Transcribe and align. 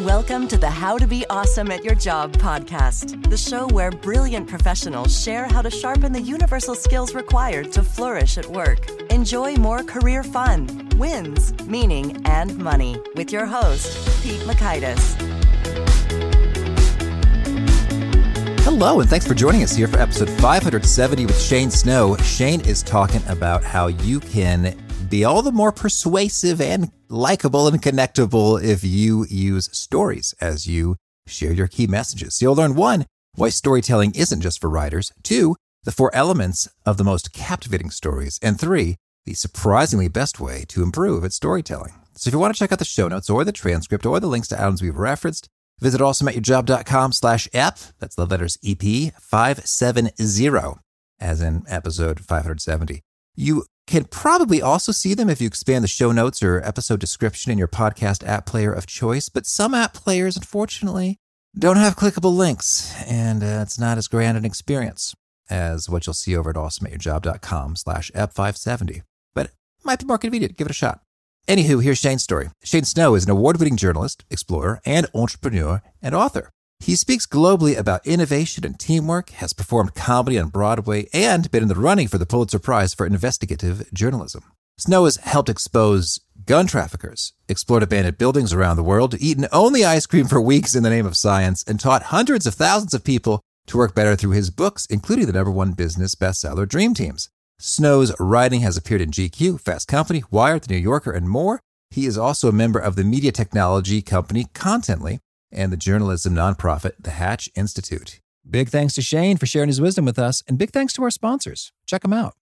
Welcome 0.00 0.48
to 0.48 0.58
the 0.58 0.68
How 0.68 0.98
to 0.98 1.06
Be 1.06 1.24
Awesome 1.30 1.70
at 1.70 1.84
Your 1.84 1.94
Job 1.94 2.32
podcast, 2.32 3.30
the 3.30 3.36
show 3.36 3.68
where 3.68 3.92
brilliant 3.92 4.48
professionals 4.48 5.22
share 5.22 5.46
how 5.46 5.62
to 5.62 5.70
sharpen 5.70 6.12
the 6.12 6.20
universal 6.20 6.74
skills 6.74 7.14
required 7.14 7.70
to 7.74 7.82
flourish 7.84 8.36
at 8.36 8.44
work. 8.46 8.90
Enjoy 9.12 9.54
more 9.54 9.84
career 9.84 10.24
fun, 10.24 10.88
wins, 10.96 11.54
meaning, 11.68 12.20
and 12.26 12.58
money 12.58 13.00
with 13.14 13.30
your 13.30 13.46
host, 13.46 13.94
Pete 14.20 14.40
Mockaitis. 14.40 15.14
Hello, 18.64 18.98
and 18.98 19.08
thanks 19.08 19.28
for 19.28 19.34
joining 19.34 19.62
us 19.62 19.76
here 19.76 19.86
for 19.86 20.00
episode 20.00 20.28
570 20.28 21.26
with 21.26 21.40
Shane 21.40 21.70
Snow. 21.70 22.16
Shane 22.16 22.62
is 22.62 22.82
talking 22.82 23.22
about 23.28 23.62
how 23.62 23.86
you 23.86 24.18
can 24.18 24.76
be 25.14 25.22
all 25.22 25.42
the 25.42 25.52
more 25.52 25.70
persuasive 25.70 26.60
and 26.60 26.90
likable 27.08 27.68
and 27.68 27.80
connectable 27.80 28.60
if 28.60 28.82
you 28.82 29.24
use 29.30 29.70
stories 29.72 30.34
as 30.40 30.66
you 30.66 30.96
share 31.28 31.52
your 31.52 31.68
key 31.68 31.86
messages. 31.86 32.34
So 32.34 32.46
you'll 32.46 32.56
learn 32.56 32.74
one, 32.74 33.06
why 33.36 33.50
storytelling 33.50 34.16
isn't 34.16 34.40
just 34.40 34.60
for 34.60 34.68
writers, 34.68 35.12
two, 35.22 35.54
the 35.84 35.92
four 35.92 36.12
elements 36.16 36.68
of 36.84 36.96
the 36.96 37.04
most 37.04 37.32
captivating 37.32 37.90
stories, 37.90 38.40
and 38.42 38.58
three, 38.58 38.96
the 39.24 39.34
surprisingly 39.34 40.08
best 40.08 40.40
way 40.40 40.64
to 40.66 40.82
improve 40.82 41.24
at 41.24 41.32
storytelling. 41.32 41.92
So 42.16 42.28
if 42.28 42.34
you 42.34 42.40
want 42.40 42.52
to 42.52 42.58
check 42.58 42.72
out 42.72 42.80
the 42.80 42.84
show 42.84 43.06
notes 43.06 43.30
or 43.30 43.44
the 43.44 43.52
transcript 43.52 44.04
or 44.04 44.18
the 44.18 44.26
links 44.26 44.48
to 44.48 44.60
items 44.60 44.82
we've 44.82 44.96
referenced, 44.96 45.48
visit 45.80 46.00
awesomeatyourjob.com 46.00 47.12
slash 47.12 47.48
ep. 47.52 47.78
That's 48.00 48.16
the 48.16 48.26
letters 48.26 48.58
EP 48.64 49.12
570, 49.20 50.80
as 51.20 51.40
in 51.40 51.62
episode 51.68 52.18
570. 52.18 53.02
You 53.36 53.64
can 53.86 54.04
probably 54.04 54.62
also 54.62 54.92
see 54.92 55.14
them 55.14 55.28
if 55.28 55.40
you 55.40 55.46
expand 55.46 55.84
the 55.84 55.88
show 55.88 56.12
notes 56.12 56.42
or 56.42 56.62
episode 56.64 57.00
description 57.00 57.52
in 57.52 57.58
your 57.58 57.68
podcast 57.68 58.26
app 58.26 58.46
player 58.46 58.72
of 58.72 58.86
choice, 58.86 59.28
but 59.28 59.46
some 59.46 59.74
app 59.74 59.94
players, 59.94 60.36
unfortunately, 60.36 61.18
don't 61.56 61.76
have 61.76 61.96
clickable 61.96 62.34
links, 62.34 62.94
and 63.06 63.42
uh, 63.42 63.60
it's 63.62 63.78
not 63.78 63.98
as 63.98 64.08
grand 64.08 64.36
an 64.36 64.44
experience 64.44 65.14
as 65.50 65.88
what 65.88 66.06
you'll 66.06 66.14
see 66.14 66.36
over 66.36 66.50
at 66.50 66.56
awesomeatyourjob.com 66.56 67.76
slash 67.76 68.10
ep570. 68.12 69.02
But 69.34 69.46
it 69.46 69.52
might 69.84 69.98
be 69.98 70.06
more 70.06 70.18
convenient. 70.18 70.56
Give 70.56 70.66
it 70.66 70.70
a 70.70 70.74
shot. 70.74 71.00
Anywho, 71.46 71.82
here's 71.82 71.98
Shane's 71.98 72.22
story. 72.22 72.50
Shane 72.62 72.84
Snow 72.84 73.14
is 73.14 73.24
an 73.24 73.30
award-winning 73.30 73.76
journalist, 73.76 74.24
explorer, 74.30 74.80
and 74.86 75.06
entrepreneur 75.14 75.82
and 76.00 76.14
author. 76.14 76.50
He 76.84 76.96
speaks 76.96 77.24
globally 77.24 77.78
about 77.78 78.06
innovation 78.06 78.62
and 78.66 78.78
teamwork, 78.78 79.30
has 79.30 79.54
performed 79.54 79.94
comedy 79.94 80.38
on 80.38 80.50
Broadway, 80.50 81.08
and 81.14 81.50
been 81.50 81.62
in 81.62 81.70
the 81.70 81.74
running 81.76 82.08
for 82.08 82.18
the 82.18 82.26
Pulitzer 82.26 82.58
Prize 82.58 82.92
for 82.92 83.06
investigative 83.06 83.90
journalism. 83.94 84.44
Snow 84.76 85.06
has 85.06 85.16
helped 85.16 85.48
expose 85.48 86.20
gun 86.44 86.66
traffickers, 86.66 87.32
explored 87.48 87.82
abandoned 87.82 88.18
buildings 88.18 88.52
around 88.52 88.76
the 88.76 88.82
world, 88.82 89.14
eaten 89.18 89.46
only 89.50 89.82
ice 89.82 90.04
cream 90.04 90.26
for 90.26 90.42
weeks 90.42 90.74
in 90.74 90.82
the 90.82 90.90
name 90.90 91.06
of 91.06 91.16
science, 91.16 91.64
and 91.66 91.80
taught 91.80 92.12
hundreds 92.12 92.46
of 92.46 92.52
thousands 92.52 92.92
of 92.92 93.02
people 93.02 93.40
to 93.66 93.78
work 93.78 93.94
better 93.94 94.14
through 94.14 94.32
his 94.32 94.50
books, 94.50 94.84
including 94.90 95.24
the 95.24 95.32
number 95.32 95.50
one 95.50 95.72
business 95.72 96.14
bestseller 96.14 96.68
Dream 96.68 96.92
Teams. 96.92 97.30
Snow's 97.58 98.12
writing 98.20 98.60
has 98.60 98.76
appeared 98.76 99.00
in 99.00 99.10
GQ, 99.10 99.58
Fast 99.58 99.88
Company, 99.88 100.22
Wired, 100.30 100.64
The 100.64 100.74
New 100.74 100.80
Yorker, 100.80 101.12
and 101.12 101.30
more. 101.30 101.60
He 101.90 102.04
is 102.04 102.18
also 102.18 102.50
a 102.50 102.52
member 102.52 102.78
of 102.78 102.94
the 102.94 103.04
media 103.04 103.32
technology 103.32 104.02
company 104.02 104.44
Contently, 104.52 105.20
and 105.54 105.72
the 105.72 105.76
journalism 105.76 106.34
nonprofit, 106.34 106.92
the 107.00 107.10
Hatch 107.10 107.48
Institute. 107.54 108.20
Big 108.48 108.68
thanks 108.68 108.94
to 108.94 109.02
Shane 109.02 109.36
for 109.36 109.46
sharing 109.46 109.68
his 109.68 109.80
wisdom 109.80 110.04
with 110.04 110.18
us, 110.18 110.42
and 110.46 110.58
big 110.58 110.70
thanks 110.70 110.92
to 110.94 111.02
our 111.02 111.10
sponsors. 111.10 111.72
Check 111.86 112.02
them 112.02 112.12
out. 112.12 112.34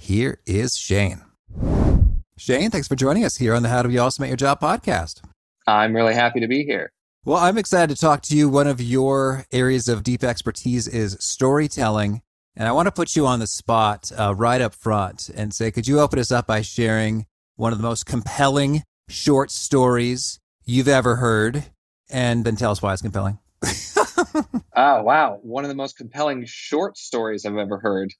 Here 0.00 0.40
is 0.46 0.78
Shane. 0.78 1.20
Shane, 2.38 2.70
thanks 2.70 2.88
for 2.88 2.96
joining 2.96 3.22
us 3.22 3.36
here 3.36 3.54
on 3.54 3.62
the 3.62 3.68
How 3.68 3.82
to 3.82 3.88
Be 3.88 3.98
Awesome 3.98 4.24
at 4.24 4.28
Your 4.28 4.36
Job 4.38 4.58
podcast. 4.58 5.20
I'm 5.66 5.94
really 5.94 6.14
happy 6.14 6.40
to 6.40 6.48
be 6.48 6.64
here. 6.64 6.90
Well, 7.26 7.36
I'm 7.36 7.58
excited 7.58 7.94
to 7.94 8.00
talk 8.00 8.22
to 8.22 8.36
you. 8.36 8.48
One 8.48 8.66
of 8.66 8.80
your 8.80 9.44
areas 9.52 9.88
of 9.88 10.02
deep 10.02 10.24
expertise 10.24 10.88
is 10.88 11.18
storytelling. 11.20 12.22
And 12.56 12.66
I 12.66 12.72
want 12.72 12.86
to 12.86 12.92
put 12.92 13.14
you 13.14 13.26
on 13.26 13.40
the 13.40 13.46
spot 13.46 14.10
uh, 14.18 14.34
right 14.34 14.62
up 14.62 14.74
front 14.74 15.28
and 15.28 15.52
say, 15.52 15.70
could 15.70 15.86
you 15.86 16.00
open 16.00 16.18
us 16.18 16.32
up 16.32 16.46
by 16.46 16.62
sharing 16.62 17.26
one 17.56 17.70
of 17.70 17.78
the 17.78 17.84
most 17.84 18.06
compelling 18.06 18.82
short 19.10 19.50
stories 19.50 20.40
you've 20.64 20.88
ever 20.88 21.16
heard? 21.16 21.66
And 22.08 22.46
then 22.46 22.56
tell 22.56 22.70
us 22.70 22.80
why 22.80 22.94
it's 22.94 23.02
compelling. 23.02 23.38
oh, 23.64 24.44
wow. 25.02 25.38
One 25.42 25.64
of 25.64 25.68
the 25.68 25.76
most 25.76 25.98
compelling 25.98 26.46
short 26.46 26.96
stories 26.96 27.44
I've 27.44 27.58
ever 27.58 27.78
heard 27.78 28.14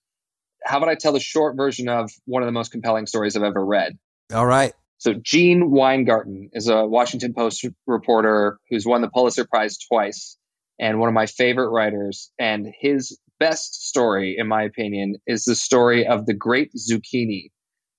how 0.64 0.78
about 0.78 0.88
I 0.88 0.94
tell 0.94 1.12
the 1.12 1.20
short 1.20 1.56
version 1.56 1.88
of 1.88 2.10
one 2.26 2.42
of 2.42 2.46
the 2.46 2.52
most 2.52 2.72
compelling 2.72 3.06
stories 3.06 3.36
I've 3.36 3.42
ever 3.42 3.64
read? 3.64 3.98
All 4.32 4.46
right. 4.46 4.72
So 4.98 5.14
Gene 5.14 5.70
Weingarten 5.70 6.50
is 6.52 6.68
a 6.68 6.84
Washington 6.84 7.32
Post 7.32 7.66
reporter 7.86 8.58
who's 8.68 8.84
won 8.84 9.00
the 9.00 9.08
Pulitzer 9.08 9.46
Prize 9.46 9.78
twice 9.78 10.36
and 10.78 10.98
one 10.98 11.08
of 11.08 11.14
my 11.14 11.26
favorite 11.26 11.70
writers. 11.70 12.30
And 12.38 12.66
his 12.78 13.18
best 13.38 13.88
story, 13.88 14.36
in 14.38 14.46
my 14.46 14.62
opinion, 14.62 15.16
is 15.26 15.44
the 15.44 15.54
story 15.54 16.06
of 16.06 16.26
the 16.26 16.34
Great 16.34 16.72
Zucchini, 16.74 17.50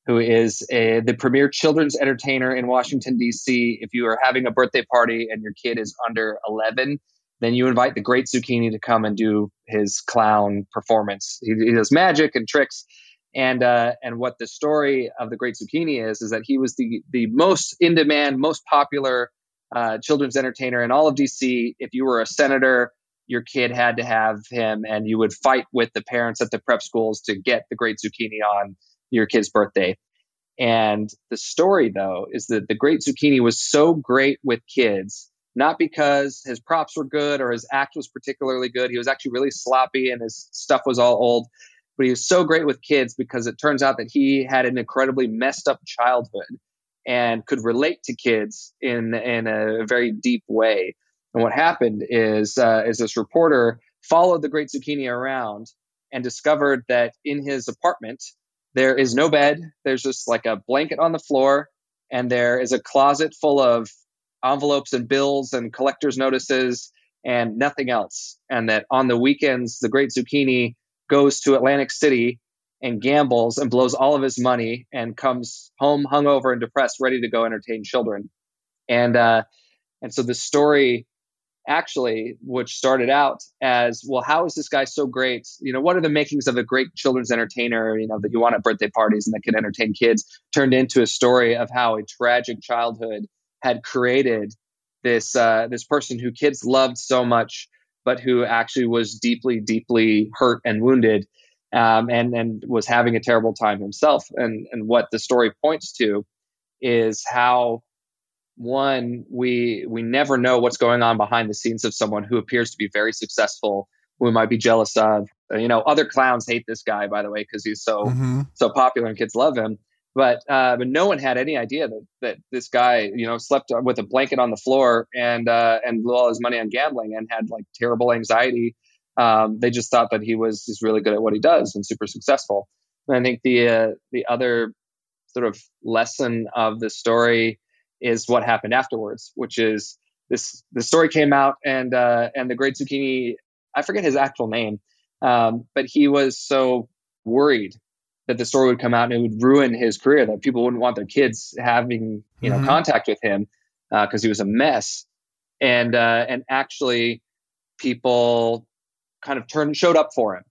who 0.06 0.20
is 0.20 0.66
a, 0.72 1.00
the 1.00 1.16
premier 1.16 1.50
children's 1.50 1.98
entertainer 1.98 2.56
in 2.56 2.68
Washington, 2.68 3.18
D.C. 3.18 3.80
If 3.82 3.94
you 3.94 4.06
are 4.06 4.20
having 4.22 4.46
a 4.46 4.52
birthday 4.52 4.86
party 4.92 5.28
and 5.32 5.42
your 5.42 5.54
kid 5.54 5.80
is 5.80 5.96
under 6.08 6.38
11, 6.48 7.00
then 7.41 7.53
you 7.53 7.68
invite 7.68 7.96
the 7.96 8.02
great 8.02 8.28
zucchini 8.28 8.72
to 8.72 8.79
come 8.79 9.03
and 9.03 9.18
do 9.18 9.52
his 9.68 10.00
clown 10.00 10.68
performance. 10.72 11.40
He, 11.41 11.53
he 11.66 11.74
does 11.74 11.91
magic 11.91 12.35
and 12.35 12.47
tricks. 12.47 12.85
And 13.34 13.63
uh, 13.63 13.94
and 14.03 14.18
what 14.18 14.35
the 14.40 14.47
story 14.47 15.09
of 15.18 15.29
the 15.29 15.38
Great 15.38 15.56
Zucchini 15.56 16.06
is 16.06 16.22
is 16.22 16.31
that 16.31 16.41
he 16.44 16.57
was 16.57 16.75
the 16.75 17.01
the 17.12 17.28
most 17.28 17.78
in 17.80 17.96
demand, 17.96 18.40
most 18.40 18.62
popular 18.66 19.31
uh, 19.74 20.00
children's 20.03 20.35
entertainer 20.35 20.84
in 20.84 20.91
all 20.91 21.07
of 21.07 21.16
DC. 21.16 21.75
If 21.80 21.91
you 21.94 22.03
were 22.03 22.19
a 22.19 22.25
senator, 22.25 22.91
your 23.28 23.41
kid 23.41 23.72
had 23.72 23.97
to 23.97 24.03
have 24.03 24.40
him, 24.50 24.84
and 24.85 25.07
you 25.07 25.18
would 25.18 25.31
fight 25.31 25.63
with 25.72 25.91
the 25.94 26.03
parents 26.03 26.41
at 26.41 26.51
the 26.51 26.59
prep 26.59 26.81
schools 26.81 27.22
to 27.22 27.40
get 27.40 27.63
the 27.69 27.78
Great 27.78 28.00
Zucchini 28.06 28.41
on 28.46 28.75
your 29.12 29.28
kid's 29.28 29.50
birthday. 29.50 29.97
And 30.59 31.09
the 31.30 31.38
story, 31.38 31.90
though, 31.96 32.28
is 32.30 32.47
that 32.47 32.68
the 32.68 32.75
Great 32.75 33.00
Zucchini 33.00 33.40
was 33.40 33.62
so 33.62 33.94
great 33.94 34.40
with 34.44 34.59
kids 34.68 35.31
not 35.56 35.78
because 35.78 36.42
his 36.45 36.59
props 36.59 36.95
were 36.95 37.03
good 37.03 37.42
or 37.42 37.51
his 37.51 37.68
act 37.71 37.95
was 37.95 38.07
particularly 38.07 38.69
good. 38.69 38.92
He 38.92 38.98
was 38.98 39.07
actually 39.07 39.31
really 39.31 39.51
sloppy 39.51 40.12
and 40.12 40.21
his 40.21 40.48
stuff 40.51 40.81
was 40.86 41.00
all 41.00 41.15
old. 41.15 41.48
But 41.98 42.06
he 42.06 42.09
was 42.12 42.25
so 42.25 42.44
great 42.44 42.65
with 42.65 42.81
kids 42.81 43.13
because 43.15 43.48
it 43.48 43.57
turns 43.57 43.83
out 43.83 43.98
that 43.98 44.09
he 44.09 44.45
had 44.50 44.65
an 44.65 44.77
incredibly 44.77 45.27
messed 45.27 45.68
up 45.68 45.80
childhood 45.86 46.48
and 47.06 47.45
could 47.45 47.63
relate 47.63 48.03
to 48.03 48.15
kids 48.15 48.74
in 48.81 49.13
in 49.13 49.48
a 49.48 49.86
very 49.86 50.12
deep 50.12 50.44
way. 50.48 50.95
And 51.33 51.44
what 51.44 51.54
happened 51.54 52.04
is 52.09 52.57
uh, 52.57 52.83
is 52.88 52.97
this 52.97 53.18
reporter 53.18 53.80
followed 54.01 54.42
the 54.42 54.50
Great 54.50 54.69
Zucchini 54.69 55.09
around 55.09 55.68
and 56.12 56.24
discovered 56.24 56.83
that 56.88 57.13
in 57.24 57.45
his 57.45 57.68
apartment 57.68 58.24
there 58.74 58.95
is 58.95 59.13
no 59.13 59.30
bed. 59.30 59.59
There's 59.83 60.01
just 60.01 60.27
like 60.27 60.45
a 60.45 60.56
blanket 60.56 61.00
on 61.00 61.12
the 61.12 61.19
floor, 61.19 61.69
and 62.12 62.30
there 62.31 62.59
is 62.59 62.71
a 62.71 62.81
closet 62.81 63.36
full 63.39 63.59
of 63.59 63.89
envelopes 64.44 64.94
and 64.94 65.08
bills 65.08 65.54
and 65.54 65.74
collector's 65.74 66.18
notices 66.18 66.92
and 67.26 67.58
nothing 67.58 67.90
else. 67.90 68.38
And 68.50 68.70
that 68.70 68.86
on 68.90 69.08
the 69.08 69.18
weekends, 69.18 69.80
the 69.80 69.90
great 69.90 70.10
zucchini 70.10 70.76
goes 71.10 71.42
to 71.42 71.56
Atlantic 71.56 71.92
City 71.92 72.40
and 72.82 73.02
gambles 73.02 73.58
and 73.58 73.70
blows 73.70 73.94
all 73.94 74.16
of 74.16 74.24
his 74.24 74.40
money 74.40 74.88
and 74.92 75.16
comes 75.16 75.72
home 75.80 76.06
hungover 76.12 76.52
and 76.52 76.62
depressed, 76.62 76.98
ready 77.00 77.22
to 77.22 77.30
go 77.30 77.46
entertain 77.46 77.84
children. 77.84 78.30
And 78.90 79.16
uh, 79.16 79.44
And 80.02 80.14
so 80.14 80.24
the 80.24 80.34
story 80.34 81.06
actually, 81.68 82.38
which 82.42 82.74
started 82.74 83.10
out 83.10 83.44
as, 83.62 84.04
well, 84.08 84.24
how 84.24 84.46
is 84.46 84.56
this 84.56 84.68
guy 84.68 84.86
so 84.86 85.06
great? 85.06 85.48
You 85.60 85.74
know, 85.74 85.80
what 85.80 85.96
are 85.96 86.02
the 86.02 86.10
makings 86.10 86.48
of 86.48 86.58
a 86.58 86.64
great 86.64 86.96
children's 86.96 87.32
entertainer, 87.32 87.98
you 87.98 88.08
know, 88.08 88.20
that 88.20 88.32
you 88.32 88.40
want 88.40 88.56
at 88.56 88.64
birthday 88.64 88.90
parties 88.90 89.28
and 89.28 89.36
that 89.36 89.44
can 89.44 89.56
entertain 89.56 89.94
kids, 89.94 90.26
turned 90.56 90.74
into 90.74 91.04
a 91.04 91.08
story 91.08 91.56
of 91.56 91.70
how 91.72 91.98
a 91.98 92.04
tragic 92.04 92.62
childhood 92.62 93.28
had 93.62 93.84
created 93.84 94.54
this 95.04 95.36
uh, 95.36 95.68
this 95.69 95.84
person 95.84 96.19
who 96.19 96.31
kids 96.31 96.63
loved 96.63 96.98
so 96.98 97.25
much, 97.25 97.68
but 98.06 98.19
who 98.19 98.44
actually 98.44 98.88
was 98.88 99.16
deeply, 99.16 99.60
deeply 99.60 100.30
hurt 100.34 100.62
and 100.66 100.81
wounded, 100.81 101.28
um, 101.74 102.10
and 102.10 102.34
and 102.34 102.63
was 102.68 102.88
having 102.88 103.16
a 103.16 103.19
terrible 103.19 103.54
time 103.54 103.81
himself. 103.81 104.25
And 104.36 104.68
and 104.72 104.88
what 104.88 105.08
the 105.12 105.19
story 105.19 105.52
points 105.63 105.94
to 105.94 106.25
is 106.81 107.24
how 107.28 107.84
one 108.58 109.25
we 109.30 109.86
we 109.88 110.02
never 110.02 110.38
know 110.38 110.60
what's 110.60 110.78
going 110.78 111.02
on 111.02 111.18
behind 111.18 111.50
the 111.50 111.54
scenes 111.54 111.84
of 111.84 111.94
someone 111.94 112.24
who 112.24 112.38
appears 112.38 112.72
to 112.72 112.78
be 112.78 112.90
very 112.92 113.14
successful 113.14 113.88
who 114.19 114.25
we 114.25 114.31
might 114.31 114.50
be 114.50 114.57
jealous 114.57 114.98
of 114.98 115.28
you 115.52 115.68
know 115.68 115.81
other 115.81 116.06
clowns 116.06 116.46
hate 116.48 116.66
this 116.68 116.84
guy 116.84 117.07
by 117.07 117.24
the 117.24 117.30
way 117.31 117.42
because 117.42 117.66
he's 117.66 117.81
so 117.81 118.06
mm-hmm. 118.06 118.42
so 118.54 118.69
popular 118.69 119.07
and 119.07 119.18
kids 119.18 119.36
love 119.36 119.57
him 119.57 119.80
but 120.13 120.40
uh, 120.50 120.78
but 120.78 120.88
no 120.88 121.08
one 121.08 121.19
had 121.19 121.38
any 121.38 121.58
idea 121.58 121.88
that 121.88 122.06
that 122.22 122.38
this 122.52 122.68
guy 122.68 123.10
you 123.13 123.25
know 123.25 123.38
slept 123.38 123.72
with 123.72 124.00
a 124.00 124.04
blanket 124.04 124.40
on 124.40 124.52
the 124.52 124.58
floor 124.58 125.08
and 125.16 125.48
uh, 125.48 125.80
and 125.86 126.04
blew 126.04 126.16
all 126.16 126.30
his 126.30 126.42
money 126.42 126.60
on 126.60 126.69
gambling 126.69 127.16
and 127.16 127.28
had 127.30 127.50
like 127.50 127.63
terrible 127.75 128.12
anxiety. 128.12 128.75
Um, 129.18 129.60
they 129.60 129.69
just 129.69 129.92
thought 129.92 130.10
that 130.12 130.24
he 130.24 130.36
was 130.36 130.66
just 130.66 130.81
really 130.81 131.02
good 131.02 131.13
at 131.13 131.22
what 131.22 131.34
he 131.34 131.40
does 131.40 131.75
and 131.75 131.86
super 131.86 132.08
successful. 132.08 132.68
And 133.08 133.18
i 133.18 133.22
think 133.22 133.42
the 133.44 133.69
uh, 133.69 133.88
the 134.12 134.25
other 134.28 134.74
sort 135.28 135.46
of 135.46 135.60
lesson 135.84 136.48
of 136.54 136.80
the 136.80 136.90
story 136.90 137.60
is 138.02 138.28
what 138.28 138.44
happened 138.44 138.74
afterwards, 138.74 139.31
which 139.36 139.57
is 139.57 139.98
this 140.30 140.64
the 140.74 140.81
story 140.81 141.10
came 141.10 141.34
out 141.34 141.56
and 141.64 141.94
uh, 141.94 142.30
and 142.36 142.50
the 142.50 142.56
great 142.56 142.75
zucchini 142.75 143.36
I 143.74 143.84
forget 143.84 144.04
his 144.04 144.18
actual 144.18 144.48
name, 144.48 144.81
um, 145.22 145.66
but 145.74 145.86
he 145.88 146.10
was 146.10 146.38
so 146.38 146.90
worried 147.24 147.74
that 148.27 148.38
the 148.38 148.45
story 148.45 148.68
would 148.68 148.79
come 148.79 148.94
out 148.94 149.12
and 149.12 149.13
it 149.13 149.21
would 149.21 149.44
ruin 149.44 149.73
his 149.73 149.97
career, 149.97 150.25
that 150.25 150.41
people 150.41 150.63
wouldn't 150.63 150.81
want 150.81 150.95
their 150.95 151.06
kids 151.06 151.53
having 151.57 152.23
you 152.39 152.50
know 152.50 152.57
mm-hmm. 152.57 152.65
contact 152.65 153.07
with 153.07 153.19
him 153.21 153.47
because 153.89 154.23
uh, 154.23 154.25
he 154.25 154.29
was 154.29 154.39
a 154.39 154.45
mess, 154.45 155.06
and 155.59 155.95
uh, 155.95 156.25
and 156.27 156.44
actually 156.50 157.21
people 157.77 158.65
kind 159.23 159.39
of 159.39 159.47
turned 159.47 159.75
showed 159.75 159.95
up 159.95 160.09
for 160.15 160.35
him 160.35 160.44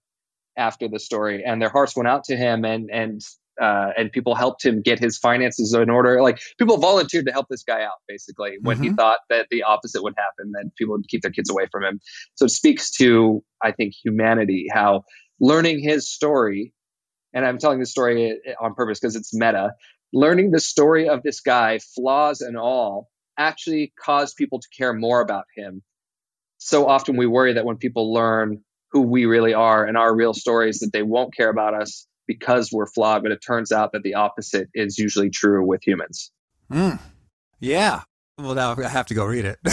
after 0.56 0.88
the 0.88 0.98
story 0.98 1.42
and 1.44 1.62
their 1.62 1.68
hearts 1.68 1.96
went 1.96 2.08
out 2.08 2.24
to 2.24 2.36
him 2.36 2.64
and 2.64 2.90
and 2.90 3.22
uh, 3.60 3.90
and 3.96 4.10
people 4.10 4.34
helped 4.34 4.64
him 4.64 4.80
get 4.80 4.98
his 4.98 5.18
finances 5.18 5.74
in 5.74 5.90
order. 5.90 6.22
Like 6.22 6.40
people 6.58 6.78
volunteered 6.78 7.26
to 7.26 7.32
help 7.32 7.46
this 7.50 7.62
guy 7.62 7.82
out, 7.82 8.00
basically, 8.08 8.56
when 8.62 8.76
mm-hmm. 8.76 8.84
he 8.84 8.90
thought 8.92 9.18
that 9.28 9.48
the 9.50 9.64
opposite 9.64 10.02
would 10.02 10.14
happen, 10.16 10.52
that 10.52 10.70
people 10.78 10.96
would 10.96 11.08
keep 11.08 11.20
their 11.20 11.30
kids 11.30 11.50
away 11.50 11.66
from 11.70 11.84
him. 11.84 12.00
So 12.36 12.46
it 12.46 12.50
speaks 12.50 12.90
to, 12.92 13.42
I 13.62 13.72
think, 13.72 13.92
humanity, 14.02 14.68
how 14.72 15.04
learning 15.40 15.80
his 15.82 16.08
story, 16.08 16.72
and 17.32 17.44
I'm 17.44 17.58
telling 17.58 17.80
this 17.80 17.90
story 17.90 18.40
on 18.60 18.74
purpose 18.74 19.00
because 19.00 19.16
it's 19.16 19.34
meta, 19.34 19.74
learning 20.12 20.50
the 20.50 20.60
story 20.60 21.08
of 21.08 21.22
this 21.22 21.40
guy, 21.40 21.78
flaws 21.78 22.40
and 22.40 22.56
all, 22.56 23.08
actually 23.38 23.92
caused 23.98 24.36
people 24.36 24.58
to 24.58 24.68
care 24.76 24.92
more 24.92 25.20
about 25.20 25.44
him. 25.56 25.82
So 26.58 26.86
often 26.86 27.16
we 27.16 27.26
worry 27.26 27.54
that 27.54 27.64
when 27.64 27.76
people 27.76 28.12
learn 28.12 28.62
who 28.92 29.02
we 29.02 29.24
really 29.24 29.54
are 29.54 29.84
and 29.84 29.96
our 29.96 30.14
real 30.14 30.34
stories, 30.34 30.80
that 30.80 30.92
they 30.92 31.02
won't 31.02 31.34
care 31.34 31.48
about 31.48 31.74
us 31.74 32.06
because 32.26 32.70
we're 32.72 32.86
flawed, 32.86 33.22
but 33.22 33.32
it 33.32 33.40
turns 33.44 33.72
out 33.72 33.92
that 33.92 34.02
the 34.02 34.14
opposite 34.14 34.68
is 34.74 34.98
usually 34.98 35.30
true 35.30 35.64
with 35.64 35.82
humans. 35.86 36.30
Mm. 36.70 36.98
Yeah. 37.60 38.02
Well, 38.42 38.54
now 38.54 38.74
I 38.76 38.88
have 38.88 39.06
to 39.06 39.14
go 39.14 39.24
read 39.24 39.44
it. 39.44 39.58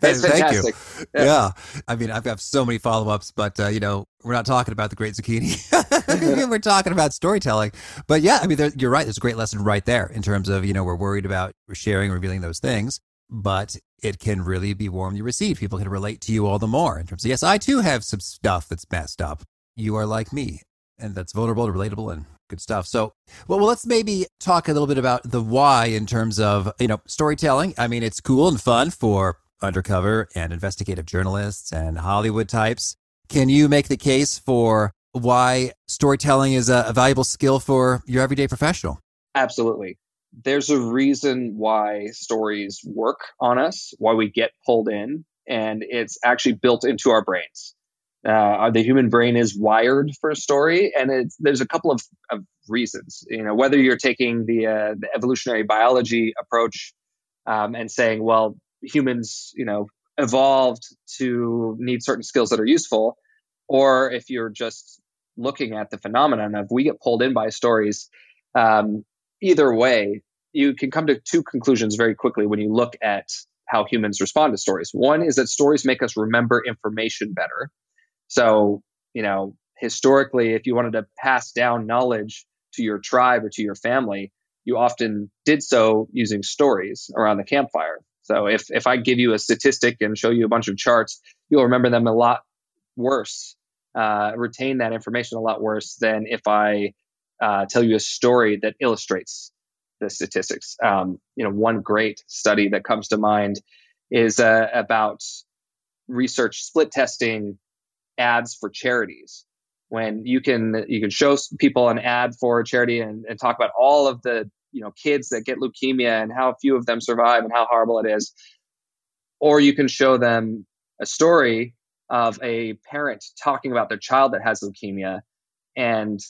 Thank 0.00 0.52
you. 0.52 0.72
Yeah. 1.14 1.24
yeah. 1.24 1.50
I 1.88 1.96
mean, 1.96 2.10
I've 2.10 2.24
got 2.24 2.40
so 2.40 2.64
many 2.64 2.78
follow 2.78 3.10
ups, 3.10 3.30
but, 3.30 3.58
uh, 3.58 3.68
you 3.68 3.80
know, 3.80 4.06
we're 4.22 4.34
not 4.34 4.46
talking 4.46 4.72
about 4.72 4.90
the 4.90 4.96
great 4.96 5.14
zucchini. 5.14 6.48
we're 6.48 6.58
talking 6.58 6.92
about 6.92 7.12
storytelling. 7.12 7.72
But 8.06 8.22
yeah, 8.22 8.38
I 8.42 8.46
mean, 8.46 8.56
there, 8.56 8.72
you're 8.76 8.90
right. 8.90 9.04
There's 9.04 9.18
a 9.18 9.20
great 9.20 9.36
lesson 9.36 9.62
right 9.62 9.84
there 9.84 10.06
in 10.06 10.22
terms 10.22 10.48
of, 10.48 10.64
you 10.64 10.72
know, 10.72 10.84
we're 10.84 10.96
worried 10.96 11.26
about 11.26 11.52
sharing, 11.72 12.10
revealing 12.10 12.40
those 12.40 12.58
things, 12.58 13.00
but 13.30 13.76
it 14.02 14.18
can 14.18 14.42
really 14.42 14.74
be 14.74 14.88
warmly 14.88 15.22
received. 15.22 15.60
People 15.60 15.78
can 15.78 15.88
relate 15.88 16.20
to 16.22 16.32
you 16.32 16.46
all 16.46 16.58
the 16.58 16.66
more 16.66 16.98
in 16.98 17.06
terms 17.06 17.24
of, 17.24 17.28
yes, 17.28 17.42
I 17.42 17.58
too 17.58 17.80
have 17.80 18.04
some 18.04 18.20
stuff 18.20 18.68
that's 18.68 18.86
messed 18.90 19.22
up. 19.22 19.42
You 19.76 19.96
are 19.96 20.06
like 20.06 20.32
me 20.32 20.62
and 20.98 21.14
that's 21.14 21.32
vulnerable, 21.32 21.66
relatable, 21.68 22.12
and 22.12 22.26
good 22.54 22.60
stuff. 22.60 22.86
So, 22.86 23.12
well, 23.48 23.58
well, 23.58 23.68
let's 23.68 23.84
maybe 23.84 24.26
talk 24.38 24.68
a 24.68 24.72
little 24.72 24.86
bit 24.86 24.98
about 24.98 25.28
the 25.28 25.42
why 25.42 25.86
in 25.86 26.06
terms 26.06 26.38
of 26.38 26.72
you 26.78 26.86
know 26.86 27.00
storytelling. 27.06 27.74
I 27.76 27.88
mean, 27.88 28.02
it's 28.02 28.20
cool 28.20 28.48
and 28.48 28.60
fun 28.60 28.90
for 28.90 29.38
undercover 29.60 30.28
and 30.34 30.52
investigative 30.52 31.06
journalists 31.06 31.72
and 31.72 31.98
Hollywood 31.98 32.48
types. 32.48 32.96
Can 33.28 33.48
you 33.48 33.68
make 33.68 33.88
the 33.88 33.96
case 33.96 34.38
for 34.38 34.92
why 35.12 35.72
storytelling 35.88 36.52
is 36.52 36.68
a, 36.68 36.84
a 36.88 36.92
valuable 36.92 37.24
skill 37.24 37.58
for 37.58 38.02
your 38.06 38.22
everyday 38.22 38.46
professional? 38.46 39.00
Absolutely. 39.34 39.98
There's 40.44 40.70
a 40.70 40.80
reason 40.80 41.54
why 41.56 42.06
stories 42.12 42.80
work 42.84 43.20
on 43.40 43.58
us, 43.58 43.94
why 43.98 44.14
we 44.14 44.30
get 44.30 44.50
pulled 44.66 44.88
in, 44.88 45.24
and 45.48 45.84
it's 45.88 46.18
actually 46.24 46.54
built 46.54 46.84
into 46.84 47.10
our 47.10 47.24
brains. 47.24 47.74
Uh, 48.26 48.70
the 48.70 48.82
human 48.82 49.10
brain 49.10 49.36
is 49.36 49.58
wired 49.58 50.10
for 50.20 50.30
a 50.30 50.36
story, 50.36 50.92
and 50.98 51.30
there's 51.40 51.60
a 51.60 51.68
couple 51.68 51.90
of, 51.90 52.00
of, 52.30 52.40
reasons. 52.66 53.22
You 53.28 53.44
know, 53.44 53.54
whether 53.54 53.76
you're 53.76 53.98
taking 53.98 54.46
the, 54.46 54.66
uh, 54.66 54.94
the 54.98 55.08
evolutionary 55.14 55.64
biology 55.64 56.32
approach 56.40 56.94
um, 57.46 57.74
and 57.74 57.90
saying, 57.90 58.24
well, 58.24 58.56
humans, 58.80 59.52
you 59.54 59.66
know, 59.66 59.88
evolved 60.16 60.82
to 61.18 61.76
need 61.78 62.02
certain 62.02 62.22
skills 62.22 62.48
that 62.50 62.60
are 62.60 62.64
useful, 62.64 63.18
or 63.68 64.10
if 64.10 64.30
you're 64.30 64.48
just 64.48 65.02
looking 65.36 65.74
at 65.74 65.90
the 65.90 65.98
phenomenon 65.98 66.54
of 66.54 66.68
we 66.70 66.84
get 66.84 67.00
pulled 67.00 67.22
in 67.22 67.34
by 67.34 67.50
stories. 67.50 68.08
Um, 68.54 69.04
either 69.42 69.74
way, 69.74 70.22
you 70.52 70.74
can 70.74 70.90
come 70.90 71.08
to 71.08 71.20
two 71.20 71.42
conclusions 71.42 71.96
very 71.96 72.14
quickly 72.14 72.46
when 72.46 72.60
you 72.60 72.72
look 72.72 72.96
at 73.02 73.28
how 73.66 73.84
humans 73.84 74.20
respond 74.20 74.52
to 74.52 74.58
stories. 74.58 74.90
One 74.92 75.22
is 75.22 75.36
that 75.36 75.48
stories 75.48 75.84
make 75.84 76.02
us 76.02 76.16
remember 76.16 76.62
information 76.66 77.32
better. 77.32 77.70
So, 78.34 78.82
you 79.12 79.22
know, 79.22 79.56
historically, 79.78 80.54
if 80.54 80.66
you 80.66 80.74
wanted 80.74 80.94
to 80.94 81.06
pass 81.16 81.52
down 81.52 81.86
knowledge 81.86 82.46
to 82.72 82.82
your 82.82 82.98
tribe 82.98 83.44
or 83.44 83.48
to 83.50 83.62
your 83.62 83.76
family, 83.76 84.32
you 84.64 84.76
often 84.76 85.30
did 85.44 85.62
so 85.62 86.08
using 86.12 86.42
stories 86.42 87.12
around 87.16 87.36
the 87.36 87.44
campfire. 87.44 88.00
So 88.22 88.46
if, 88.46 88.64
if 88.70 88.88
I 88.88 88.96
give 88.96 89.20
you 89.20 89.34
a 89.34 89.38
statistic 89.38 89.98
and 90.00 90.18
show 90.18 90.30
you 90.30 90.46
a 90.46 90.48
bunch 90.48 90.66
of 90.66 90.76
charts, 90.76 91.20
you'll 91.48 91.62
remember 91.62 91.90
them 91.90 92.08
a 92.08 92.12
lot 92.12 92.40
worse, 92.96 93.54
uh, 93.96 94.32
retain 94.34 94.78
that 94.78 94.92
information 94.92 95.38
a 95.38 95.40
lot 95.40 95.62
worse 95.62 95.94
than 96.00 96.24
if 96.26 96.40
I 96.48 96.94
uh, 97.40 97.66
tell 97.66 97.84
you 97.84 97.94
a 97.94 98.00
story 98.00 98.58
that 98.62 98.74
illustrates 98.80 99.52
the 100.00 100.10
statistics. 100.10 100.76
Um, 100.82 101.20
you 101.36 101.44
know, 101.44 101.50
one 101.50 101.82
great 101.82 102.24
study 102.26 102.70
that 102.70 102.82
comes 102.82 103.08
to 103.08 103.16
mind 103.16 103.60
is 104.10 104.40
uh, 104.40 104.66
about 104.74 105.22
research 106.08 106.64
split 106.64 106.90
testing 106.90 107.58
ads 108.18 108.54
for 108.54 108.70
charities. 108.70 109.44
When 109.88 110.26
you 110.26 110.40
can 110.40 110.84
you 110.88 111.00
can 111.00 111.10
show 111.10 111.36
people 111.58 111.88
an 111.88 111.98
ad 111.98 112.34
for 112.40 112.60
a 112.60 112.64
charity 112.64 113.00
and, 113.00 113.24
and 113.28 113.38
talk 113.38 113.56
about 113.56 113.70
all 113.78 114.08
of 114.08 114.22
the 114.22 114.50
you 114.72 114.80
know 114.80 114.90
kids 114.90 115.28
that 115.28 115.42
get 115.42 115.58
leukemia 115.58 116.22
and 116.22 116.32
how 116.32 116.54
few 116.60 116.76
of 116.76 116.86
them 116.86 117.00
survive 117.00 117.44
and 117.44 117.52
how 117.52 117.66
horrible 117.68 118.00
it 118.00 118.10
is. 118.10 118.32
Or 119.40 119.60
you 119.60 119.74
can 119.74 119.88
show 119.88 120.16
them 120.16 120.66
a 121.00 121.06
story 121.06 121.74
of 122.10 122.38
a 122.42 122.74
parent 122.90 123.24
talking 123.42 123.72
about 123.72 123.88
their 123.88 123.98
child 123.98 124.32
that 124.32 124.42
has 124.42 124.60
leukemia. 124.60 125.20
And 125.76 126.20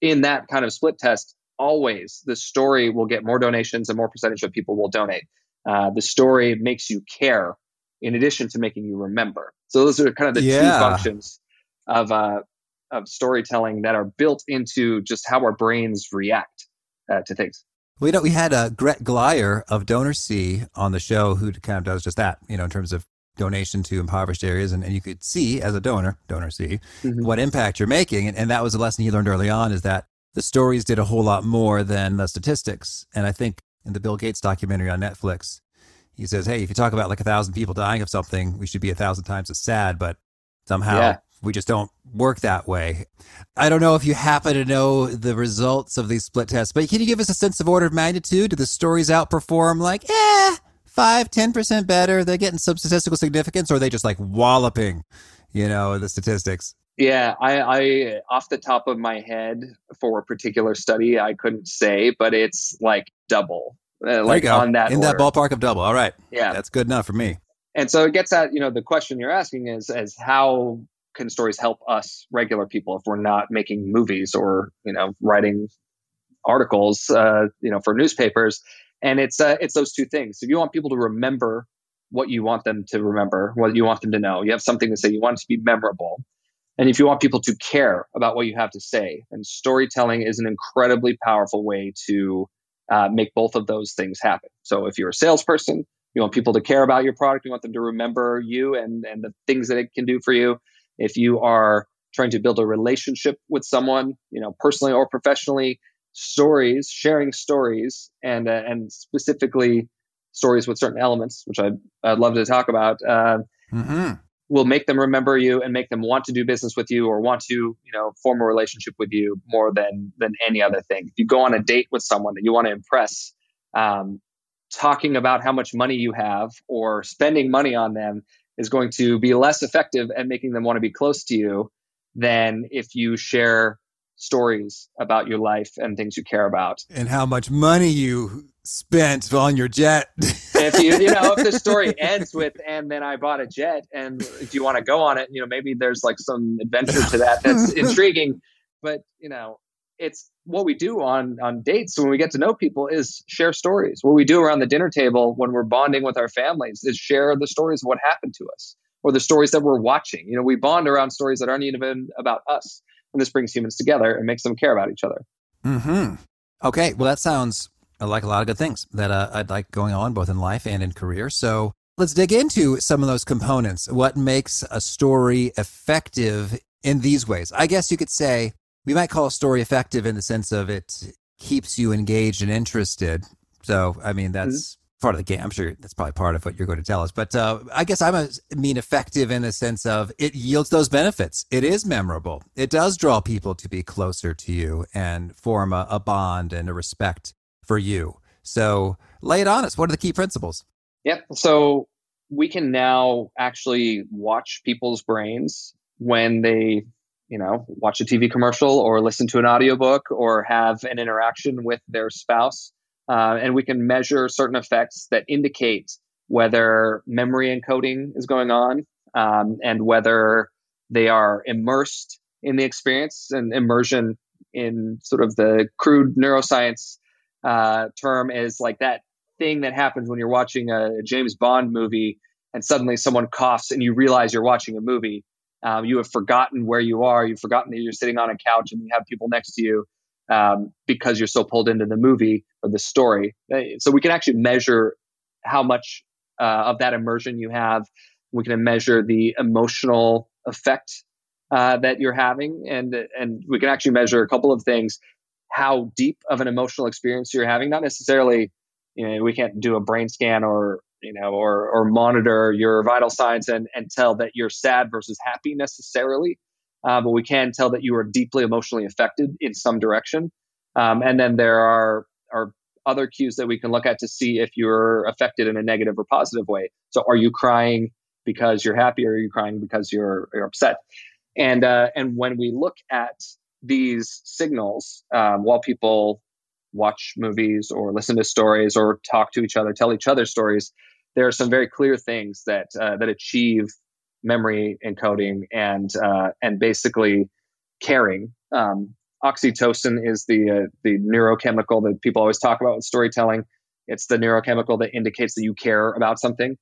in 0.00 0.22
that 0.22 0.48
kind 0.48 0.64
of 0.64 0.72
split 0.72 0.98
test 0.98 1.34
always 1.58 2.22
the 2.24 2.36
story 2.36 2.88
will 2.88 3.06
get 3.06 3.24
more 3.24 3.38
donations 3.38 3.88
and 3.88 3.96
more 3.96 4.08
percentage 4.08 4.42
of 4.42 4.52
people 4.52 4.76
will 4.76 4.88
donate. 4.88 5.24
Uh, 5.68 5.90
the 5.90 6.02
story 6.02 6.54
makes 6.54 6.88
you 6.88 7.02
care 7.18 7.56
in 8.00 8.14
addition 8.14 8.48
to 8.48 8.58
making 8.58 8.84
you 8.84 8.96
remember. 8.96 9.52
So 9.68 9.84
those 9.84 10.00
are 10.00 10.12
kind 10.12 10.28
of 10.28 10.34
the 10.34 10.42
yeah. 10.42 10.60
two 10.60 10.78
functions 10.78 11.40
of 11.86 12.10
uh, 12.10 12.40
of 12.90 13.08
storytelling 13.08 13.82
that 13.82 13.94
are 13.94 14.04
built 14.04 14.42
into 14.48 15.00
just 15.02 15.28
how 15.28 15.40
our 15.40 15.52
brains 15.52 16.08
react 16.12 16.66
uh, 17.10 17.22
to 17.26 17.34
things. 17.34 17.64
We 18.00 18.10
know 18.12 18.20
we 18.20 18.30
had 18.30 18.52
uh, 18.52 18.68
Gret 18.70 19.02
Glyer 19.02 19.62
of 19.68 19.84
DonorSee 19.84 20.68
on 20.74 20.92
the 20.92 21.00
show 21.00 21.34
who 21.34 21.52
kind 21.52 21.78
of 21.78 21.84
does 21.84 22.02
just 22.02 22.16
that, 22.16 22.38
you 22.48 22.56
know, 22.56 22.64
in 22.64 22.70
terms 22.70 22.92
of 22.92 23.04
donation 23.36 23.82
to 23.84 24.00
impoverished 24.00 24.44
areas. 24.44 24.72
And, 24.72 24.84
and 24.84 24.92
you 24.92 25.00
could 25.00 25.22
see 25.22 25.60
as 25.60 25.74
a 25.74 25.80
donor, 25.80 26.16
DonorSee, 26.28 26.80
mm-hmm. 27.02 27.24
what 27.24 27.38
impact 27.38 27.80
you're 27.80 27.88
making. 27.88 28.28
And, 28.28 28.36
and 28.36 28.50
that 28.50 28.62
was 28.62 28.74
a 28.74 28.78
lesson 28.78 29.04
he 29.04 29.10
learned 29.10 29.28
early 29.28 29.50
on 29.50 29.72
is 29.72 29.82
that 29.82 30.06
the 30.34 30.42
stories 30.42 30.84
did 30.84 30.98
a 30.98 31.06
whole 31.06 31.24
lot 31.24 31.44
more 31.44 31.82
than 31.82 32.16
the 32.18 32.28
statistics. 32.28 33.04
And 33.14 33.26
I 33.26 33.32
think 33.32 33.60
in 33.84 33.94
the 33.94 34.00
Bill 34.00 34.16
Gates 34.16 34.40
documentary 34.40 34.90
on 34.90 35.00
Netflix, 35.00 35.60
he 36.18 36.26
says, 36.26 36.46
"Hey, 36.46 36.62
if 36.62 36.68
you 36.68 36.74
talk 36.74 36.92
about 36.92 37.08
like 37.08 37.20
a 37.20 37.24
thousand 37.24 37.54
people 37.54 37.72
dying 37.72 38.02
of 38.02 38.10
something, 38.10 38.58
we 38.58 38.66
should 38.66 38.80
be 38.80 38.90
a 38.90 38.94
thousand 38.94 39.24
times 39.24 39.48
as 39.50 39.58
sad." 39.58 39.98
But 39.98 40.16
somehow 40.66 40.98
yeah. 40.98 41.16
we 41.40 41.52
just 41.52 41.68
don't 41.68 41.90
work 42.12 42.40
that 42.40 42.66
way. 42.66 43.06
I 43.56 43.68
don't 43.68 43.80
know 43.80 43.94
if 43.94 44.04
you 44.04 44.14
happen 44.14 44.54
to 44.54 44.64
know 44.64 45.06
the 45.06 45.36
results 45.36 45.96
of 45.96 46.08
these 46.08 46.24
split 46.24 46.48
tests, 46.48 46.72
but 46.72 46.88
can 46.88 47.00
you 47.00 47.06
give 47.06 47.20
us 47.20 47.30
a 47.30 47.34
sense 47.34 47.60
of 47.60 47.68
order 47.68 47.86
of 47.86 47.92
magnitude? 47.92 48.50
Do 48.50 48.56
the 48.56 48.66
stories 48.66 49.08
outperform 49.08 49.78
like, 49.78 50.04
eh, 50.10 50.56
five, 50.84 51.30
ten 51.30 51.52
percent 51.52 51.86
better? 51.86 52.24
They're 52.24 52.36
getting 52.36 52.58
some 52.58 52.76
statistical 52.76 53.16
significance, 53.16 53.70
or 53.70 53.76
are 53.76 53.78
they 53.78 53.90
just 53.90 54.04
like 54.04 54.18
walloping, 54.18 55.04
you 55.52 55.68
know, 55.68 55.98
the 55.98 56.08
statistics? 56.08 56.74
Yeah, 56.98 57.36
I, 57.40 57.60
I 57.60 58.20
off 58.28 58.48
the 58.48 58.58
top 58.58 58.88
of 58.88 58.98
my 58.98 59.20
head 59.20 59.62
for 60.00 60.18
a 60.18 60.24
particular 60.24 60.74
study, 60.74 61.18
I 61.20 61.34
couldn't 61.34 61.68
say, 61.68 62.10
but 62.18 62.34
it's 62.34 62.76
like 62.80 63.12
double. 63.28 63.76
Uh, 64.06 64.24
like 64.24 64.44
on 64.44 64.72
that 64.72 64.90
in 64.92 64.98
order. 64.98 65.08
that 65.08 65.18
ballpark 65.18 65.50
of 65.50 65.60
double. 65.60 65.82
All 65.82 65.94
right, 65.94 66.12
Yeah. 66.30 66.52
that's 66.52 66.68
good 66.70 66.86
enough 66.86 67.06
for 67.06 67.12
me. 67.14 67.38
and 67.74 67.90
so 67.90 68.04
it 68.04 68.12
gets 68.12 68.32
at 68.32 68.52
you 68.52 68.60
know 68.60 68.70
the 68.70 68.82
question 68.82 69.18
you're 69.18 69.30
asking 69.30 69.66
is 69.68 69.90
is 69.90 70.14
how 70.18 70.80
can 71.14 71.28
stories 71.30 71.58
help 71.58 71.80
us 71.88 72.26
regular 72.30 72.66
people 72.66 72.96
if 72.96 73.02
we're 73.06 73.16
not 73.20 73.46
making 73.50 73.90
movies 73.92 74.34
or 74.36 74.70
you 74.84 74.92
know 74.92 75.12
writing 75.20 75.66
articles 76.44 77.10
uh, 77.10 77.46
you 77.60 77.70
know 77.70 77.80
for 77.80 77.94
newspapers 77.94 78.60
and 79.02 79.20
it's 79.20 79.40
uh, 79.40 79.56
it's 79.60 79.74
those 79.74 79.92
two 79.92 80.04
things 80.04 80.38
if 80.42 80.48
you 80.48 80.58
want 80.58 80.72
people 80.72 80.90
to 80.90 80.96
remember 80.96 81.66
what 82.10 82.30
you 82.30 82.42
want 82.42 82.64
them 82.64 82.84
to 82.88 83.02
remember 83.02 83.52
what 83.56 83.74
you 83.76 83.84
want 83.84 84.00
them 84.00 84.12
to 84.12 84.18
know 84.18 84.42
you 84.42 84.52
have 84.52 84.62
something 84.62 84.90
to 84.90 84.96
say 84.96 85.10
you 85.10 85.20
want 85.20 85.34
it 85.38 85.40
to 85.40 85.46
be 85.48 85.58
memorable 85.62 86.22
and 86.78 86.88
if 86.88 86.98
you 86.98 87.06
want 87.06 87.20
people 87.20 87.40
to 87.40 87.54
care 87.56 88.06
about 88.14 88.36
what 88.36 88.46
you 88.46 88.54
have 88.56 88.70
to 88.70 88.80
say 88.80 89.24
and 89.30 89.44
storytelling 89.44 90.22
is 90.22 90.38
an 90.38 90.46
incredibly 90.46 91.18
powerful 91.22 91.64
way 91.64 91.92
to 92.06 92.46
uh, 92.90 93.08
make 93.12 93.32
both 93.34 93.54
of 93.54 93.66
those 93.66 93.92
things 93.92 94.18
happen 94.20 94.48
so 94.62 94.86
if 94.86 94.98
you're 94.98 95.10
a 95.10 95.14
salesperson 95.14 95.84
you 96.14 96.22
want 96.22 96.34
people 96.34 96.52
to 96.54 96.60
care 96.60 96.82
about 96.82 97.04
your 97.04 97.14
product. 97.14 97.44
You 97.44 97.50
want 97.50 97.62
them 97.62 97.72
to 97.74 97.80
remember 97.80 98.42
you 98.44 98.74
and, 98.74 99.04
and 99.04 99.22
the 99.22 99.32
things 99.46 99.68
that 99.68 99.78
it 99.78 99.92
can 99.94 100.04
do 100.04 100.20
for 100.24 100.32
you. 100.32 100.58
If 100.98 101.16
you 101.16 101.40
are 101.40 101.86
trying 102.14 102.30
to 102.30 102.40
build 102.40 102.58
a 102.58 102.66
relationship 102.66 103.38
with 103.48 103.64
someone, 103.64 104.14
you 104.30 104.40
know, 104.40 104.56
personally 104.58 104.92
or 104.92 105.06
professionally, 105.06 105.78
stories, 106.12 106.90
sharing 106.92 107.32
stories, 107.32 108.10
and 108.24 108.48
uh, 108.48 108.62
and 108.66 108.92
specifically 108.92 109.88
stories 110.32 110.66
with 110.66 110.78
certain 110.78 111.00
elements, 111.00 111.44
which 111.46 111.60
I'd, 111.60 111.74
I'd 112.02 112.18
love 112.18 112.34
to 112.34 112.44
talk 112.44 112.68
about, 112.68 112.98
uh, 113.06 113.38
hmm 113.70 114.12
will 114.48 114.64
make 114.64 114.86
them 114.86 114.98
remember 114.98 115.36
you 115.36 115.62
and 115.62 115.72
make 115.72 115.88
them 115.90 116.00
want 116.00 116.24
to 116.24 116.32
do 116.32 116.44
business 116.44 116.74
with 116.76 116.90
you 116.90 117.06
or 117.06 117.20
want 117.20 117.42
to, 117.42 117.54
you 117.54 117.92
know, 117.92 118.12
form 118.22 118.40
a 118.40 118.44
relationship 118.44 118.94
with 118.98 119.10
you 119.12 119.40
more 119.46 119.72
than 119.72 120.12
than 120.18 120.32
any 120.46 120.62
other 120.62 120.82
thing. 120.82 121.08
If 121.08 121.14
you 121.16 121.26
go 121.26 121.40
on 121.40 121.54
a 121.54 121.62
date 121.62 121.88
with 121.90 122.02
someone 122.02 122.34
that 122.34 122.42
you 122.42 122.52
want 122.52 122.66
to 122.66 122.72
impress, 122.72 123.32
um, 123.74 124.20
talking 124.72 125.16
about 125.16 125.42
how 125.42 125.52
much 125.52 125.74
money 125.74 125.94
you 125.94 126.12
have 126.12 126.50
or 126.66 127.02
spending 127.02 127.50
money 127.50 127.74
on 127.74 127.94
them 127.94 128.22
is 128.56 128.68
going 128.68 128.90
to 128.90 129.18
be 129.18 129.34
less 129.34 129.62
effective 129.62 130.10
at 130.16 130.26
making 130.26 130.52
them 130.52 130.64
want 130.64 130.76
to 130.76 130.80
be 130.80 130.90
close 130.90 131.24
to 131.24 131.36
you 131.36 131.70
than 132.14 132.64
if 132.70 132.94
you 132.94 133.16
share 133.16 133.78
stories 134.16 134.88
about 134.98 135.28
your 135.28 135.38
life 135.38 135.70
and 135.76 135.96
things 135.96 136.16
you 136.16 136.24
care 136.24 136.44
about. 136.44 136.84
And 136.90 137.08
how 137.08 137.24
much 137.24 137.50
money 137.50 137.88
you 137.88 138.48
spent 138.68 139.32
on 139.32 139.56
your 139.56 139.68
jet? 139.68 140.08
if 140.54 140.78
you 140.78 140.98
you 140.98 141.10
know 141.10 141.32
if 141.32 141.42
the 141.42 141.52
story 141.52 141.94
ends 141.98 142.34
with 142.34 142.52
and 142.66 142.90
then 142.90 143.02
I 143.02 143.16
bought 143.16 143.40
a 143.40 143.46
jet 143.46 143.84
and 143.92 144.24
if 144.40 144.52
you 144.52 144.62
want 144.62 144.76
to 144.76 144.82
go 144.82 145.02
on 145.02 145.18
it, 145.18 145.28
you 145.30 145.40
know 145.40 145.46
maybe 145.46 145.74
there's 145.74 146.02
like 146.04 146.16
some 146.18 146.58
adventure 146.60 147.02
to 147.02 147.18
that 147.18 147.40
that's 147.42 147.72
intriguing, 147.76 148.40
but 148.82 149.00
you 149.18 149.28
know 149.28 149.58
it's 149.98 150.30
what 150.44 150.64
we 150.64 150.74
do 150.74 151.00
on 151.00 151.38
on 151.42 151.62
dates 151.62 151.98
when 151.98 152.10
we 152.10 152.18
get 152.18 152.30
to 152.32 152.38
know 152.38 152.54
people 152.54 152.86
is 152.86 153.22
share 153.26 153.52
stories. 153.52 154.00
What 154.02 154.14
we 154.14 154.24
do 154.24 154.40
around 154.40 154.60
the 154.60 154.66
dinner 154.66 154.90
table 154.90 155.34
when 155.36 155.52
we're 155.52 155.64
bonding 155.64 156.02
with 156.02 156.18
our 156.18 156.28
families 156.28 156.82
is 156.84 156.96
share 156.96 157.34
the 157.36 157.46
stories 157.46 157.82
of 157.82 157.88
what 157.88 157.98
happened 158.04 158.34
to 158.38 158.46
us 158.52 158.76
or 159.02 159.12
the 159.12 159.20
stories 159.20 159.50
that 159.52 159.62
we're 159.62 159.80
watching. 159.80 160.26
You 160.28 160.36
know, 160.36 160.42
we 160.42 160.56
bond 160.56 160.88
around 160.88 161.10
stories 161.10 161.38
that 161.40 161.48
aren't 161.48 161.64
even 161.64 162.08
about 162.18 162.42
us. 162.48 162.82
And 163.14 163.20
this 163.20 163.30
brings 163.30 163.54
humans 163.54 163.76
together 163.76 164.14
and 164.14 164.26
makes 164.26 164.42
them 164.42 164.54
care 164.54 164.76
about 164.76 164.90
each 164.90 165.02
other. 165.02 165.22
hmm 165.64 166.14
Okay, 166.62 166.92
well, 166.92 167.08
that 167.08 167.20
sounds 167.20 167.70
like 168.06 168.22
a 168.22 168.26
lot 168.26 168.40
of 168.40 168.46
good 168.46 168.58
things 168.58 168.86
that 168.92 169.10
uh, 169.10 169.30
I'd 169.32 169.50
like 169.50 169.70
going 169.70 169.94
on 169.94 170.12
both 170.14 170.28
in 170.28 170.38
life 170.38 170.66
and 170.66 170.82
in 170.82 170.92
career. 170.92 171.30
So 171.30 171.72
let's 171.96 172.14
dig 172.14 172.32
into 172.32 172.78
some 172.80 173.02
of 173.02 173.08
those 173.08 173.24
components. 173.24 173.90
What 173.90 174.16
makes 174.16 174.62
a 174.70 174.80
story 174.80 175.52
effective 175.56 176.58
in 176.82 177.00
these 177.00 177.26
ways? 177.26 177.52
I 177.52 177.66
guess 177.66 177.90
you 177.90 177.96
could 177.96 178.10
say 178.10 178.52
we 178.86 178.94
might 178.94 179.10
call 179.10 179.26
a 179.26 179.30
story 179.30 179.60
effective 179.60 180.06
in 180.06 180.14
the 180.14 180.22
sense 180.22 180.52
of 180.52 180.70
it 180.70 181.12
keeps 181.38 181.78
you 181.78 181.92
engaged 181.92 182.42
and 182.42 182.50
interested. 182.50 183.24
So, 183.62 183.96
I 184.02 184.12
mean, 184.12 184.32
that's 184.32 184.78
part 185.00 185.14
of 185.14 185.18
the 185.18 185.24
game. 185.24 185.40
I'm 185.42 185.50
sure 185.50 185.74
that's 185.78 185.94
probably 185.94 186.12
part 186.12 186.34
of 186.34 186.44
what 186.44 186.58
you're 186.58 186.66
going 186.66 186.78
to 186.78 186.84
tell 186.84 187.02
us. 187.02 187.12
But 187.12 187.34
uh, 187.34 187.60
I 187.74 187.84
guess 187.84 188.02
I'm 188.02 188.14
a, 188.14 188.28
mean 188.56 188.76
effective 188.76 189.30
in 189.30 189.42
the 189.42 189.52
sense 189.52 189.86
of 189.86 190.12
it 190.18 190.34
yields 190.34 190.70
those 190.70 190.88
benefits. 190.88 191.46
It 191.50 191.64
is 191.64 191.84
memorable. 191.86 192.42
It 192.56 192.70
does 192.70 192.96
draw 192.96 193.20
people 193.20 193.54
to 193.56 193.68
be 193.68 193.82
closer 193.82 194.34
to 194.34 194.52
you 194.52 194.86
and 194.94 195.36
form 195.36 195.72
a, 195.72 195.86
a 195.90 196.00
bond 196.00 196.52
and 196.52 196.68
a 196.68 196.72
respect 196.72 197.34
for 197.68 197.78
you. 197.78 198.16
So 198.42 198.96
lay 199.22 199.42
it 199.42 199.46
on 199.46 199.64
us. 199.64 199.78
What 199.78 199.90
are 199.90 199.92
the 199.92 199.98
key 199.98 200.12
principles? 200.12 200.64
Yep. 201.04 201.26
So 201.34 201.86
we 202.30 202.48
can 202.48 202.72
now 202.72 203.30
actually 203.38 204.04
watch 204.10 204.62
people's 204.64 205.02
brains 205.02 205.74
when 205.98 206.42
they, 206.42 206.84
you 207.28 207.38
know, 207.38 207.64
watch 207.68 208.00
a 208.00 208.04
TV 208.04 208.30
commercial 208.30 208.78
or 208.78 209.00
listen 209.00 209.26
to 209.28 209.38
an 209.38 209.46
audiobook 209.46 210.10
or 210.10 210.42
have 210.42 210.82
an 210.84 210.98
interaction 210.98 211.62
with 211.62 211.80
their 211.88 212.10
spouse. 212.10 212.72
Uh, 213.08 213.38
and 213.40 213.54
we 213.54 213.62
can 213.62 213.86
measure 213.86 214.28
certain 214.28 214.56
effects 214.56 215.06
that 215.10 215.24
indicate 215.28 215.92
whether 216.26 217.02
memory 217.06 217.48
encoding 217.48 218.16
is 218.16 218.26
going 218.26 218.50
on 218.50 218.86
um, 219.14 219.58
and 219.62 219.84
whether 219.84 220.50
they 220.90 221.08
are 221.08 221.42
immersed 221.44 222.20
in 222.42 222.56
the 222.56 222.64
experience 222.64 223.28
and 223.30 223.52
immersion 223.52 224.18
in 224.52 224.98
sort 225.02 225.22
of 225.22 225.34
the 225.36 225.68
crude 225.78 226.16
neuroscience 226.16 226.98
uh, 227.44 227.88
term 228.00 228.30
is 228.30 228.60
like 228.60 228.78
that 228.80 229.02
thing 229.38 229.62
that 229.62 229.74
happens 229.74 230.08
when 230.08 230.18
you're 230.18 230.28
watching 230.28 230.70
a 230.70 231.02
James 231.04 231.36
Bond 231.36 231.72
movie 231.72 232.18
and 232.54 232.64
suddenly 232.64 232.96
someone 232.96 233.26
coughs 233.28 233.70
and 233.70 233.82
you 233.82 233.94
realize 233.94 234.32
you're 234.32 234.42
watching 234.42 234.76
a 234.76 234.80
movie. 234.80 235.24
Um, 235.62 235.84
you 235.84 235.96
have 235.98 236.08
forgotten 236.08 236.66
where 236.66 236.80
you 236.80 237.04
are. 237.04 237.26
You've 237.26 237.40
forgotten 237.40 237.70
that 237.72 237.78
you're 237.78 237.92
sitting 237.92 238.18
on 238.18 238.30
a 238.30 238.36
couch 238.36 238.72
and 238.72 238.80
you 238.80 238.88
have 238.92 239.04
people 239.06 239.28
next 239.28 239.54
to 239.54 239.62
you 239.62 239.84
um, 240.30 240.72
because 240.86 241.18
you're 241.18 241.26
so 241.26 241.44
pulled 241.44 241.68
into 241.68 241.86
the 241.86 241.96
movie 241.96 242.44
or 242.62 242.70
the 242.70 242.78
story. 242.78 243.34
So 243.78 243.90
we 243.90 244.00
can 244.00 244.10
actually 244.10 244.36
measure 244.36 244.96
how 245.44 245.62
much 245.62 246.04
uh, 246.40 246.44
of 246.66 246.78
that 246.78 246.94
immersion 246.94 247.38
you 247.38 247.50
have. 247.50 247.84
We 248.32 248.44
can 248.44 248.62
measure 248.62 249.02
the 249.02 249.34
emotional 249.38 250.28
effect 250.46 251.04
uh, 251.50 251.78
that 251.78 251.98
you're 251.98 252.12
having, 252.12 252.66
and 252.68 252.94
and 253.18 253.42
we 253.48 253.58
can 253.58 253.70
actually 253.70 253.92
measure 253.92 254.22
a 254.22 254.28
couple 254.28 254.52
of 254.52 254.62
things: 254.64 254.98
how 255.50 255.92
deep 255.96 256.18
of 256.28 256.40
an 256.40 256.48
emotional 256.48 256.86
experience 256.86 257.32
you're 257.32 257.46
having. 257.46 257.70
Not 257.70 257.82
necessarily, 257.82 258.52
you 258.94 259.08
know, 259.08 259.22
we 259.22 259.32
can't 259.32 259.60
do 259.60 259.76
a 259.76 259.80
brain 259.80 260.08
scan 260.08 260.44
or 260.44 260.80
you 261.02 261.12
know 261.12 261.30
or 261.30 261.70
or 261.70 261.84
monitor 261.84 262.52
your 262.52 262.82
vital 262.82 263.10
signs 263.10 263.48
and 263.48 263.68
and 263.74 263.90
tell 263.90 264.16
that 264.16 264.32
you're 264.34 264.50
sad 264.50 264.90
versus 264.90 265.18
happy 265.24 265.54
necessarily. 265.54 266.38
Uh, 266.86 267.00
but 267.00 267.10
we 267.10 267.22
can 267.22 267.52
tell 267.52 267.70
that 267.70 267.82
you 267.82 267.94
are 267.96 268.04
deeply 268.04 268.44
emotionally 268.44 268.84
affected 268.84 269.36
in 269.40 269.52
some 269.52 269.78
direction. 269.78 270.30
Um, 270.76 271.02
and 271.02 271.18
then 271.18 271.36
there 271.36 271.58
are 271.58 272.06
are 272.32 272.52
other 272.86 273.06
cues 273.06 273.36
that 273.36 273.46
we 273.46 273.58
can 273.58 273.70
look 273.70 273.86
at 273.86 273.98
to 273.98 274.08
see 274.08 274.38
if 274.38 274.50
you're 274.56 275.04
affected 275.06 275.46
in 275.46 275.56
a 275.56 275.62
negative 275.62 275.94
or 275.98 276.04
positive 276.04 276.48
way. 276.48 276.70
So, 276.90 277.04
are 277.06 277.16
you 277.16 277.30
crying 277.30 277.90
because 278.24 278.64
you're 278.64 278.76
happy, 278.76 279.06
or 279.06 279.12
are 279.12 279.18
you 279.18 279.30
crying 279.30 279.60
because 279.60 279.92
you're 279.92 280.28
you're 280.32 280.44
upset? 280.44 280.76
And 281.36 281.64
uh, 281.64 281.88
and 281.94 282.16
when 282.16 282.36
we 282.38 282.52
look 282.54 282.76
at 282.90 283.20
these 283.68 284.20
signals 284.24 285.04
um, 285.14 285.44
while 285.44 285.60
people 285.60 286.20
watch 286.72 287.14
movies 287.16 287.70
or 287.70 287.92
listen 287.92 288.16
to 288.16 288.24
stories 288.24 288.76
or 288.76 289.00
talk 289.10 289.32
to 289.32 289.42
each 289.42 289.56
other, 289.56 289.72
tell 289.72 289.92
each 289.92 290.08
other 290.08 290.26
stories, 290.26 290.72
there 291.14 291.26
are 291.26 291.32
some 291.32 291.50
very 291.50 291.68
clear 291.68 291.96
things 291.96 292.42
that 292.46 292.68
uh, 292.80 292.96
that 292.96 293.08
achieve 293.08 293.66
memory 294.22 294.78
encoding 294.84 295.42
and 295.52 295.90
uh, 295.96 296.30
and 296.42 296.58
basically 296.58 297.28
caring. 297.80 298.34
Um, 298.52 298.94
oxytocin 299.24 299.98
is 300.02 300.24
the 300.26 300.50
uh, 300.50 300.66
the 300.84 300.98
neurochemical 300.98 301.82
that 301.84 301.98
people 302.02 302.22
always 302.22 302.38
talk 302.38 302.60
about 302.60 302.76
with 302.76 302.84
storytelling. 302.84 303.44
It's 303.86 304.06
the 304.06 304.16
neurochemical 304.16 304.80
that 304.80 304.94
indicates 304.94 305.34
that 305.34 305.42
you 305.42 305.54
care 305.54 305.92
about 305.92 306.20
something. 306.20 306.56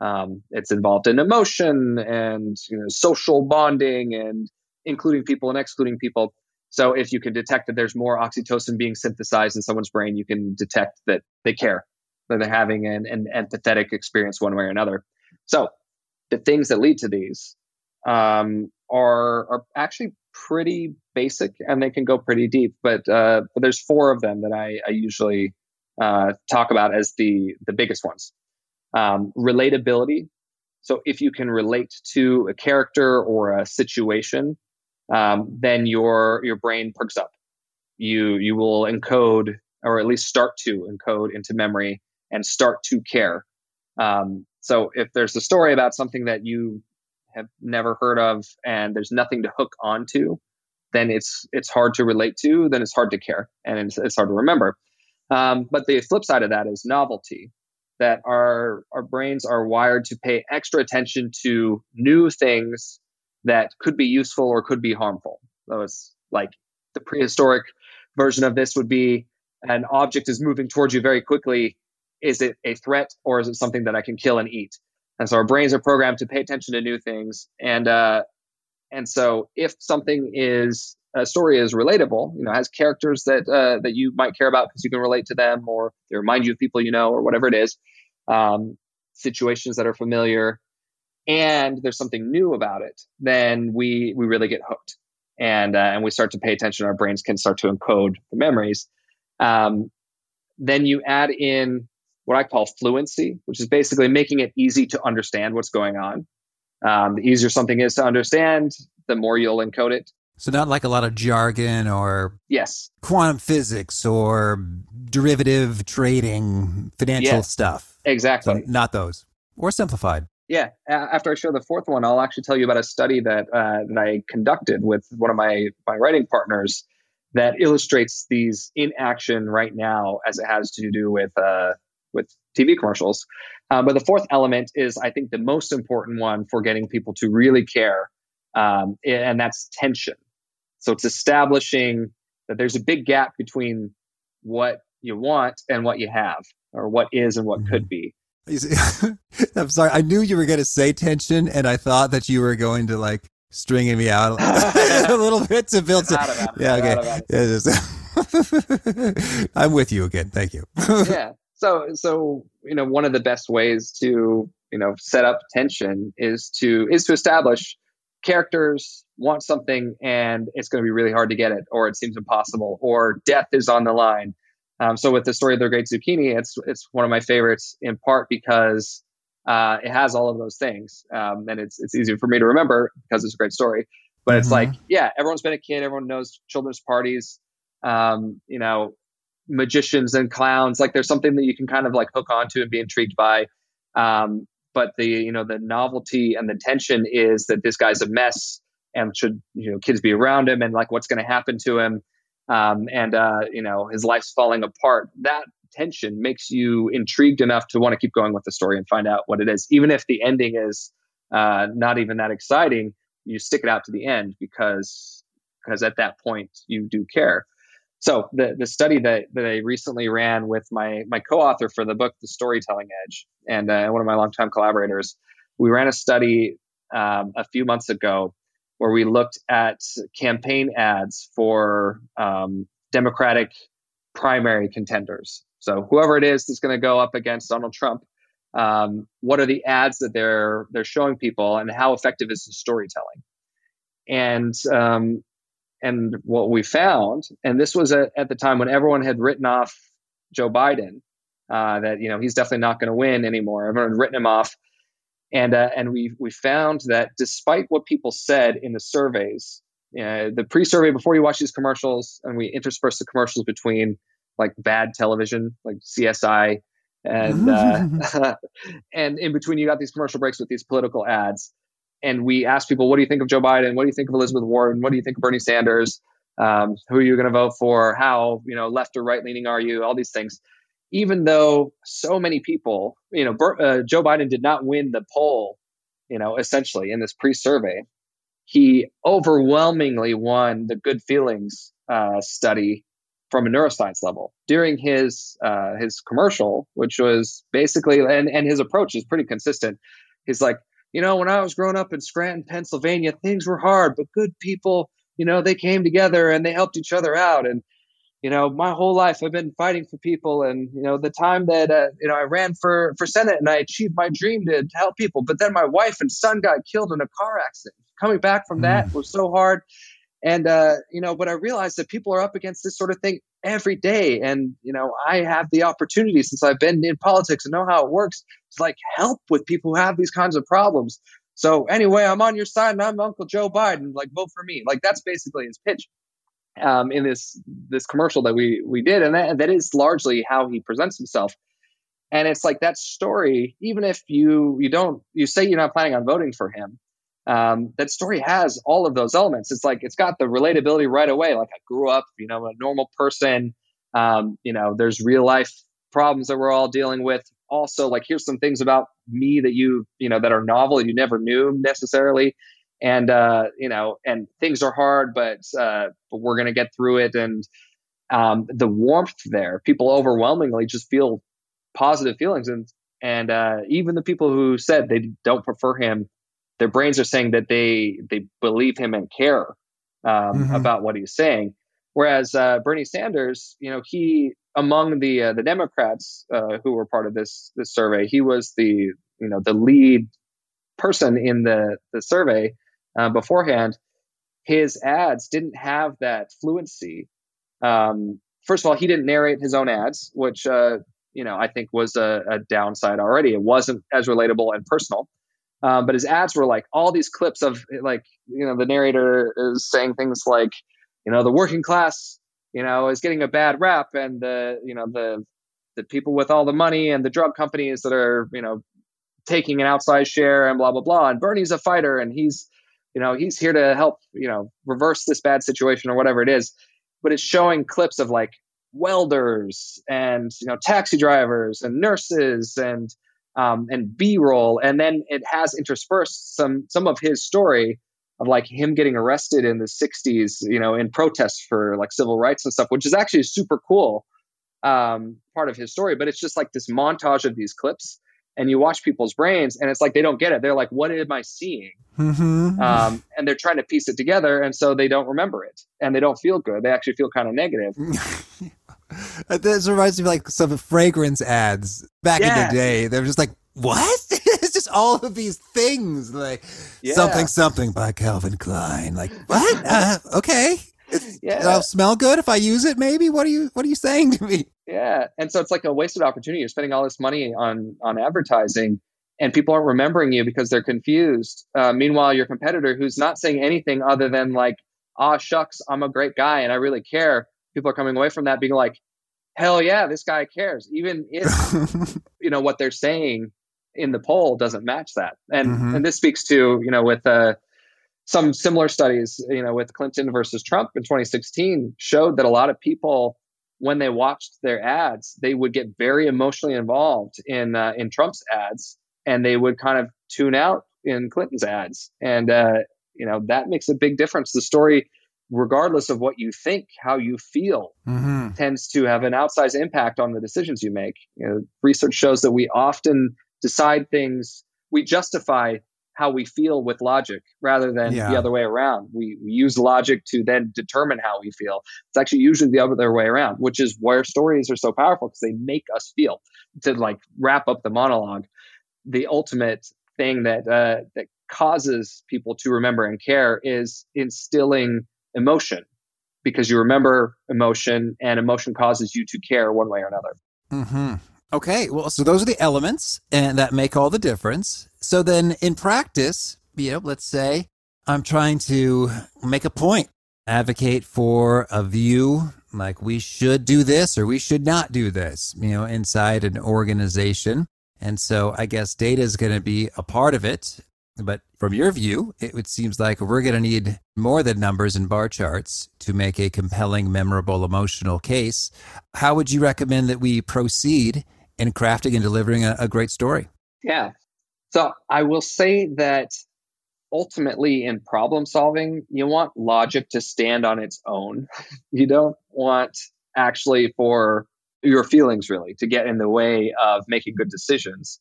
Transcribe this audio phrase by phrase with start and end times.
[0.00, 4.48] Um, it's involved in emotion and you know, social bonding and
[4.86, 6.32] including people and excluding people.
[6.70, 10.24] So if you can detect that there's more oxytocin being synthesized in someone's brain, you
[10.24, 11.84] can detect that they care,
[12.28, 15.04] that they're having an, an empathetic experience one way or another.
[15.46, 15.68] So
[16.30, 17.56] the things that lead to these
[18.08, 22.74] um, are are actually pretty basic and they can go pretty deep.
[22.82, 25.52] But uh, but there's four of them that I, I usually
[26.00, 28.32] uh, talk about as the the biggest ones.
[28.96, 30.28] Um, relatability.
[30.82, 34.56] So if you can relate to a character or a situation,
[35.14, 37.32] um, then your your brain perks up.
[37.98, 43.00] You you will encode or at least start to encode into memory and start to
[43.02, 43.36] care
[44.00, 46.82] Um, so if there's a story about something that you
[47.34, 50.38] have never heard of and there's nothing to hook onto,
[50.92, 52.68] then it's it's hard to relate to.
[52.68, 54.76] Then it's hard to care and it's, it's hard to remember.
[55.30, 57.52] Um, but the flip side of that is novelty.
[58.00, 63.00] That our our brains are wired to pay extra attention to new things
[63.44, 65.40] that could be useful or could be harmful.
[65.68, 66.50] So it's like
[66.94, 67.64] the prehistoric
[68.16, 69.26] version of this would be
[69.62, 71.76] an object is moving towards you very quickly.
[72.22, 74.78] Is it a threat or is it something that I can kill and eat?
[75.18, 77.48] And so our brains are programmed to pay attention to new things.
[77.60, 78.22] And uh,
[78.90, 83.80] and so if something is a story is relatable, you know, has characters that uh,
[83.82, 86.52] that you might care about because you can relate to them, or they remind you
[86.52, 87.76] of people you know, or whatever it is,
[88.28, 88.76] um,
[89.12, 90.60] situations that are familiar,
[91.26, 94.96] and there's something new about it, then we we really get hooked,
[95.38, 96.86] and uh, and we start to pay attention.
[96.86, 98.88] Our brains can start to encode the memories.
[99.38, 99.90] Um,
[100.58, 101.88] then you add in
[102.24, 106.26] what I call fluency, which is basically making it easy to understand what's going on.
[106.86, 108.72] Um, the easier something is to understand,
[109.08, 110.10] the more you'll encode it.
[110.36, 114.64] So not like a lot of jargon or yes, quantum physics or
[115.04, 117.98] derivative trading, financial yes, stuff.
[118.04, 118.54] Exactly.
[118.54, 120.28] So not those or simplified.
[120.50, 120.70] Yeah.
[120.88, 123.84] After I show the fourth one, I'll actually tell you about a study that uh,
[123.86, 126.84] that I conducted with one of my my writing partners
[127.34, 131.74] that illustrates these in action right now as it has to do with uh,
[132.12, 132.26] with
[132.58, 133.26] TV commercials.
[133.70, 137.14] Um, but the fourth element is, I think, the most important one for getting people
[137.18, 138.10] to really care,
[138.56, 140.14] um, and that's tension.
[140.80, 142.10] So it's establishing
[142.48, 143.94] that there's a big gap between
[144.42, 146.42] what you want and what you have,
[146.72, 147.70] or what is and what mm-hmm.
[147.70, 148.14] could be.
[149.56, 149.90] I'm sorry.
[149.90, 152.88] I knew you were going to say tension, and I thought that you were going
[152.88, 156.06] to like stringing me out a little bit to build.
[156.06, 156.18] Some,
[156.58, 157.20] yeah, okay.
[157.30, 160.30] Yeah, just, I'm with you again.
[160.30, 160.64] Thank you.
[160.88, 161.32] yeah.
[161.54, 166.12] So, so you know, one of the best ways to you know set up tension
[166.16, 167.76] is to is to establish
[168.24, 171.96] characters want something and it's going to be really hard to get it, or it
[171.96, 174.34] seems impossible, or death is on the line.
[174.80, 177.76] Um, so with the story of the Great Zucchini, it's it's one of my favorites
[177.82, 179.02] in part because
[179.46, 182.46] uh, it has all of those things, um, and it's it's easy for me to
[182.46, 183.86] remember because it's a great story.
[184.24, 184.38] But mm-hmm.
[184.40, 187.38] it's like, yeah, everyone's been a kid, everyone knows children's parties.
[187.82, 188.94] Um, you know,
[189.48, 190.80] magicians and clowns.
[190.80, 193.46] Like there's something that you can kind of like hook onto and be intrigued by.
[193.94, 198.08] Um, but the you know the novelty and the tension is that this guy's a
[198.08, 198.60] mess
[198.94, 201.78] and should you know kids be around him and like what's going to happen to
[201.78, 202.02] him
[202.50, 205.08] um, and uh, you know his life's falling apart.
[205.22, 208.86] That tension makes you intrigued enough to want to keep going with the story and
[208.88, 210.92] find out what it is, even if the ending is
[211.32, 212.92] uh, not even that exciting.
[213.24, 215.22] You stick it out to the end because
[215.64, 217.46] because at that point you do care.
[218.00, 221.94] So the the study that, that I recently ran with my my co-author for the
[221.94, 225.16] book, The Storytelling Edge, and uh, one of my longtime collaborators,
[225.58, 226.56] we ran a study
[226.92, 228.34] um, a few months ago
[228.80, 229.78] where we looked at
[230.18, 233.52] campaign ads for um, Democratic
[234.14, 235.44] primary contenders.
[235.58, 238.02] So whoever it is that's going to go up against Donald Trump,
[238.54, 242.54] um, what are the ads that they're they're showing people, and how effective is the
[242.54, 243.22] storytelling?
[244.08, 245.22] And um,
[245.82, 249.44] and what we found, and this was at, at the time when everyone had written
[249.44, 249.76] off
[250.34, 251.02] Joe Biden,
[251.50, 253.68] uh, that you know he's definitely not going to win anymore.
[253.68, 254.56] Everyone had written him off,
[255.32, 259.62] and uh, and we we found that despite what people said in the surveys,
[259.98, 263.98] uh, the pre-survey before you watch these commercials, and we intersperse the commercials between
[264.38, 266.62] like bad television, like CSI,
[267.04, 268.36] and uh,
[268.94, 271.52] and in between you got these commercial breaks with these political ads
[272.02, 273.74] and we asked people, what do you think of Joe Biden?
[273.74, 274.80] What do you think of Elizabeth Warren?
[274.80, 276.00] What do you think of Bernie Sanders?
[276.38, 277.94] Um, who are you going to vote for?
[277.94, 279.84] How you know left or right leaning are you?
[279.84, 280.40] All these things.
[280.92, 285.58] Even though so many people, you know, uh, Joe Biden did not win the poll,
[286.08, 287.84] you know, essentially in this pre-survey,
[288.44, 292.84] he overwhelmingly won the good feelings uh, study
[293.30, 298.58] from a neuroscience level during his uh, his commercial, which was basically and and his
[298.58, 299.78] approach is pretty consistent.
[300.26, 300.58] He's like,
[300.92, 304.32] you know, when I was growing up in Scranton, Pennsylvania, things were hard, but good
[304.40, 307.46] people, you know, they came together and they helped each other out.
[307.46, 307.62] And,
[308.22, 310.42] you know, my whole life I've been fighting for people.
[310.42, 313.48] And, you know, the time that, uh, you know, I ran for, for Senate and
[313.48, 316.60] I achieved my dream to, to help people, but then my wife and son got
[316.70, 317.76] killed in a car accident.
[317.98, 318.94] Coming back from that mm.
[318.94, 319.62] was so hard.
[320.22, 322.98] And, uh, you know, but I realized that people are up against this sort of
[322.98, 324.20] thing every day.
[324.20, 327.86] And, you know, I have the opportunity since I've been in politics and know how
[327.86, 328.22] it works
[328.56, 331.00] to like help with people who have these kinds of problems.
[331.36, 333.92] So anyway, I'm on your side and I'm Uncle Joe Biden.
[333.94, 334.62] Like vote for me.
[334.66, 335.88] Like that's basically his pitch
[336.62, 340.48] um, in this this commercial that we we did, and that, that is largely how
[340.48, 341.34] he presents himself.
[342.12, 345.94] And it's like that story, even if you you don't you say you're not planning
[345.94, 346.78] on voting for him,
[347.26, 349.52] um, that story has all of those elements.
[349.52, 351.34] It's like it's got the relatability right away.
[351.34, 353.54] Like I grew up, you know, a normal person.
[353.94, 355.52] Um, you know, there's real life
[355.92, 357.22] problems that we're all dealing with.
[357.48, 360.94] Also, like here's some things about me that you you know that are novel you
[360.94, 362.34] never knew necessarily.
[362.82, 366.98] And uh, you know, and things are hard, but uh, but we're gonna get through
[366.98, 367.14] it.
[367.14, 367.44] And
[368.10, 371.22] um, the warmth there, people overwhelmingly just feel
[371.74, 372.66] positive feelings, and
[373.02, 376.08] and uh, even the people who said they don't prefer him
[376.60, 379.46] their brains are saying that they they believe him and care
[380.04, 380.54] um, mm-hmm.
[380.54, 381.54] about what he's saying.
[381.94, 386.86] Whereas uh, Bernie Sanders, you know, he among the uh, the Democrats uh, who were
[386.86, 390.06] part of this this survey, he was the you know the lead
[390.78, 392.52] person in the the survey
[392.98, 393.78] uh, beforehand.
[394.44, 397.08] His ads didn't have that fluency.
[397.62, 400.78] Um, first of all, he didn't narrate his own ads, which uh,
[401.12, 403.32] you know I think was a, a downside already.
[403.32, 405.08] It wasn't as relatable and personal.
[405.62, 409.34] Um, but his ads were like all these clips of like you know the narrator
[409.36, 410.50] is saying things like
[411.04, 412.18] you know the working class
[412.52, 415.24] you know is getting a bad rap and the you know the
[415.76, 418.62] the people with all the money and the drug companies that are you know
[419.26, 422.48] taking an outsized share and blah blah blah and Bernie's a fighter and he's
[422.94, 426.28] you know he's here to help you know reverse this bad situation or whatever it
[426.28, 426.52] is
[427.02, 428.32] but it's showing clips of like
[428.72, 432.90] welders and you know taxi drivers and nurses and
[433.36, 437.78] um, and B-roll, and then it has interspersed some some of his story
[438.18, 442.18] of like him getting arrested in the 60s, you know, in protest for like civil
[442.18, 444.04] rights and stuff, which is actually super cool
[444.62, 445.96] um, part of his story.
[445.96, 447.98] But it's just like this montage of these clips,
[448.40, 450.40] and you watch people's brains, and it's like they don't get it.
[450.40, 452.58] They're like, "What am I seeing?" Mm-hmm.
[452.58, 455.94] Um, and they're trying to piece it together, and so they don't remember it, and
[455.94, 456.62] they don't feel good.
[456.62, 457.76] They actually feel kind of negative.
[459.28, 462.42] This reminds me of like some fragrance ads back yeah.
[462.42, 462.86] in the day.
[462.88, 464.00] They're just like, what?
[464.10, 466.42] it's just all of these things like
[466.82, 466.94] yeah.
[466.94, 468.96] something something by Calvin Klein.
[468.96, 469.62] Like what?
[469.64, 470.56] Uh, okay.
[471.22, 471.40] yeah.
[471.40, 472.78] It'll smell good if I use it.
[472.78, 473.10] Maybe.
[473.10, 474.46] What are you What are you saying to me?
[474.66, 475.08] Yeah.
[475.18, 476.40] And so it's like a wasted opportunity.
[476.40, 478.80] You're spending all this money on on advertising,
[479.18, 481.46] and people aren't remembering you because they're confused.
[481.54, 484.56] Uh, meanwhile, your competitor, who's not saying anything other than like,
[484.98, 488.24] "Ah, shucks, I'm a great guy and I really care," people are coming away from
[488.24, 488.76] that being like,
[489.34, 490.68] hell yeah, this guy cares.
[490.72, 493.32] Even if, you know, what they're saying
[493.74, 495.16] in the poll doesn't match that.
[495.32, 495.74] And, mm-hmm.
[495.76, 497.34] and this speaks to, you know, with, uh,
[498.10, 502.50] some similar studies, you know, with Clinton versus Trump in 2016 showed that a lot
[502.50, 503.16] of people,
[503.58, 508.24] when they watched their ads, they would get very emotionally involved in uh, in Trump's
[508.32, 512.54] ads, and they would kind of tune out in Clinton's ads, and uh,
[512.96, 514.32] you know that makes a big difference.
[514.32, 514.90] The story
[515.30, 518.30] regardless of what you think, how you feel mm-hmm.
[518.32, 520.96] tends to have an outsized impact on the decisions you make.
[521.14, 524.42] You know, research shows that we often decide things,
[524.72, 525.58] we justify
[526.00, 528.10] how we feel with logic rather than yeah.
[528.10, 528.88] the other way around.
[528.94, 531.60] We, we, use logic to then determine how we feel.
[531.90, 535.20] It's actually usually the other way around, which is where stories are so powerful because
[535.20, 536.22] they make us feel.
[536.62, 538.24] To like wrap up the monologue,
[538.86, 539.66] the ultimate
[539.98, 545.64] thing that uh, that causes people to remember and care is instilling emotion
[546.24, 550.16] because you remember emotion and emotion causes you to care one way or another.
[550.50, 550.94] Mm-hmm.
[551.32, 554.69] Okay, well, so those are the elements and that make all the difference.
[554.80, 557.48] So then in practice, you know, let's say
[557.86, 558.90] I'm trying to
[559.22, 559.88] make a point,
[560.26, 565.34] advocate for a view like we should do this or we should not do this,
[565.38, 567.46] you know, inside an organization.
[567.80, 570.60] And so I guess data is going to be a part of it.
[570.96, 574.88] But from your view, it, seems like we're going to need more than numbers and
[574.88, 578.50] bar charts to make a compelling, memorable, emotional case.
[578.94, 581.04] How would you recommend that we proceed
[581.38, 583.28] in crafting and delivering a, a great story?
[583.62, 583.92] Yeah.
[584.50, 586.10] So I will say that
[586.92, 591.28] ultimately in problem solving, you want logic to stand on its own.
[591.72, 592.76] you don't want
[593.16, 594.26] actually for
[594.62, 598.00] your feelings really to get in the way of making good decisions.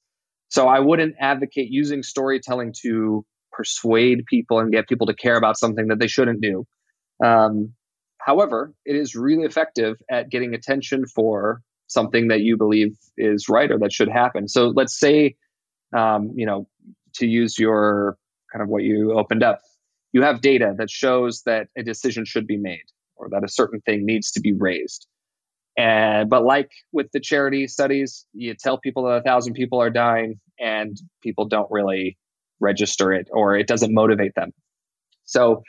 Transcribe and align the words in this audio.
So 0.49 0.67
I 0.67 0.79
wouldn't 0.79 1.15
advocate 1.19 1.69
using 1.69 2.03
storytelling 2.03 2.73
to 2.81 3.23
persuade 3.51 4.25
people 4.25 4.59
and 4.59 4.71
get 4.71 4.87
people 4.87 5.07
to 5.07 5.13
care 5.13 5.37
about 5.37 5.57
something 5.57 5.87
that 5.87 5.99
they 5.99 6.07
shouldn't 6.07 6.41
do. 6.41 6.65
Um, 7.23 7.73
however, 8.19 8.73
it 8.85 8.95
is 8.95 9.15
really 9.15 9.45
effective 9.45 9.97
at 10.09 10.29
getting 10.29 10.53
attention 10.53 11.05
for 11.05 11.61
something 11.87 12.29
that 12.29 12.41
you 12.41 12.57
believe 12.57 12.95
is 13.17 13.49
right 13.49 13.71
or 13.71 13.77
that 13.79 13.91
should 13.91 14.09
happen. 14.09 14.47
So 14.47 14.67
let's 14.69 14.97
say, 14.97 15.35
um, 15.95 16.31
you 16.35 16.45
know, 16.45 16.67
to 17.15 17.27
use 17.27 17.57
your 17.57 18.17
kind 18.51 18.63
of 18.63 18.69
what 18.69 18.83
you 18.83 19.13
opened 19.17 19.43
up, 19.43 19.59
you 20.11 20.23
have 20.23 20.41
data 20.41 20.73
that 20.77 20.89
shows 20.89 21.43
that 21.43 21.67
a 21.77 21.83
decision 21.83 22.25
should 22.25 22.47
be 22.47 22.57
made 22.57 22.85
or 23.15 23.29
that 23.29 23.43
a 23.43 23.47
certain 23.47 23.81
thing 23.81 24.05
needs 24.05 24.31
to 24.31 24.39
be 24.39 24.53
raised. 24.53 25.07
And 25.77 26.29
but 26.29 26.43
like 26.43 26.71
with 26.91 27.07
the 27.13 27.19
charity 27.19 27.67
studies, 27.67 28.25
you 28.33 28.53
tell 28.53 28.77
people 28.77 29.03
that 29.03 29.17
a 29.17 29.21
thousand 29.21 29.53
people 29.53 29.81
are 29.81 29.89
dying, 29.89 30.39
and 30.59 30.97
people 31.21 31.45
don't 31.45 31.71
really 31.71 32.17
register 32.59 33.13
it, 33.13 33.29
or 33.31 33.55
it 33.55 33.67
doesn't 33.67 33.93
motivate 33.93 34.35
them. 34.35 34.51
So 35.23 35.63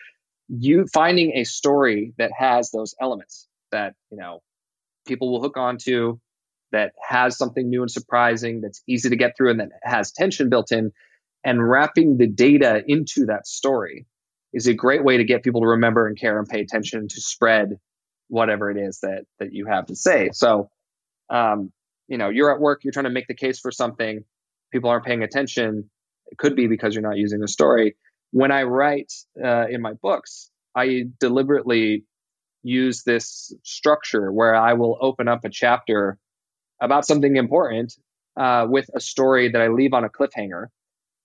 you 0.49 0.87
finding 0.93 1.37
a 1.37 1.45
story 1.45 2.13
that 2.19 2.33
has 2.37 2.71
those 2.71 2.95
elements 3.01 3.47
that 3.71 3.95
you 4.11 4.17
know 4.17 4.41
people 5.07 5.31
will 5.31 5.43
hook 5.43 5.57
onto, 5.57 6.19
that 6.73 6.93
has 7.07 7.37
something 7.37 7.69
new 7.69 7.83
and 7.83 7.91
surprising, 7.91 8.61
that's 8.61 8.83
easy 8.89 9.09
to 9.09 9.17
get 9.17 9.37
through, 9.37 9.51
and 9.51 9.61
that 9.61 9.71
has 9.83 10.13
tension 10.13 10.49
built 10.49 10.73
in, 10.73 10.93
and 11.45 11.69
wrapping 11.69 12.17
the 12.17 12.27
data 12.27 12.83
into 12.87 13.27
that 13.27 13.47
story 13.47 14.07
is 14.53 14.67
a 14.67 14.75
great 14.75 15.05
way 15.05 15.17
to 15.17 15.25
get 15.25 15.43
people 15.43 15.61
to 15.61 15.69
remember 15.69 16.07
and 16.07 16.19
care 16.19 16.39
and 16.39 16.49
pay 16.49 16.61
attention 16.61 17.09
to 17.09 17.21
spread 17.21 17.79
whatever 18.29 18.71
it 18.71 18.77
is 18.77 19.01
that 19.01 19.25
that 19.39 19.53
you 19.53 19.67
have 19.67 19.87
to 19.87 19.97
say. 19.97 20.31
So, 20.33 20.71
um, 21.29 21.73
you 22.09 22.19
know, 22.19 22.29
you're 22.29 22.53
at 22.53 22.61
work, 22.61 22.81
you're 22.83 22.93
trying 22.93 23.05
to 23.05 23.11
make 23.11 23.29
the 23.29 23.35
case 23.35 23.61
for 23.61 23.71
something, 23.71 24.25
people 24.73 24.91
aren't 24.91 25.05
paying 25.05 25.23
attention. 25.23 25.91
It 26.27 26.39
could 26.39 26.55
be 26.55 26.67
because 26.67 26.95
you're 26.95 27.03
not 27.03 27.17
using 27.17 27.43
a 27.43 27.49
story. 27.49 27.97
When 28.31 28.53
I 28.53 28.63
write 28.63 29.13
uh, 29.43 29.67
in 29.69 29.81
my 29.83 29.95
books, 29.95 30.51
I 30.77 31.05
deliberately 31.19 32.05
use 32.63 33.03
this 33.03 33.53
structure 33.65 34.31
where 34.31 34.55
I 34.55 34.75
will 34.75 34.97
open 35.01 35.27
up 35.27 35.45
a 35.45 35.51
chapter 35.51 36.19
about 36.81 37.07
something 37.07 37.37
important 37.37 37.95
uh, 38.37 38.67
with 38.69 38.89
a 38.95 39.01
story 39.01 39.51
that 39.51 39.61
I 39.61 39.69
leave 39.69 39.93
on 39.93 40.05
a 40.05 40.09
cliffhanger. 40.09 40.67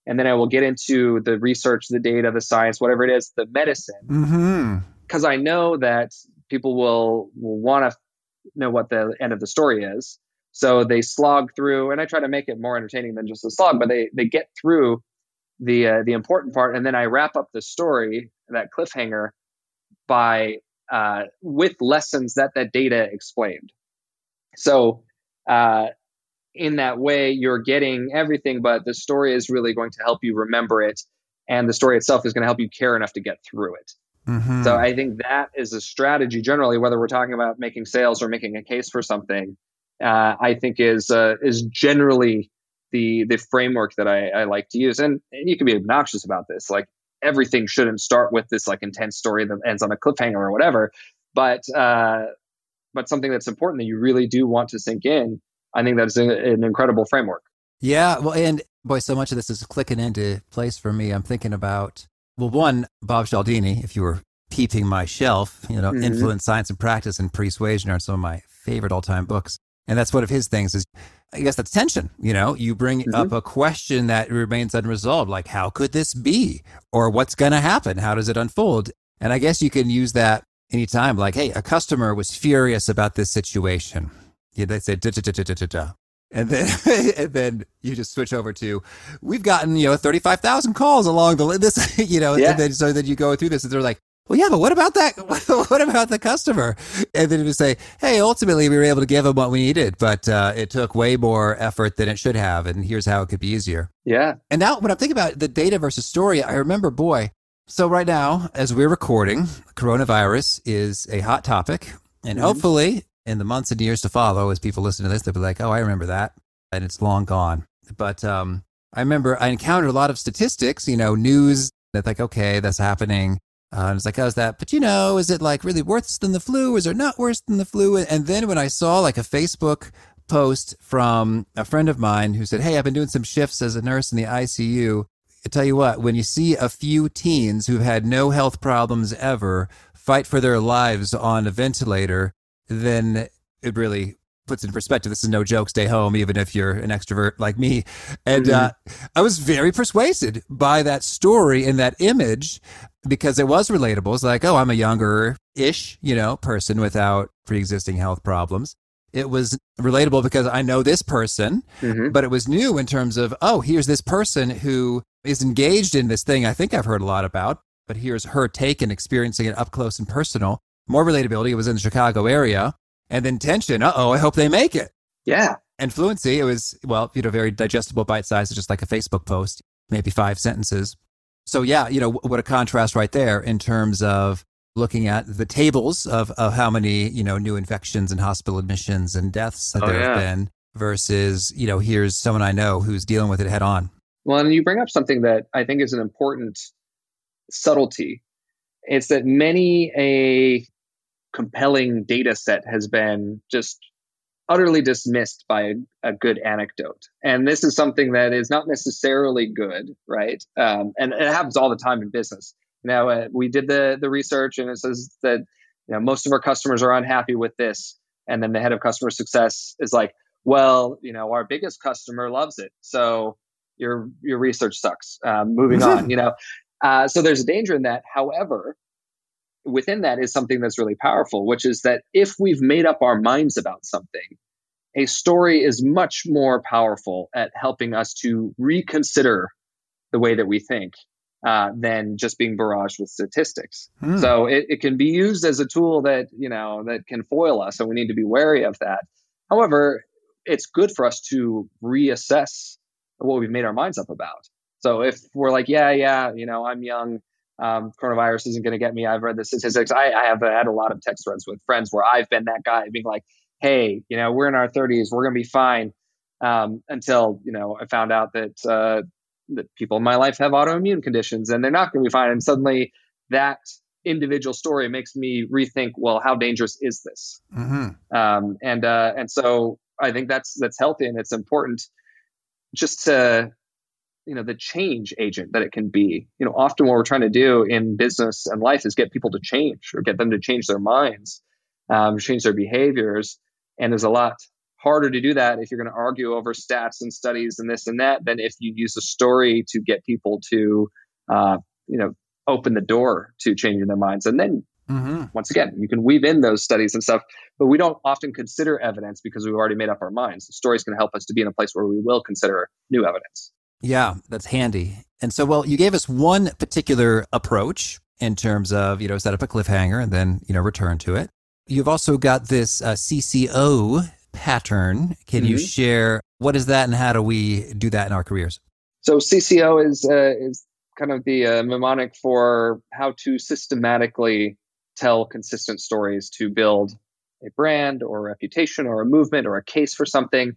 And 0.07 0.19
then 0.19 0.27
I 0.27 0.33
will 0.33 0.47
get 0.47 0.63
into 0.63 1.19
the 1.21 1.39
research, 1.39 1.87
the 1.89 1.99
data, 1.99 2.31
the 2.31 2.41
science, 2.41 2.79
whatever 2.79 3.03
it 3.03 3.15
is, 3.15 3.31
the 3.35 3.47
medicine. 3.47 4.83
Because 5.07 5.23
mm-hmm. 5.23 5.31
I 5.31 5.35
know 5.37 5.77
that 5.77 6.11
people 6.49 6.75
will, 6.75 7.29
will 7.35 7.59
want 7.59 7.91
to 7.91 7.97
know 8.55 8.69
what 8.69 8.89
the 8.89 9.15
end 9.19 9.33
of 9.33 9.39
the 9.39 9.47
story 9.47 9.83
is. 9.83 10.19
So 10.51 10.83
they 10.83 11.01
slog 11.01 11.55
through, 11.55 11.91
and 11.91 11.99
I 11.99 12.05
try 12.05 12.19
to 12.19 12.27
make 12.27 12.47
it 12.47 12.59
more 12.59 12.77
entertaining 12.77 13.15
than 13.15 13.27
just 13.27 13.43
a 13.43 13.51
slog, 13.51 13.79
but 13.79 13.89
they, 13.89 14.09
they 14.13 14.25
get 14.25 14.49
through 14.61 15.01
the 15.59 15.87
uh, 15.87 16.03
the 16.05 16.13
important 16.13 16.53
part, 16.53 16.75
and 16.75 16.85
then 16.85 16.95
I 16.95 17.05
wrap 17.05 17.35
up 17.35 17.49
the 17.53 17.61
story, 17.61 18.31
that 18.49 18.69
cliffhanger, 18.77 19.29
by 20.07 20.57
uh, 20.91 21.23
with 21.41 21.75
lessons 21.79 22.35
that 22.35 22.51
that 22.55 22.71
data 22.71 23.07
explained. 23.11 23.71
So 24.55 25.03
uh, 25.47 25.87
in 26.53 26.77
that 26.77 26.97
way, 26.97 27.31
you're 27.31 27.59
getting 27.59 28.09
everything, 28.13 28.61
but 28.61 28.85
the 28.85 28.93
story 28.93 29.33
is 29.33 29.49
really 29.49 29.73
going 29.73 29.91
to 29.91 30.03
help 30.03 30.19
you 30.23 30.35
remember 30.35 30.81
it, 30.81 31.01
and 31.47 31.67
the 31.67 31.73
story 31.73 31.97
itself 31.97 32.25
is 32.25 32.33
going 32.33 32.43
to 32.43 32.47
help 32.47 32.59
you 32.59 32.69
care 32.69 32.95
enough 32.95 33.13
to 33.13 33.21
get 33.21 33.37
through 33.43 33.75
it. 33.75 33.91
Mm-hmm. 34.27 34.63
So 34.63 34.75
I 34.75 34.95
think 34.95 35.21
that 35.21 35.49
is 35.55 35.73
a 35.73 35.81
strategy 35.81 36.41
generally, 36.41 36.77
whether 36.77 36.99
we're 36.99 37.07
talking 37.07 37.33
about 37.33 37.59
making 37.59 37.85
sales 37.85 38.23
or 38.23 38.27
making 38.27 38.55
a 38.55 38.63
case 38.63 38.89
for 38.89 39.01
something. 39.01 39.55
Uh, 40.03 40.35
I 40.41 40.55
think 40.55 40.79
is 40.79 41.09
uh, 41.09 41.35
is 41.41 41.61
generally 41.63 42.49
the 42.91 43.25
the 43.25 43.37
framework 43.37 43.93
that 43.95 44.07
I, 44.07 44.29
I 44.29 44.43
like 44.45 44.69
to 44.69 44.79
use. 44.79 44.99
And, 44.99 45.21
and 45.31 45.49
you 45.49 45.57
can 45.57 45.65
be 45.65 45.75
obnoxious 45.75 46.25
about 46.25 46.45
this, 46.49 46.69
like 46.69 46.87
everything 47.21 47.67
shouldn't 47.67 48.01
start 48.01 48.33
with 48.33 48.47
this 48.49 48.67
like 48.67 48.79
intense 48.81 49.17
story 49.17 49.45
that 49.45 49.57
ends 49.65 49.81
on 49.81 49.91
a 49.91 49.97
cliffhanger 49.97 50.35
or 50.35 50.51
whatever. 50.51 50.91
But 51.33 51.61
uh, 51.73 52.25
but 52.95 53.07
something 53.07 53.29
that's 53.29 53.47
important 53.47 53.81
that 53.81 53.85
you 53.85 53.99
really 53.99 54.25
do 54.25 54.47
want 54.47 54.69
to 54.69 54.79
sink 54.79 55.05
in 55.05 55.39
I 55.75 55.83
think 55.83 55.97
that's 55.97 56.15
an 56.15 56.63
incredible 56.63 57.05
framework. 57.05 57.43
Yeah. 57.81 58.17
Well, 58.19 58.33
and 58.33 58.61
boy, 58.85 58.99
so 58.99 59.13
much 59.13 59.31
of 59.31 59.35
this 59.35 59.49
is 59.49 59.63
clicking 59.63 59.99
into 59.99 60.41
place 60.49 60.77
for 60.77 60.93
me. 60.93 61.11
I'm 61.11 61.21
thinking 61.21 61.53
about, 61.53 62.07
well, 62.37 62.49
one, 62.49 62.87
Bob 63.01 63.27
Cialdini, 63.27 63.81
if 63.83 63.95
you 63.95 64.01
were 64.01 64.21
peeping 64.49 64.87
my 64.87 65.03
shelf, 65.03 65.65
you 65.69 65.81
know, 65.81 65.91
mm-hmm. 65.91 66.03
Influence, 66.03 66.45
Science 66.45 66.69
and 66.69 66.79
Practice 66.79 67.19
and 67.19 67.31
Persuasion 67.31 67.91
are 67.91 67.99
some 67.99 68.15
of 68.15 68.21
my 68.21 68.41
favorite 68.47 68.93
all 68.93 69.01
time 69.01 69.25
books. 69.25 69.59
And 69.87 69.99
that's 69.99 70.13
one 70.13 70.23
of 70.23 70.29
his 70.29 70.47
things 70.47 70.73
is, 70.73 70.85
I 71.33 71.41
guess 71.41 71.55
that's 71.55 71.71
tension. 71.71 72.09
You 72.17 72.33
know, 72.33 72.55
you 72.55 72.73
bring 72.73 73.01
mm-hmm. 73.01 73.13
up 73.13 73.33
a 73.33 73.41
question 73.41 74.07
that 74.07 74.31
remains 74.31 74.73
unresolved, 74.73 75.29
like, 75.29 75.47
how 75.47 75.69
could 75.69 75.91
this 75.91 76.13
be? 76.13 76.63
Or 76.93 77.09
what's 77.09 77.35
going 77.35 77.51
to 77.51 77.59
happen? 77.59 77.97
How 77.97 78.15
does 78.15 78.29
it 78.29 78.37
unfold? 78.37 78.91
And 79.19 79.33
I 79.33 79.39
guess 79.39 79.61
you 79.61 79.69
can 79.69 79.89
use 79.89 80.13
that 80.13 80.45
anytime, 80.75 81.17
like, 81.17 81.35
hey, 81.35 81.49
a 81.51 81.61
customer 81.61 82.13
was 82.13 82.35
furious 82.35 82.87
about 82.89 83.15
this 83.15 83.31
situation 83.31 84.11
yeah, 84.55 84.65
they 84.65 84.79
say 84.79 84.95
da 84.95 85.11
da 85.11 85.21
da 85.21 85.43
da 85.43 85.53
da 85.53 85.65
da. 85.65 85.91
And 86.31 86.49
then, 86.49 86.67
and 87.17 87.33
then 87.33 87.65
you 87.81 87.95
just 87.95 88.13
switch 88.13 88.33
over 88.33 88.51
to, 88.53 88.81
we've 89.21 89.43
gotten 89.43 89.75
you 89.75 89.87
know 89.87 89.97
thirty 89.97 90.19
five 90.19 90.39
thousand 90.39 90.73
calls 90.73 91.05
along 91.05 91.37
the 91.37 91.45
this 91.59 91.97
you 91.99 92.19
know, 92.19 92.35
yeah. 92.35 92.51
and 92.51 92.59
then 92.59 92.73
so 92.73 92.91
then 92.91 93.05
you 93.05 93.15
go 93.15 93.35
through 93.35 93.49
this, 93.49 93.63
and 93.63 93.71
they're 93.71 93.81
like, 93.81 93.99
well, 94.27 94.39
yeah, 94.39 94.47
but 94.49 94.57
what 94.57 94.71
about 94.71 94.95
that? 94.95 95.17
what 95.69 95.81
about 95.81 96.09
the 96.09 96.17
customer? 96.17 96.75
And 97.13 97.29
then 97.29 97.45
you 97.45 97.53
say, 97.53 97.77
hey, 97.99 98.19
ultimately 98.19 98.69
we 98.69 98.77
were 98.77 98.83
able 98.83 99.01
to 99.01 99.05
give 99.05 99.23
them 99.23 99.35
what 99.35 99.51
we 99.51 99.59
needed, 99.59 99.97
but 99.99 100.27
uh, 100.27 100.53
it 100.55 100.71
took 100.71 100.95
way 100.95 101.15
more 101.15 101.55
effort 101.61 101.97
than 101.97 102.09
it 102.09 102.17
should 102.17 102.35
have, 102.35 102.65
and 102.65 102.83
here's 102.85 103.05
how 103.05 103.21
it 103.21 103.29
could 103.29 103.39
be 103.39 103.49
easier. 103.49 103.91
Yeah. 104.03 104.35
And 104.49 104.59
now 104.59 104.79
when 104.79 104.89
I'm 104.89 104.97
thinking 104.97 105.17
about 105.17 105.37
the 105.37 105.47
data 105.47 105.77
versus 105.77 106.05
story, 106.05 106.41
I 106.41 106.53
remember, 106.53 106.89
boy. 106.89 107.31
So 107.67 107.87
right 107.87 108.05
now, 108.05 108.51
as 108.53 108.75
we're 108.75 108.87
recording, 108.87 109.45
coronavirus 109.73 110.61
is 110.65 111.07
a 111.11 111.21
hot 111.21 111.43
topic, 111.43 111.93
and 112.23 112.37
mm-hmm. 112.37 112.45
hopefully 112.45 113.05
in 113.25 113.39
the 113.39 113.43
months 113.43 113.71
and 113.71 113.81
years 113.81 114.01
to 114.01 114.09
follow, 114.09 114.51
as 114.51 114.59
people 114.59 114.83
listen 114.83 115.03
to 115.03 115.09
this, 115.09 115.23
they'll 115.23 115.33
be 115.33 115.39
like, 115.39 115.59
oh, 115.59 115.71
I 115.71 115.79
remember 115.79 116.05
that. 116.05 116.33
And 116.71 116.83
it's 116.83 117.01
long 117.01 117.25
gone. 117.25 117.65
But 117.97 118.23
um, 118.23 118.63
I 118.93 118.99
remember 118.99 119.41
I 119.41 119.47
encountered 119.47 119.89
a 119.89 119.93
lot 119.93 120.11
of 120.11 120.19
statistics, 120.19 120.87
you 120.87 120.95
know, 120.95 121.15
news 121.15 121.71
that's 121.91 122.05
like, 122.05 122.19
okay, 122.19 122.59
that's 122.59 122.77
happening. 122.77 123.39
Uh, 123.75 123.87
and 123.87 123.95
it's 123.95 124.05
like, 124.05 124.17
how's 124.17 124.35
that? 124.35 124.59
But 124.59 124.71
you 124.71 124.79
know, 124.79 125.17
is 125.17 125.31
it 125.31 125.41
like 125.41 125.63
really 125.63 125.81
worse 125.81 126.19
than 126.19 126.33
the 126.33 126.39
flu? 126.39 126.75
Is 126.75 126.85
it 126.85 126.95
not 126.95 127.17
worse 127.17 127.41
than 127.47 127.57
the 127.57 127.65
flu? 127.65 127.97
And 127.97 128.27
then 128.27 128.47
when 128.47 128.59
I 128.59 128.67
saw 128.67 128.99
like 128.99 129.17
a 129.17 129.21
Facebook 129.21 129.89
post 130.27 130.75
from 130.79 131.47
a 131.55 131.65
friend 131.65 131.89
of 131.89 131.97
mine 131.97 132.35
who 132.35 132.45
said, 132.45 132.61
Hey, 132.61 132.77
I've 132.77 132.83
been 132.83 132.93
doing 132.93 133.07
some 133.07 133.23
shifts 133.23 133.63
as 133.63 133.75
a 133.75 133.81
nurse 133.81 134.11
in 134.11 134.17
the 134.17 134.25
ICU. 134.25 135.05
I 135.45 135.49
tell 135.49 135.63
you 135.63 135.75
what, 135.75 136.01
when 136.01 136.15
you 136.15 136.23
see 136.23 136.55
a 136.55 136.69
few 136.69 137.07
teens 137.07 137.67
who've 137.67 137.81
had 137.81 138.05
no 138.05 138.31
health 138.31 138.61
problems 138.61 139.13
ever 139.13 139.69
fight 139.93 140.25
for 140.25 140.41
their 140.41 140.59
lives 140.59 141.13
on 141.13 141.45
a 141.45 141.51
ventilator, 141.51 142.33
then 142.67 143.27
it 143.61 143.77
really 143.77 144.15
puts 144.47 144.63
in 144.63 144.71
perspective. 144.71 145.11
This 145.11 145.23
is 145.23 145.29
no 145.29 145.43
joke. 145.43 145.69
Stay 145.69 145.85
home, 145.85 146.15
even 146.15 146.37
if 146.37 146.55
you're 146.55 146.71
an 146.71 146.89
extrovert 146.89 147.33
like 147.37 147.59
me. 147.59 147.83
And 148.25 148.45
mm-hmm. 148.45 148.65
uh, 148.65 148.69
I 149.15 149.21
was 149.21 149.39
very 149.39 149.71
persuaded 149.71 150.43
by 150.49 150.83
that 150.83 151.03
story 151.03 151.65
and 151.65 151.77
that 151.79 151.95
image 151.99 152.59
because 153.07 153.37
it 153.37 153.47
was 153.47 153.69
relatable. 153.69 154.13
It's 154.13 154.23
like, 154.23 154.45
oh, 154.45 154.55
I'm 154.55 154.69
a 154.69 154.75
younger 154.75 155.37
ish, 155.55 155.97
you 156.01 156.15
know, 156.15 156.37
person 156.37 156.79
without 156.79 157.29
pre 157.45 157.57
existing 157.57 157.97
health 157.97 158.23
problems. 158.23 158.75
It 159.15 159.29
was 159.29 159.57
relatable 159.79 160.23
because 160.23 160.45
I 160.45 160.61
know 160.61 160.83
this 160.83 161.01
person, 161.01 161.63
mm-hmm. 161.81 162.09
but 162.09 162.23
it 162.23 162.29
was 162.29 162.47
new 162.47 162.77
in 162.77 162.85
terms 162.85 163.17
of, 163.17 163.33
oh, 163.41 163.61
here's 163.61 163.87
this 163.87 164.01
person 164.01 164.49
who 164.49 165.01
is 165.23 165.41
engaged 165.41 165.95
in 165.95 166.09
this 166.09 166.23
thing 166.23 166.45
I 166.45 166.53
think 166.53 166.73
I've 166.73 166.85
heard 166.85 167.01
a 167.01 167.05
lot 167.05 167.25
about, 167.25 167.61
but 167.87 167.97
here's 167.97 168.25
her 168.25 168.47
take 168.47 168.81
and 168.81 168.91
experiencing 168.91 169.45
it 169.45 169.57
up 169.57 169.71
close 169.71 169.97
and 169.97 170.07
personal 170.07 170.61
more 170.87 171.05
relatability. 171.05 171.49
It 171.49 171.55
was 171.55 171.67
in 171.67 171.75
the 171.75 171.81
Chicago 171.81 172.25
area. 172.25 172.75
And 173.09 173.23
then 173.23 173.37
tension. 173.37 173.83
Uh 173.83 173.93
oh, 173.95 174.11
I 174.11 174.17
hope 174.17 174.35
they 174.35 174.49
make 174.49 174.75
it. 174.75 174.91
Yeah. 175.25 175.55
And 175.77 175.93
fluency, 175.93 176.39
it 176.39 176.43
was, 176.43 176.77
well, 176.83 177.11
you 177.13 177.21
know, 177.21 177.29
very 177.29 177.51
digestible 177.51 178.05
bite 178.05 178.25
size, 178.25 178.49
just 178.49 178.69
like 178.69 178.81
a 178.81 178.87
Facebook 178.87 179.25
post, 179.25 179.61
maybe 179.89 180.09
five 180.09 180.39
sentences. 180.39 180.95
So, 181.45 181.61
yeah, 181.61 181.87
you 181.87 181.99
know, 181.99 182.11
what 182.11 182.39
a 182.39 182.43
contrast 182.43 182.95
right 182.95 183.11
there 183.11 183.39
in 183.39 183.59
terms 183.59 184.01
of 184.01 184.43
looking 184.75 185.07
at 185.07 185.37
the 185.37 185.45
tables 185.45 186.05
of, 186.05 186.31
of 186.31 186.53
how 186.53 186.69
many, 186.69 187.09
you 187.09 187.23
know, 187.23 187.37
new 187.37 187.55
infections 187.55 188.11
and 188.11 188.19
hospital 188.19 188.59
admissions 188.59 189.15
and 189.15 189.31
deaths 189.31 189.71
that 189.71 189.83
oh, 189.83 189.87
there 189.87 189.99
yeah. 189.99 190.07
have 190.07 190.17
been 190.17 190.49
versus, 190.75 191.53
you 191.55 191.67
know, 191.67 191.79
here's 191.79 192.15
someone 192.15 192.41
I 192.41 192.51
know 192.51 192.81
who's 192.81 193.05
dealing 193.05 193.29
with 193.29 193.39
it 193.39 193.47
head 193.47 193.61
on. 193.61 193.89
Well, 194.25 194.39
and 194.39 194.53
you 194.53 194.63
bring 194.63 194.79
up 194.79 194.89
something 194.89 195.21
that 195.21 195.45
I 195.53 195.63
think 195.63 195.81
is 195.81 195.93
an 195.93 196.01
important 196.01 196.59
subtlety 197.51 198.23
it's 198.87 199.07
that 199.07 199.25
many 199.25 199.91
a 199.97 200.65
compelling 201.33 202.03
data 202.03 202.35
set 202.35 202.63
has 202.69 202.87
been 202.87 203.41
just 203.51 203.79
utterly 204.47 204.81
dismissed 204.81 205.43
by 205.49 205.61
a, 205.63 205.73
a, 206.03 206.13
good 206.13 206.37
anecdote. 206.37 207.01
And 207.23 207.47
this 207.47 207.63
is 207.63 207.75
something 207.75 208.11
that 208.11 208.31
is 208.31 208.49
not 208.49 208.67
necessarily 208.67 209.47
good, 209.47 209.89
right? 210.07 210.43
Um, 210.55 210.93
and 210.99 211.13
it 211.13 211.27
happens 211.27 211.57
all 211.57 211.69
the 211.69 211.75
time 211.75 212.01
in 212.03 212.09
business. 212.09 212.53
Now, 212.85 213.09
uh, 213.09 213.27
we 213.33 213.49
did 213.49 213.67
the, 213.67 213.97
the 213.99 214.09
research 214.09 214.59
and 214.59 214.69
it 214.69 214.77
says 214.77 215.15
that 215.23 215.39
you 215.87 215.93
know, 215.93 215.99
most 215.99 216.25
of 216.25 216.31
our 216.31 216.39
customers 216.39 216.83
are 216.83 216.93
unhappy 216.93 217.35
with 217.35 217.55
this. 217.57 217.97
And 218.27 218.41
then 218.41 218.53
the 218.53 218.59
head 218.59 218.71
of 218.71 218.79
customer 218.79 219.09
success 219.09 219.75
is 219.79 219.91
like, 219.91 220.13
well, 220.43 220.97
you 221.01 221.13
know, 221.13 221.31
our 221.33 221.43
biggest 221.43 221.81
customer 221.81 222.29
loves 222.29 222.59
it. 222.59 222.71
So 222.81 223.37
your, 223.77 224.09
your 224.21 224.37
research 224.37 224.77
sucks. 224.77 225.19
Um, 225.23 225.55
moving 225.55 225.83
on, 225.83 226.09
you 226.09 226.15
know, 226.15 226.33
uh, 226.83 227.07
so 227.07 227.21
there's 227.21 227.41
a 227.41 227.45
danger 227.45 227.75
in 227.75 227.83
that. 227.83 228.03
However, 228.11 228.75
within 229.63 230.01
that 230.01 230.19
is 230.19 230.31
something 230.31 230.59
that's 230.59 230.77
really 230.77 230.95
powerful, 230.95 231.45
which 231.45 231.65
is 231.65 231.81
that 231.81 232.03
if 232.13 232.35
we've 232.39 232.61
made 232.61 232.85
up 232.85 233.01
our 233.01 233.19
minds 233.19 233.57
about 233.57 233.85
something, 233.85 234.37
a 234.95 235.07
story 235.07 235.63
is 235.63 235.83
much 235.83 236.23
more 236.25 236.61
powerful 236.61 237.29
at 237.35 237.51
helping 237.55 237.93
us 237.93 238.13
to 238.13 238.53
reconsider 238.57 239.49
the 240.11 240.19
way 240.19 240.35
that 240.35 240.47
we 240.47 240.59
think 240.59 240.93
uh, 241.45 241.69
than 241.77 242.17
just 242.17 242.37
being 242.37 242.57
barraged 242.57 242.99
with 242.99 243.09
statistics. 243.09 243.89
Hmm. 243.99 244.17
So 244.17 244.47
it, 244.47 244.65
it 244.69 244.81
can 244.81 244.97
be 244.97 245.05
used 245.05 245.45
as 245.45 245.59
a 245.59 245.65
tool 245.67 246.01
that 246.03 246.27
you 246.37 246.49
know 246.49 246.83
that 246.87 247.05
can 247.07 247.23
foil 247.23 247.61
us, 247.61 247.79
and 247.79 247.87
we 247.87 247.95
need 247.95 248.07
to 248.07 248.15
be 248.15 248.23
wary 248.23 248.63
of 248.63 248.77
that. 248.79 249.01
However, 249.49 250.03
it's 250.45 250.65
good 250.65 250.91
for 250.95 251.05
us 251.05 251.21
to 251.29 251.69
reassess 251.83 252.77
what 253.17 253.39
we've 253.39 253.49
made 253.49 253.65
our 253.65 253.73
minds 253.73 253.97
up 253.97 254.09
about. 254.09 254.47
So 254.79 255.01
if 255.01 255.19
we're 255.33 255.51
like, 255.51 255.67
yeah, 255.67 255.91
yeah, 255.91 256.33
you 256.35 256.45
know, 256.45 256.65
I'm 256.65 256.83
young, 256.83 257.19
um, 257.59 257.91
coronavirus 258.01 258.47
isn't 258.47 258.63
going 258.63 258.73
to 258.73 258.77
get 258.77 258.93
me. 258.93 259.05
I've 259.05 259.23
read 259.23 259.37
the 259.37 259.45
statistics. 259.45 259.91
I, 259.91 260.11
I, 260.11 260.25
have 260.25 260.41
had 260.41 260.67
a 260.67 260.71
lot 260.71 260.91
of 260.91 261.01
text 261.01 261.23
threads 261.25 261.45
with 261.47 261.59
friends 261.65 261.89
where 261.91 262.03
I've 262.03 262.29
been 262.29 262.45
that 262.45 262.63
guy 262.63 262.83
being 262.91 263.05
like, 263.05 263.23
hey, 263.61 264.03
you 264.09 264.17
know, 264.17 264.31
we're 264.31 264.47
in 264.47 264.55
our 264.55 264.67
30s, 264.67 265.07
we're 265.11 265.23
going 265.23 265.33
to 265.33 265.39
be 265.39 265.47
fine. 265.47 265.93
Um, 266.41 266.83
until 266.89 267.39
you 267.45 267.53
know, 267.53 267.77
I 267.79 267.85
found 267.85 268.11
out 268.11 268.33
that 268.33 268.53
uh, 268.67 269.03
that 269.49 269.73
people 269.75 269.97
in 269.97 270.03
my 270.03 270.15
life 270.15 270.37
have 270.39 270.51
autoimmune 270.51 271.03
conditions 271.03 271.49
and 271.49 271.63
they're 271.63 271.71
not 271.71 271.91
going 271.91 272.03
to 272.03 272.07
be 272.07 272.11
fine. 272.11 272.31
And 272.31 272.41
suddenly, 272.41 272.91
that 273.29 273.59
individual 274.03 274.53
story 274.53 274.87
makes 274.87 275.15
me 275.15 275.47
rethink, 275.51 275.91
well, 275.97 276.21
how 276.23 276.35
dangerous 276.35 276.77
is 276.81 277.01
this? 277.03 277.41
Mm-hmm. 277.55 278.15
Um, 278.15 278.57
and 278.61 278.85
uh, 278.85 279.13
and 279.17 279.29
so 279.29 279.79
I 279.99 280.11
think 280.11 280.29
that's 280.29 280.55
that's 280.59 280.79
healthy 280.79 281.05
and 281.05 281.19
it's 281.19 281.31
important 281.31 281.81
just 282.75 283.05
to 283.05 283.51
you 284.25 284.35
know 284.35 284.43
the 284.43 284.55
change 284.55 285.13
agent 285.19 285.53
that 285.53 285.61
it 285.61 285.71
can 285.71 285.89
be 285.89 286.27
you 286.39 286.45
know 286.45 286.53
often 286.55 286.87
what 286.87 286.93
we're 286.93 287.03
trying 287.03 287.21
to 287.21 287.29
do 287.29 287.63
in 287.63 287.95
business 287.95 288.47
and 288.47 288.61
life 288.61 288.85
is 288.85 288.95
get 288.95 289.11
people 289.11 289.31
to 289.31 289.39
change 289.41 289.91
or 289.95 290.01
get 290.01 290.17
them 290.17 290.31
to 290.31 290.39
change 290.39 290.67
their 290.67 290.79
minds 290.79 291.41
um, 291.89 292.17
change 292.17 292.43
their 292.43 292.53
behaviors 292.53 293.39
and 293.79 293.91
there's 293.91 294.03
a 294.03 294.09
lot 294.09 294.35
harder 294.85 295.09
to 295.09 295.19
do 295.19 295.33
that 295.33 295.59
if 295.59 295.71
you're 295.71 295.77
going 295.77 295.91
to 295.91 295.97
argue 295.97 296.33
over 296.33 296.53
stats 296.53 297.01
and 297.01 297.11
studies 297.11 297.57
and 297.59 297.69
this 297.69 297.87
and 297.87 297.99
that 297.99 298.23
than 298.23 298.39
if 298.39 298.53
you 298.59 298.71
use 298.75 298.95
a 298.97 299.01
story 299.01 299.65
to 299.67 299.81
get 299.81 300.05
people 300.05 300.39
to 300.51 300.89
uh, 301.33 301.57
you 301.87 301.97
know 301.97 302.11
open 302.47 302.73
the 302.73 302.81
door 302.81 303.33
to 303.41 303.55
changing 303.55 303.87
their 303.87 303.97
minds 303.97 304.25
and 304.25 304.39
then 304.39 304.63
mm-hmm. 304.89 305.23
once 305.33 305.49
again 305.49 305.75
you 305.79 305.87
can 305.87 306.03
weave 306.03 306.23
in 306.23 306.41
those 306.41 306.63
studies 306.63 306.93
and 306.93 307.03
stuff 307.03 307.23
but 307.57 307.65
we 307.65 307.77
don't 307.77 307.97
often 308.05 308.31
consider 308.31 308.79
evidence 308.79 309.19
because 309.21 309.45
we've 309.45 309.55
already 309.55 309.75
made 309.75 309.89
up 309.89 309.97
our 310.01 310.11
minds 310.11 310.45
the 310.45 310.53
stories 310.53 310.83
can 310.83 310.93
help 310.95 311.11
us 311.15 311.25
to 311.25 311.33
be 311.33 311.41
in 311.41 311.47
a 311.47 311.53
place 311.53 311.71
where 311.73 311.85
we 311.85 311.99
will 311.99 312.21
consider 312.21 312.69
new 312.91 313.05
evidence 313.05 313.51
yeah, 313.85 314.15
that's 314.29 314.47
handy. 314.47 314.97
And 315.21 315.33
so, 315.33 315.45
well, 315.45 315.65
you 315.65 315.77
gave 315.77 315.93
us 315.93 316.09
one 316.09 316.49
particular 316.57 317.25
approach 317.31 317.99
in 318.19 318.35
terms 318.35 318.73
of, 318.73 319.01
you 319.01 319.07
know, 319.07 319.17
set 319.17 319.33
up 319.33 319.41
a 319.41 319.47
cliffhanger 319.47 320.01
and 320.01 320.11
then, 320.11 320.41
you 320.47 320.53
know, 320.53 320.61
return 320.61 320.97
to 320.99 321.15
it. 321.15 321.29
You've 321.67 321.87
also 321.87 322.17
got 322.17 322.47
this 322.47 322.81
uh, 322.81 322.93
CCO 322.93 324.11
pattern. 324.35 325.15
Can 325.27 325.43
mm-hmm. 325.43 325.51
you 325.51 325.57
share 325.57 326.21
what 326.37 326.55
is 326.55 326.67
that 326.67 326.85
and 326.85 326.93
how 326.93 327.13
do 327.13 327.21
we 327.21 327.73
do 327.73 327.89
that 327.89 328.07
in 328.07 328.13
our 328.13 328.23
careers? 328.23 328.59
So 329.01 329.17
CCO 329.17 329.85
is 329.85 330.05
uh, 330.09 330.33
is 330.39 330.65
kind 330.97 331.11
of 331.11 331.23
the 331.25 331.45
uh, 331.47 331.63
mnemonic 331.63 332.15
for 332.21 332.81
how 332.93 333.13
to 333.23 333.37
systematically 333.37 334.57
tell 334.95 335.25
consistent 335.25 335.81
stories 335.81 336.29
to 336.29 336.49
build 336.49 336.93
a 337.45 337.49
brand 337.55 338.01
or 338.01 338.19
a 338.19 338.21
reputation 338.21 338.87
or 338.87 339.01
a 339.01 339.05
movement 339.05 339.45
or 339.45 339.57
a 339.57 339.63
case 339.63 339.93
for 339.93 340.05
something 340.05 340.55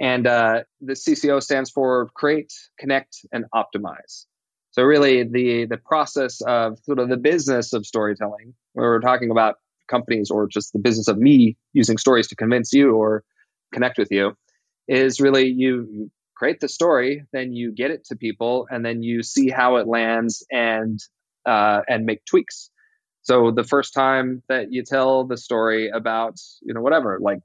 and 0.00 0.26
uh, 0.26 0.62
the 0.80 0.94
CCO 0.94 1.42
stands 1.42 1.70
for 1.70 2.08
create, 2.14 2.54
connect, 2.78 3.18
and 3.32 3.44
optimize. 3.54 4.24
So 4.70 4.82
really 4.82 5.24
the 5.24 5.66
the 5.66 5.76
process 5.76 6.40
of 6.40 6.78
sort 6.84 6.98
of 6.98 7.10
the 7.10 7.18
business 7.18 7.74
of 7.74 7.84
storytelling, 7.84 8.54
where 8.72 8.88
we're 8.88 9.00
talking 9.00 9.30
about 9.30 9.56
companies 9.90 10.30
or 10.30 10.46
just 10.46 10.72
the 10.72 10.78
business 10.78 11.08
of 11.08 11.18
me 11.18 11.56
using 11.72 11.98
stories 11.98 12.28
to 12.28 12.36
convince 12.36 12.72
you 12.72 12.94
or 12.94 13.24
connect 13.74 13.98
with 13.98 14.10
you, 14.10 14.32
is 14.88 15.20
really 15.20 15.46
you, 15.48 16.10
create 16.36 16.60
the 16.60 16.68
story, 16.68 17.26
then 17.34 17.52
you 17.52 17.70
get 17.70 17.90
it 17.90 18.04
to 18.06 18.16
people, 18.16 18.66
and 18.70 18.82
then 18.84 19.02
you 19.02 19.22
see 19.22 19.50
how 19.50 19.76
it 19.76 19.86
lands 19.86 20.44
and 20.50 20.98
uh, 21.44 21.80
and 21.86 22.06
make 22.06 22.24
tweaks. 22.24 22.70
So 23.22 23.50
the 23.50 23.64
first 23.64 23.92
time 23.92 24.42
that 24.48 24.72
you 24.72 24.82
tell 24.82 25.24
the 25.24 25.36
story 25.36 25.90
about 25.90 26.36
you 26.62 26.72
know 26.72 26.80
whatever 26.80 27.18
like 27.20 27.42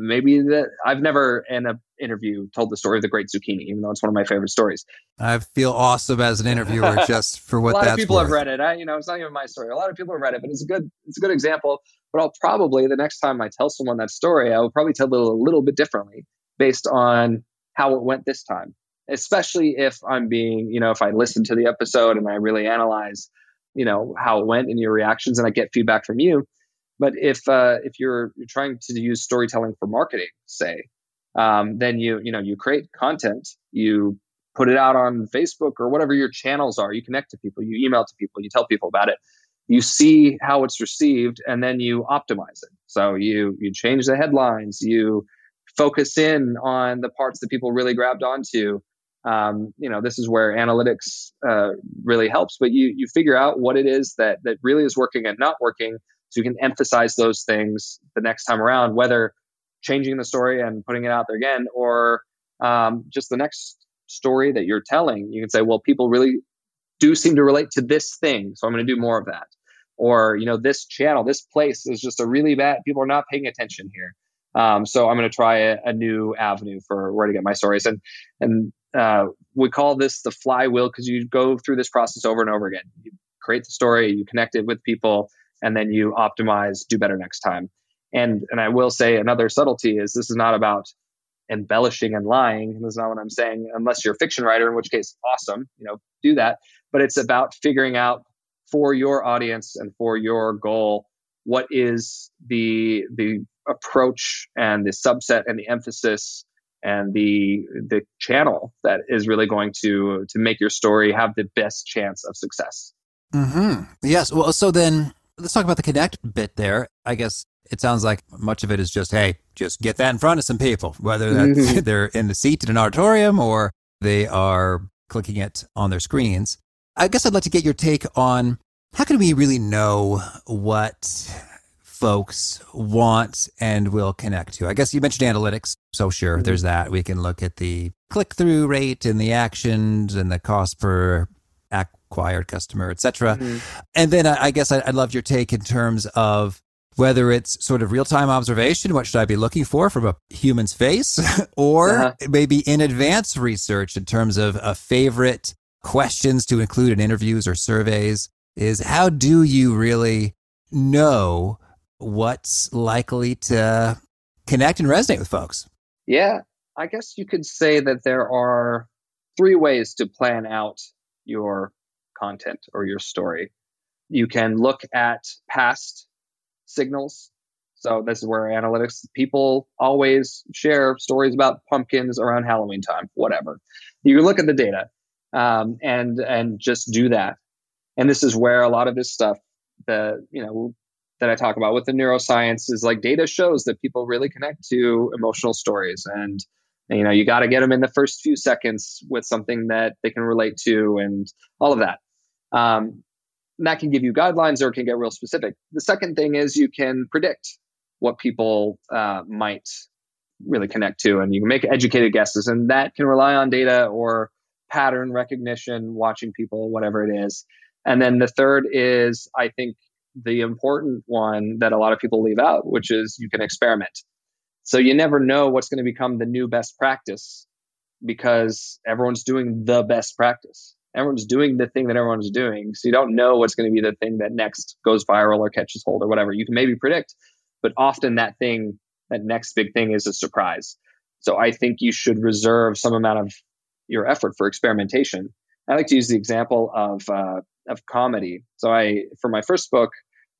maybe 0.00 0.40
that 0.40 0.70
I've 0.84 1.00
never 1.00 1.44
in 1.48 1.66
an 1.66 1.80
interview 2.00 2.48
told 2.54 2.70
the 2.70 2.76
story 2.76 2.98
of 2.98 3.02
the 3.02 3.08
Great 3.08 3.26
Zucchini, 3.28 3.62
even 3.68 3.82
though 3.82 3.90
it's 3.90 4.02
one 4.02 4.08
of 4.08 4.14
my 4.14 4.24
favorite 4.24 4.50
stories. 4.50 4.84
I 5.18 5.38
feel 5.38 5.72
awesome 5.72 6.20
as 6.20 6.40
an 6.40 6.46
interviewer 6.46 6.96
just 7.06 7.40
for 7.40 7.60
what 7.60 7.74
a 7.74 7.78
lot 7.78 7.88
of 7.88 7.96
people 7.96 8.16
worth. 8.16 8.24
have 8.24 8.32
read 8.32 8.48
it. 8.48 8.60
I, 8.60 8.74
you 8.74 8.86
know, 8.86 8.96
it's 8.96 9.06
not 9.06 9.20
even 9.20 9.32
my 9.32 9.46
story. 9.46 9.70
A 9.70 9.76
lot 9.76 9.90
of 9.90 9.96
people 9.96 10.14
have 10.14 10.20
read 10.20 10.34
it, 10.34 10.40
but 10.40 10.50
it's 10.50 10.62
a 10.62 10.66
good 10.66 10.90
it's 11.06 11.18
a 11.18 11.20
good 11.20 11.30
example. 11.30 11.80
But 12.12 12.22
I'll 12.22 12.32
probably 12.40 12.86
the 12.86 12.96
next 12.96 13.20
time 13.20 13.40
I 13.40 13.50
tell 13.56 13.70
someone 13.70 13.98
that 13.98 14.10
story, 14.10 14.52
I 14.52 14.58
will 14.58 14.70
probably 14.70 14.94
tell 14.94 15.06
it 15.06 15.12
a 15.12 15.24
little 15.24 15.62
bit 15.62 15.76
differently 15.76 16.24
based 16.58 16.86
on 16.86 17.44
how 17.74 17.94
it 17.94 18.02
went 18.02 18.24
this 18.24 18.42
time. 18.42 18.74
Especially 19.08 19.74
if 19.76 19.98
I'm 20.08 20.28
being, 20.28 20.70
you 20.70 20.80
know, 20.80 20.92
if 20.92 21.02
I 21.02 21.10
listen 21.10 21.44
to 21.44 21.54
the 21.56 21.66
episode 21.66 22.16
and 22.16 22.28
I 22.28 22.34
really 22.34 22.66
analyze, 22.66 23.28
you 23.74 23.84
know, 23.84 24.14
how 24.16 24.40
it 24.40 24.46
went 24.46 24.68
and 24.68 24.78
your 24.78 24.92
reactions, 24.92 25.38
and 25.38 25.46
I 25.46 25.50
get 25.50 25.70
feedback 25.72 26.06
from 26.06 26.20
you 26.20 26.46
but 27.00 27.14
if 27.16 27.48
uh, 27.48 27.78
if 27.82 27.98
you're, 27.98 28.30
you're 28.36 28.46
trying 28.48 28.78
to 28.82 29.00
use 29.00 29.24
storytelling 29.24 29.74
for 29.78 29.88
marketing, 29.88 30.28
say, 30.44 30.84
um, 31.36 31.78
then 31.78 31.98
you 31.98 32.20
you 32.22 32.30
know 32.30 32.38
you 32.38 32.56
create 32.56 32.92
content, 32.92 33.48
you 33.72 34.18
put 34.54 34.68
it 34.68 34.76
out 34.76 34.96
on 34.96 35.26
Facebook 35.34 35.72
or 35.80 35.88
whatever 35.88 36.12
your 36.12 36.28
channels 36.30 36.78
are. 36.78 36.92
You 36.92 37.02
connect 37.02 37.30
to 37.30 37.38
people, 37.38 37.62
you 37.62 37.86
email 37.86 38.04
to 38.04 38.14
people, 38.18 38.42
you 38.42 38.50
tell 38.52 38.66
people 38.66 38.88
about 38.88 39.08
it. 39.08 39.16
You 39.66 39.80
see 39.80 40.36
how 40.42 40.64
it's 40.64 40.80
received, 40.80 41.38
and 41.46 41.64
then 41.64 41.80
you 41.80 42.04
optimize 42.10 42.62
it. 42.62 42.72
So 42.86 43.14
you 43.14 43.56
you 43.58 43.72
change 43.72 44.04
the 44.06 44.16
headlines, 44.16 44.82
you 44.82 45.24
focus 45.78 46.18
in 46.18 46.56
on 46.62 47.00
the 47.00 47.08
parts 47.08 47.40
that 47.40 47.48
people 47.48 47.72
really 47.72 47.94
grabbed 47.94 48.22
onto. 48.22 48.80
Um, 49.24 49.72
you 49.78 49.88
know, 49.88 50.00
this 50.02 50.18
is 50.18 50.28
where 50.28 50.56
analytics 50.56 51.32
uh, 51.48 51.70
really 52.04 52.28
helps. 52.28 52.58
But 52.60 52.72
you 52.72 52.92
you 52.94 53.06
figure 53.06 53.36
out 53.36 53.58
what 53.58 53.78
it 53.78 53.86
is 53.86 54.14
that 54.18 54.40
that 54.44 54.58
really 54.62 54.84
is 54.84 54.96
working 54.96 55.24
and 55.24 55.38
not 55.38 55.56
working, 55.60 55.96
so 56.30 56.40
you 56.40 56.44
can 56.44 56.56
emphasize 56.60 57.16
those 57.16 57.42
things 57.42 58.00
the 58.14 58.22
next 58.22 58.44
time 58.44 58.60
around, 58.60 58.94
whether 58.94 59.34
changing 59.82 60.16
the 60.16 60.24
story 60.24 60.62
and 60.62 60.84
putting 60.84 61.04
it 61.04 61.10
out 61.10 61.26
there 61.28 61.36
again, 61.36 61.66
or 61.74 62.22
um, 62.60 63.04
just 63.08 63.28
the 63.30 63.36
next 63.36 63.76
story 64.06 64.52
that 64.52 64.64
you're 64.64 64.82
telling. 64.84 65.32
You 65.32 65.42
can 65.42 65.50
say, 65.50 65.62
well, 65.62 65.80
people 65.80 66.08
really 66.08 66.36
do 67.00 67.14
seem 67.14 67.36
to 67.36 67.44
relate 67.44 67.70
to 67.72 67.82
this 67.82 68.16
thing, 68.16 68.52
so 68.54 68.66
I'm 68.66 68.72
going 68.72 68.86
to 68.86 68.94
do 68.94 69.00
more 69.00 69.18
of 69.18 69.26
that. 69.26 69.46
Or 69.96 70.36
you 70.36 70.46
know, 70.46 70.56
this 70.56 70.86
channel, 70.86 71.24
this 71.24 71.40
place 71.40 71.86
is 71.86 72.00
just 72.00 72.20
a 72.20 72.26
really 72.26 72.54
bad. 72.54 72.78
People 72.86 73.02
are 73.02 73.06
not 73.06 73.24
paying 73.30 73.46
attention 73.46 73.90
here. 73.92 74.14
Um, 74.54 74.86
so 74.86 75.08
I'm 75.08 75.16
going 75.16 75.30
to 75.30 75.34
try 75.34 75.58
a, 75.58 75.76
a, 75.84 75.92
new 75.92 76.34
avenue 76.34 76.80
for 76.88 77.12
where 77.12 77.28
to 77.28 77.32
get 77.32 77.44
my 77.44 77.52
stories. 77.52 77.86
And 77.86 78.00
and 78.40 78.72
uh, 78.98 79.26
we 79.54 79.70
call 79.70 79.96
this 79.96 80.22
the 80.22 80.32
flywheel 80.32 80.88
because 80.88 81.06
you 81.06 81.28
go 81.28 81.56
through 81.56 81.76
this 81.76 81.88
process 81.88 82.24
over 82.24 82.40
and 82.40 82.50
over 82.50 82.66
again. 82.66 82.82
You 83.02 83.12
create 83.40 83.64
the 83.64 83.70
story, 83.70 84.12
you 84.12 84.24
connect 84.24 84.56
it 84.56 84.66
with 84.66 84.82
people, 84.82 85.30
and 85.62 85.76
then 85.76 85.92
you 85.92 86.14
optimize, 86.16 86.86
do 86.88 86.98
better 86.98 87.16
next 87.16 87.40
time. 87.40 87.70
And 88.12 88.42
and 88.50 88.60
I 88.60 88.68
will 88.68 88.90
say 88.90 89.16
another 89.16 89.48
subtlety 89.48 89.98
is 89.98 90.12
this 90.12 90.30
is 90.30 90.36
not 90.36 90.54
about 90.54 90.86
embellishing 91.50 92.14
and 92.14 92.26
lying. 92.26 92.80
That's 92.80 92.96
not 92.96 93.08
what 93.08 93.18
I'm 93.18 93.30
saying, 93.30 93.70
unless 93.74 94.04
you're 94.04 94.14
a 94.14 94.18
fiction 94.18 94.44
writer, 94.44 94.68
in 94.68 94.76
which 94.76 94.90
case, 94.90 95.16
awesome, 95.24 95.68
you 95.78 95.86
know, 95.86 95.98
do 96.22 96.34
that. 96.36 96.58
But 96.92 97.02
it's 97.02 97.16
about 97.16 97.54
figuring 97.54 97.96
out 97.96 98.24
for 98.70 98.94
your 98.94 99.24
audience 99.24 99.76
and 99.76 99.92
for 99.96 100.16
your 100.16 100.54
goal 100.54 101.06
what 101.44 101.66
is 101.70 102.30
the 102.46 103.04
the 103.14 103.44
approach 103.68 104.48
and 104.56 104.84
the 104.84 104.90
subset 104.90 105.44
and 105.46 105.58
the 105.58 105.68
emphasis 105.68 106.44
and 106.82 107.12
the 107.12 107.64
the 107.88 108.02
channel 108.18 108.72
that 108.84 109.00
is 109.08 109.26
really 109.26 109.46
going 109.46 109.72
to 109.82 110.24
to 110.28 110.38
make 110.38 110.60
your 110.60 110.70
story 110.70 111.12
have 111.12 111.34
the 111.36 111.44
best 111.56 111.86
chance 111.86 112.24
of 112.24 112.36
success. 112.36 112.92
Mm-hmm. 113.34 113.84
Yes. 114.02 114.32
Well, 114.32 114.52
so 114.52 114.70
then 114.70 115.14
let's 115.40 115.52
talk 115.52 115.64
about 115.64 115.76
the 115.76 115.82
connect 115.82 116.18
bit 116.34 116.56
there. 116.56 116.88
I 117.04 117.14
guess 117.14 117.44
it 117.70 117.80
sounds 117.80 118.04
like 118.04 118.22
much 118.38 118.64
of 118.64 118.70
it 118.70 118.80
is 118.80 118.90
just, 118.90 119.12
hey, 119.12 119.38
just 119.54 119.80
get 119.80 119.96
that 119.96 120.10
in 120.10 120.18
front 120.18 120.38
of 120.38 120.44
some 120.44 120.58
people, 120.58 120.94
whether 121.00 121.32
mm-hmm. 121.32 121.80
they're 121.84 122.06
in 122.06 122.28
the 122.28 122.34
seat 122.34 122.64
in 122.64 122.70
an 122.70 122.76
auditorium 122.76 123.38
or 123.38 123.72
they 124.00 124.26
are 124.26 124.82
clicking 125.08 125.36
it 125.36 125.64
on 125.76 125.90
their 125.90 126.00
screens. 126.00 126.58
I 126.96 127.08
guess 127.08 127.24
I'd 127.24 127.34
like 127.34 127.44
to 127.44 127.50
get 127.50 127.64
your 127.64 127.74
take 127.74 128.04
on 128.16 128.58
how 128.94 129.04
can 129.04 129.18
we 129.18 129.32
really 129.32 129.58
know 129.58 130.20
what 130.46 131.32
folks 131.82 132.60
want 132.74 133.48
and 133.60 133.88
will 133.88 134.12
connect 134.12 134.54
to? 134.54 134.66
I 134.66 134.74
guess 134.74 134.92
you 134.92 135.00
mentioned 135.00 135.32
analytics. 135.32 135.76
So 135.92 136.10
sure, 136.10 136.36
mm-hmm. 136.36 136.44
there's 136.44 136.62
that. 136.62 136.90
We 136.90 137.02
can 137.02 137.22
look 137.22 137.42
at 137.42 137.56
the 137.56 137.92
click 138.10 138.34
through 138.34 138.66
rate 138.66 139.04
and 139.04 139.20
the 139.20 139.32
actions 139.32 140.14
and 140.14 140.32
the 140.32 140.40
cost 140.40 140.80
per 140.80 141.28
acquired 142.10 142.48
customer, 142.48 142.90
etc. 142.90 143.36
Mm-hmm. 143.36 143.58
And 143.94 144.10
then 144.10 144.26
I, 144.26 144.44
I 144.46 144.50
guess 144.50 144.72
I, 144.72 144.82
I'd 144.86 144.94
love 144.94 145.14
your 145.14 145.22
take 145.22 145.52
in 145.52 145.60
terms 145.60 146.06
of 146.06 146.60
whether 146.96 147.30
it's 147.30 147.64
sort 147.64 147.82
of 147.82 147.92
real 147.92 148.04
time 148.04 148.28
observation, 148.28 148.94
what 148.94 149.06
should 149.06 149.20
I 149.20 149.24
be 149.24 149.36
looking 149.36 149.64
for 149.64 149.90
from 149.90 150.06
a 150.06 150.16
human's 150.28 150.72
face, 150.72 151.20
or 151.56 151.90
uh-huh. 151.90 152.14
maybe 152.28 152.60
in 152.60 152.80
advance 152.80 153.36
research 153.36 153.96
in 153.96 154.04
terms 154.04 154.36
of 154.36 154.58
a 154.60 154.74
favorite 154.74 155.54
questions 155.82 156.44
to 156.46 156.60
include 156.60 156.92
in 156.92 157.00
interviews 157.00 157.46
or 157.46 157.54
surveys 157.54 158.28
is 158.56 158.80
how 158.80 159.08
do 159.08 159.42
you 159.42 159.74
really 159.74 160.34
know 160.70 161.58
what's 161.98 162.72
likely 162.72 163.34
to 163.34 163.98
connect 164.46 164.80
and 164.80 164.88
resonate 164.88 165.18
with 165.18 165.28
folks? 165.28 165.68
Yeah, 166.06 166.40
I 166.76 166.86
guess 166.86 167.16
you 167.16 167.24
could 167.24 167.46
say 167.46 167.80
that 167.80 168.02
there 168.04 168.28
are 168.28 168.88
three 169.36 169.54
ways 169.54 169.94
to 169.94 170.06
plan 170.06 170.46
out 170.46 170.80
your 171.24 171.72
content 172.20 172.60
or 172.72 172.84
your 172.84 172.98
story. 172.98 173.52
You 174.08 174.26
can 174.26 174.56
look 174.56 174.82
at 174.92 175.24
past 175.48 176.06
signals. 176.66 177.30
So 177.74 178.02
this 178.06 178.18
is 178.18 178.26
where 178.26 178.42
analytics 178.42 179.06
people 179.14 179.68
always 179.78 180.42
share 180.52 180.96
stories 180.98 181.34
about 181.34 181.60
pumpkins 181.70 182.18
around 182.18 182.44
Halloween 182.44 182.82
time, 182.82 183.08
whatever. 183.14 183.58
You 184.02 184.20
look 184.22 184.38
at 184.38 184.46
the 184.46 184.52
data 184.52 184.90
um, 185.32 185.78
and 185.82 186.18
and 186.18 186.58
just 186.60 186.92
do 186.92 187.08
that. 187.10 187.36
And 187.96 188.08
this 188.08 188.22
is 188.22 188.36
where 188.36 188.62
a 188.62 188.68
lot 188.68 188.88
of 188.88 188.94
this 188.94 189.12
stuff, 189.12 189.38
the 189.86 190.26
you 190.30 190.44
know, 190.44 190.74
that 191.20 191.30
I 191.30 191.34
talk 191.36 191.56
about 191.56 191.74
with 191.74 191.84
the 191.84 191.92
neuroscience 191.92 192.64
is 192.70 192.82
like 192.82 193.00
data 193.00 193.26
shows 193.26 193.64
that 193.64 193.80
people 193.80 194.06
really 194.06 194.28
connect 194.28 194.66
to 194.68 195.12
emotional 195.14 195.54
stories 195.54 196.06
and 196.12 196.40
you 196.88 197.04
know 197.04 197.10
you 197.10 197.24
got 197.24 197.40
to 197.40 197.48
get 197.48 197.60
them 197.60 197.72
in 197.72 197.80
the 197.80 197.92
first 197.94 198.20
few 198.20 198.36
seconds 198.36 199.04
with 199.08 199.24
something 199.24 199.68
that 199.68 199.96
they 200.02 200.10
can 200.10 200.22
relate 200.22 200.56
to 200.64 200.98
and 200.98 201.32
all 201.60 201.72
of 201.72 201.80
that 201.80 201.98
um, 202.52 203.02
that 203.60 203.78
can 203.78 203.90
give 203.90 204.02
you 204.02 204.12
guidelines 204.12 204.62
or 204.62 204.68
it 204.68 204.72
can 204.72 204.84
get 204.84 204.96
real 204.96 205.10
specific. 205.10 205.54
The 205.72 205.80
second 205.80 206.16
thing 206.16 206.34
is 206.34 206.56
you 206.56 206.68
can 206.68 207.06
predict 207.10 207.58
what 207.98 208.18
people 208.18 208.78
uh, 208.92 209.22
might 209.28 209.68
really 210.46 210.68
connect 210.68 211.00
to 211.00 211.20
and 211.20 211.34
you 211.34 211.42
can 211.42 211.48
make 211.48 211.64
educated 211.64 212.12
guesses 212.12 212.46
and 212.46 212.70
that 212.70 212.94
can 212.94 213.06
rely 213.06 213.34
on 213.34 213.50
data 213.50 213.86
or 213.86 214.30
pattern 214.70 215.12
recognition 215.12 215.94
watching 215.94 216.32
people 216.32 216.70
whatever 216.70 217.06
it 217.06 217.24
is. 217.24 217.44
And 217.84 218.00
then 218.00 218.18
the 218.18 218.28
third 218.28 218.66
is 218.70 219.28
i 219.36 219.48
think 219.48 219.76
the 220.20 220.40
important 220.40 221.04
one 221.06 221.58
that 221.60 221.72
a 221.72 221.78
lot 221.78 221.92
of 221.92 221.98
people 221.98 222.22
leave 222.22 222.38
out 222.38 222.66
which 222.66 222.90
is 222.90 223.16
you 223.20 223.28
can 223.28 223.42
experiment. 223.42 223.90
So 224.62 224.78
you 224.78 224.94
never 224.94 225.20
know 225.20 225.50
what's 225.50 225.68
going 225.68 225.78
to 225.78 225.84
become 225.84 226.18
the 226.18 226.26
new 226.26 226.48
best 226.48 226.78
practice 226.78 227.46
because 228.04 228.80
everyone's 228.86 229.24
doing 229.24 229.64
the 229.64 229.82
best 229.82 230.16
practice 230.16 230.74
everyone's 230.94 231.26
doing 231.26 231.56
the 231.56 231.68
thing 231.68 231.86
that 231.86 231.96
everyone's 231.96 232.30
doing 232.30 232.72
so 232.74 232.88
you 232.88 232.92
don't 232.92 233.14
know 233.14 233.36
what's 233.36 233.54
going 233.54 233.68
to 233.68 233.72
be 233.72 233.80
the 233.80 233.94
thing 233.96 234.18
that 234.18 234.32
next 234.32 234.76
goes 234.84 235.04
viral 235.04 235.38
or 235.38 235.50
catches 235.50 235.82
hold 235.86 236.02
or 236.02 236.08
whatever 236.08 236.32
you 236.32 236.44
can 236.44 236.54
maybe 236.54 236.74
predict 236.76 237.14
but 237.62 237.72
often 237.76 238.16
that 238.16 238.36
thing 238.38 238.78
that 239.10 239.24
next 239.24 239.54
big 239.54 239.74
thing 239.74 239.92
is 239.92 240.06
a 240.06 240.12
surprise. 240.12 240.76
So 241.20 241.36
I 241.36 241.50
think 241.50 241.78
you 241.80 241.92
should 241.92 242.22
reserve 242.22 242.78
some 242.78 242.94
amount 242.94 243.18
of 243.18 243.34
your 243.88 244.08
effort 244.08 244.34
for 244.38 244.46
experimentation. 244.46 245.34
I 245.68 245.74
like 245.74 245.88
to 245.88 245.96
use 245.96 246.08
the 246.08 246.16
example 246.16 246.70
of 246.74 247.02
uh, 247.08 247.40
of 247.68 247.84
comedy. 247.86 248.44
So 248.56 248.72
I, 248.72 249.04
for 249.20 249.28
my 249.28 249.42
first 249.42 249.70
book, 249.70 249.90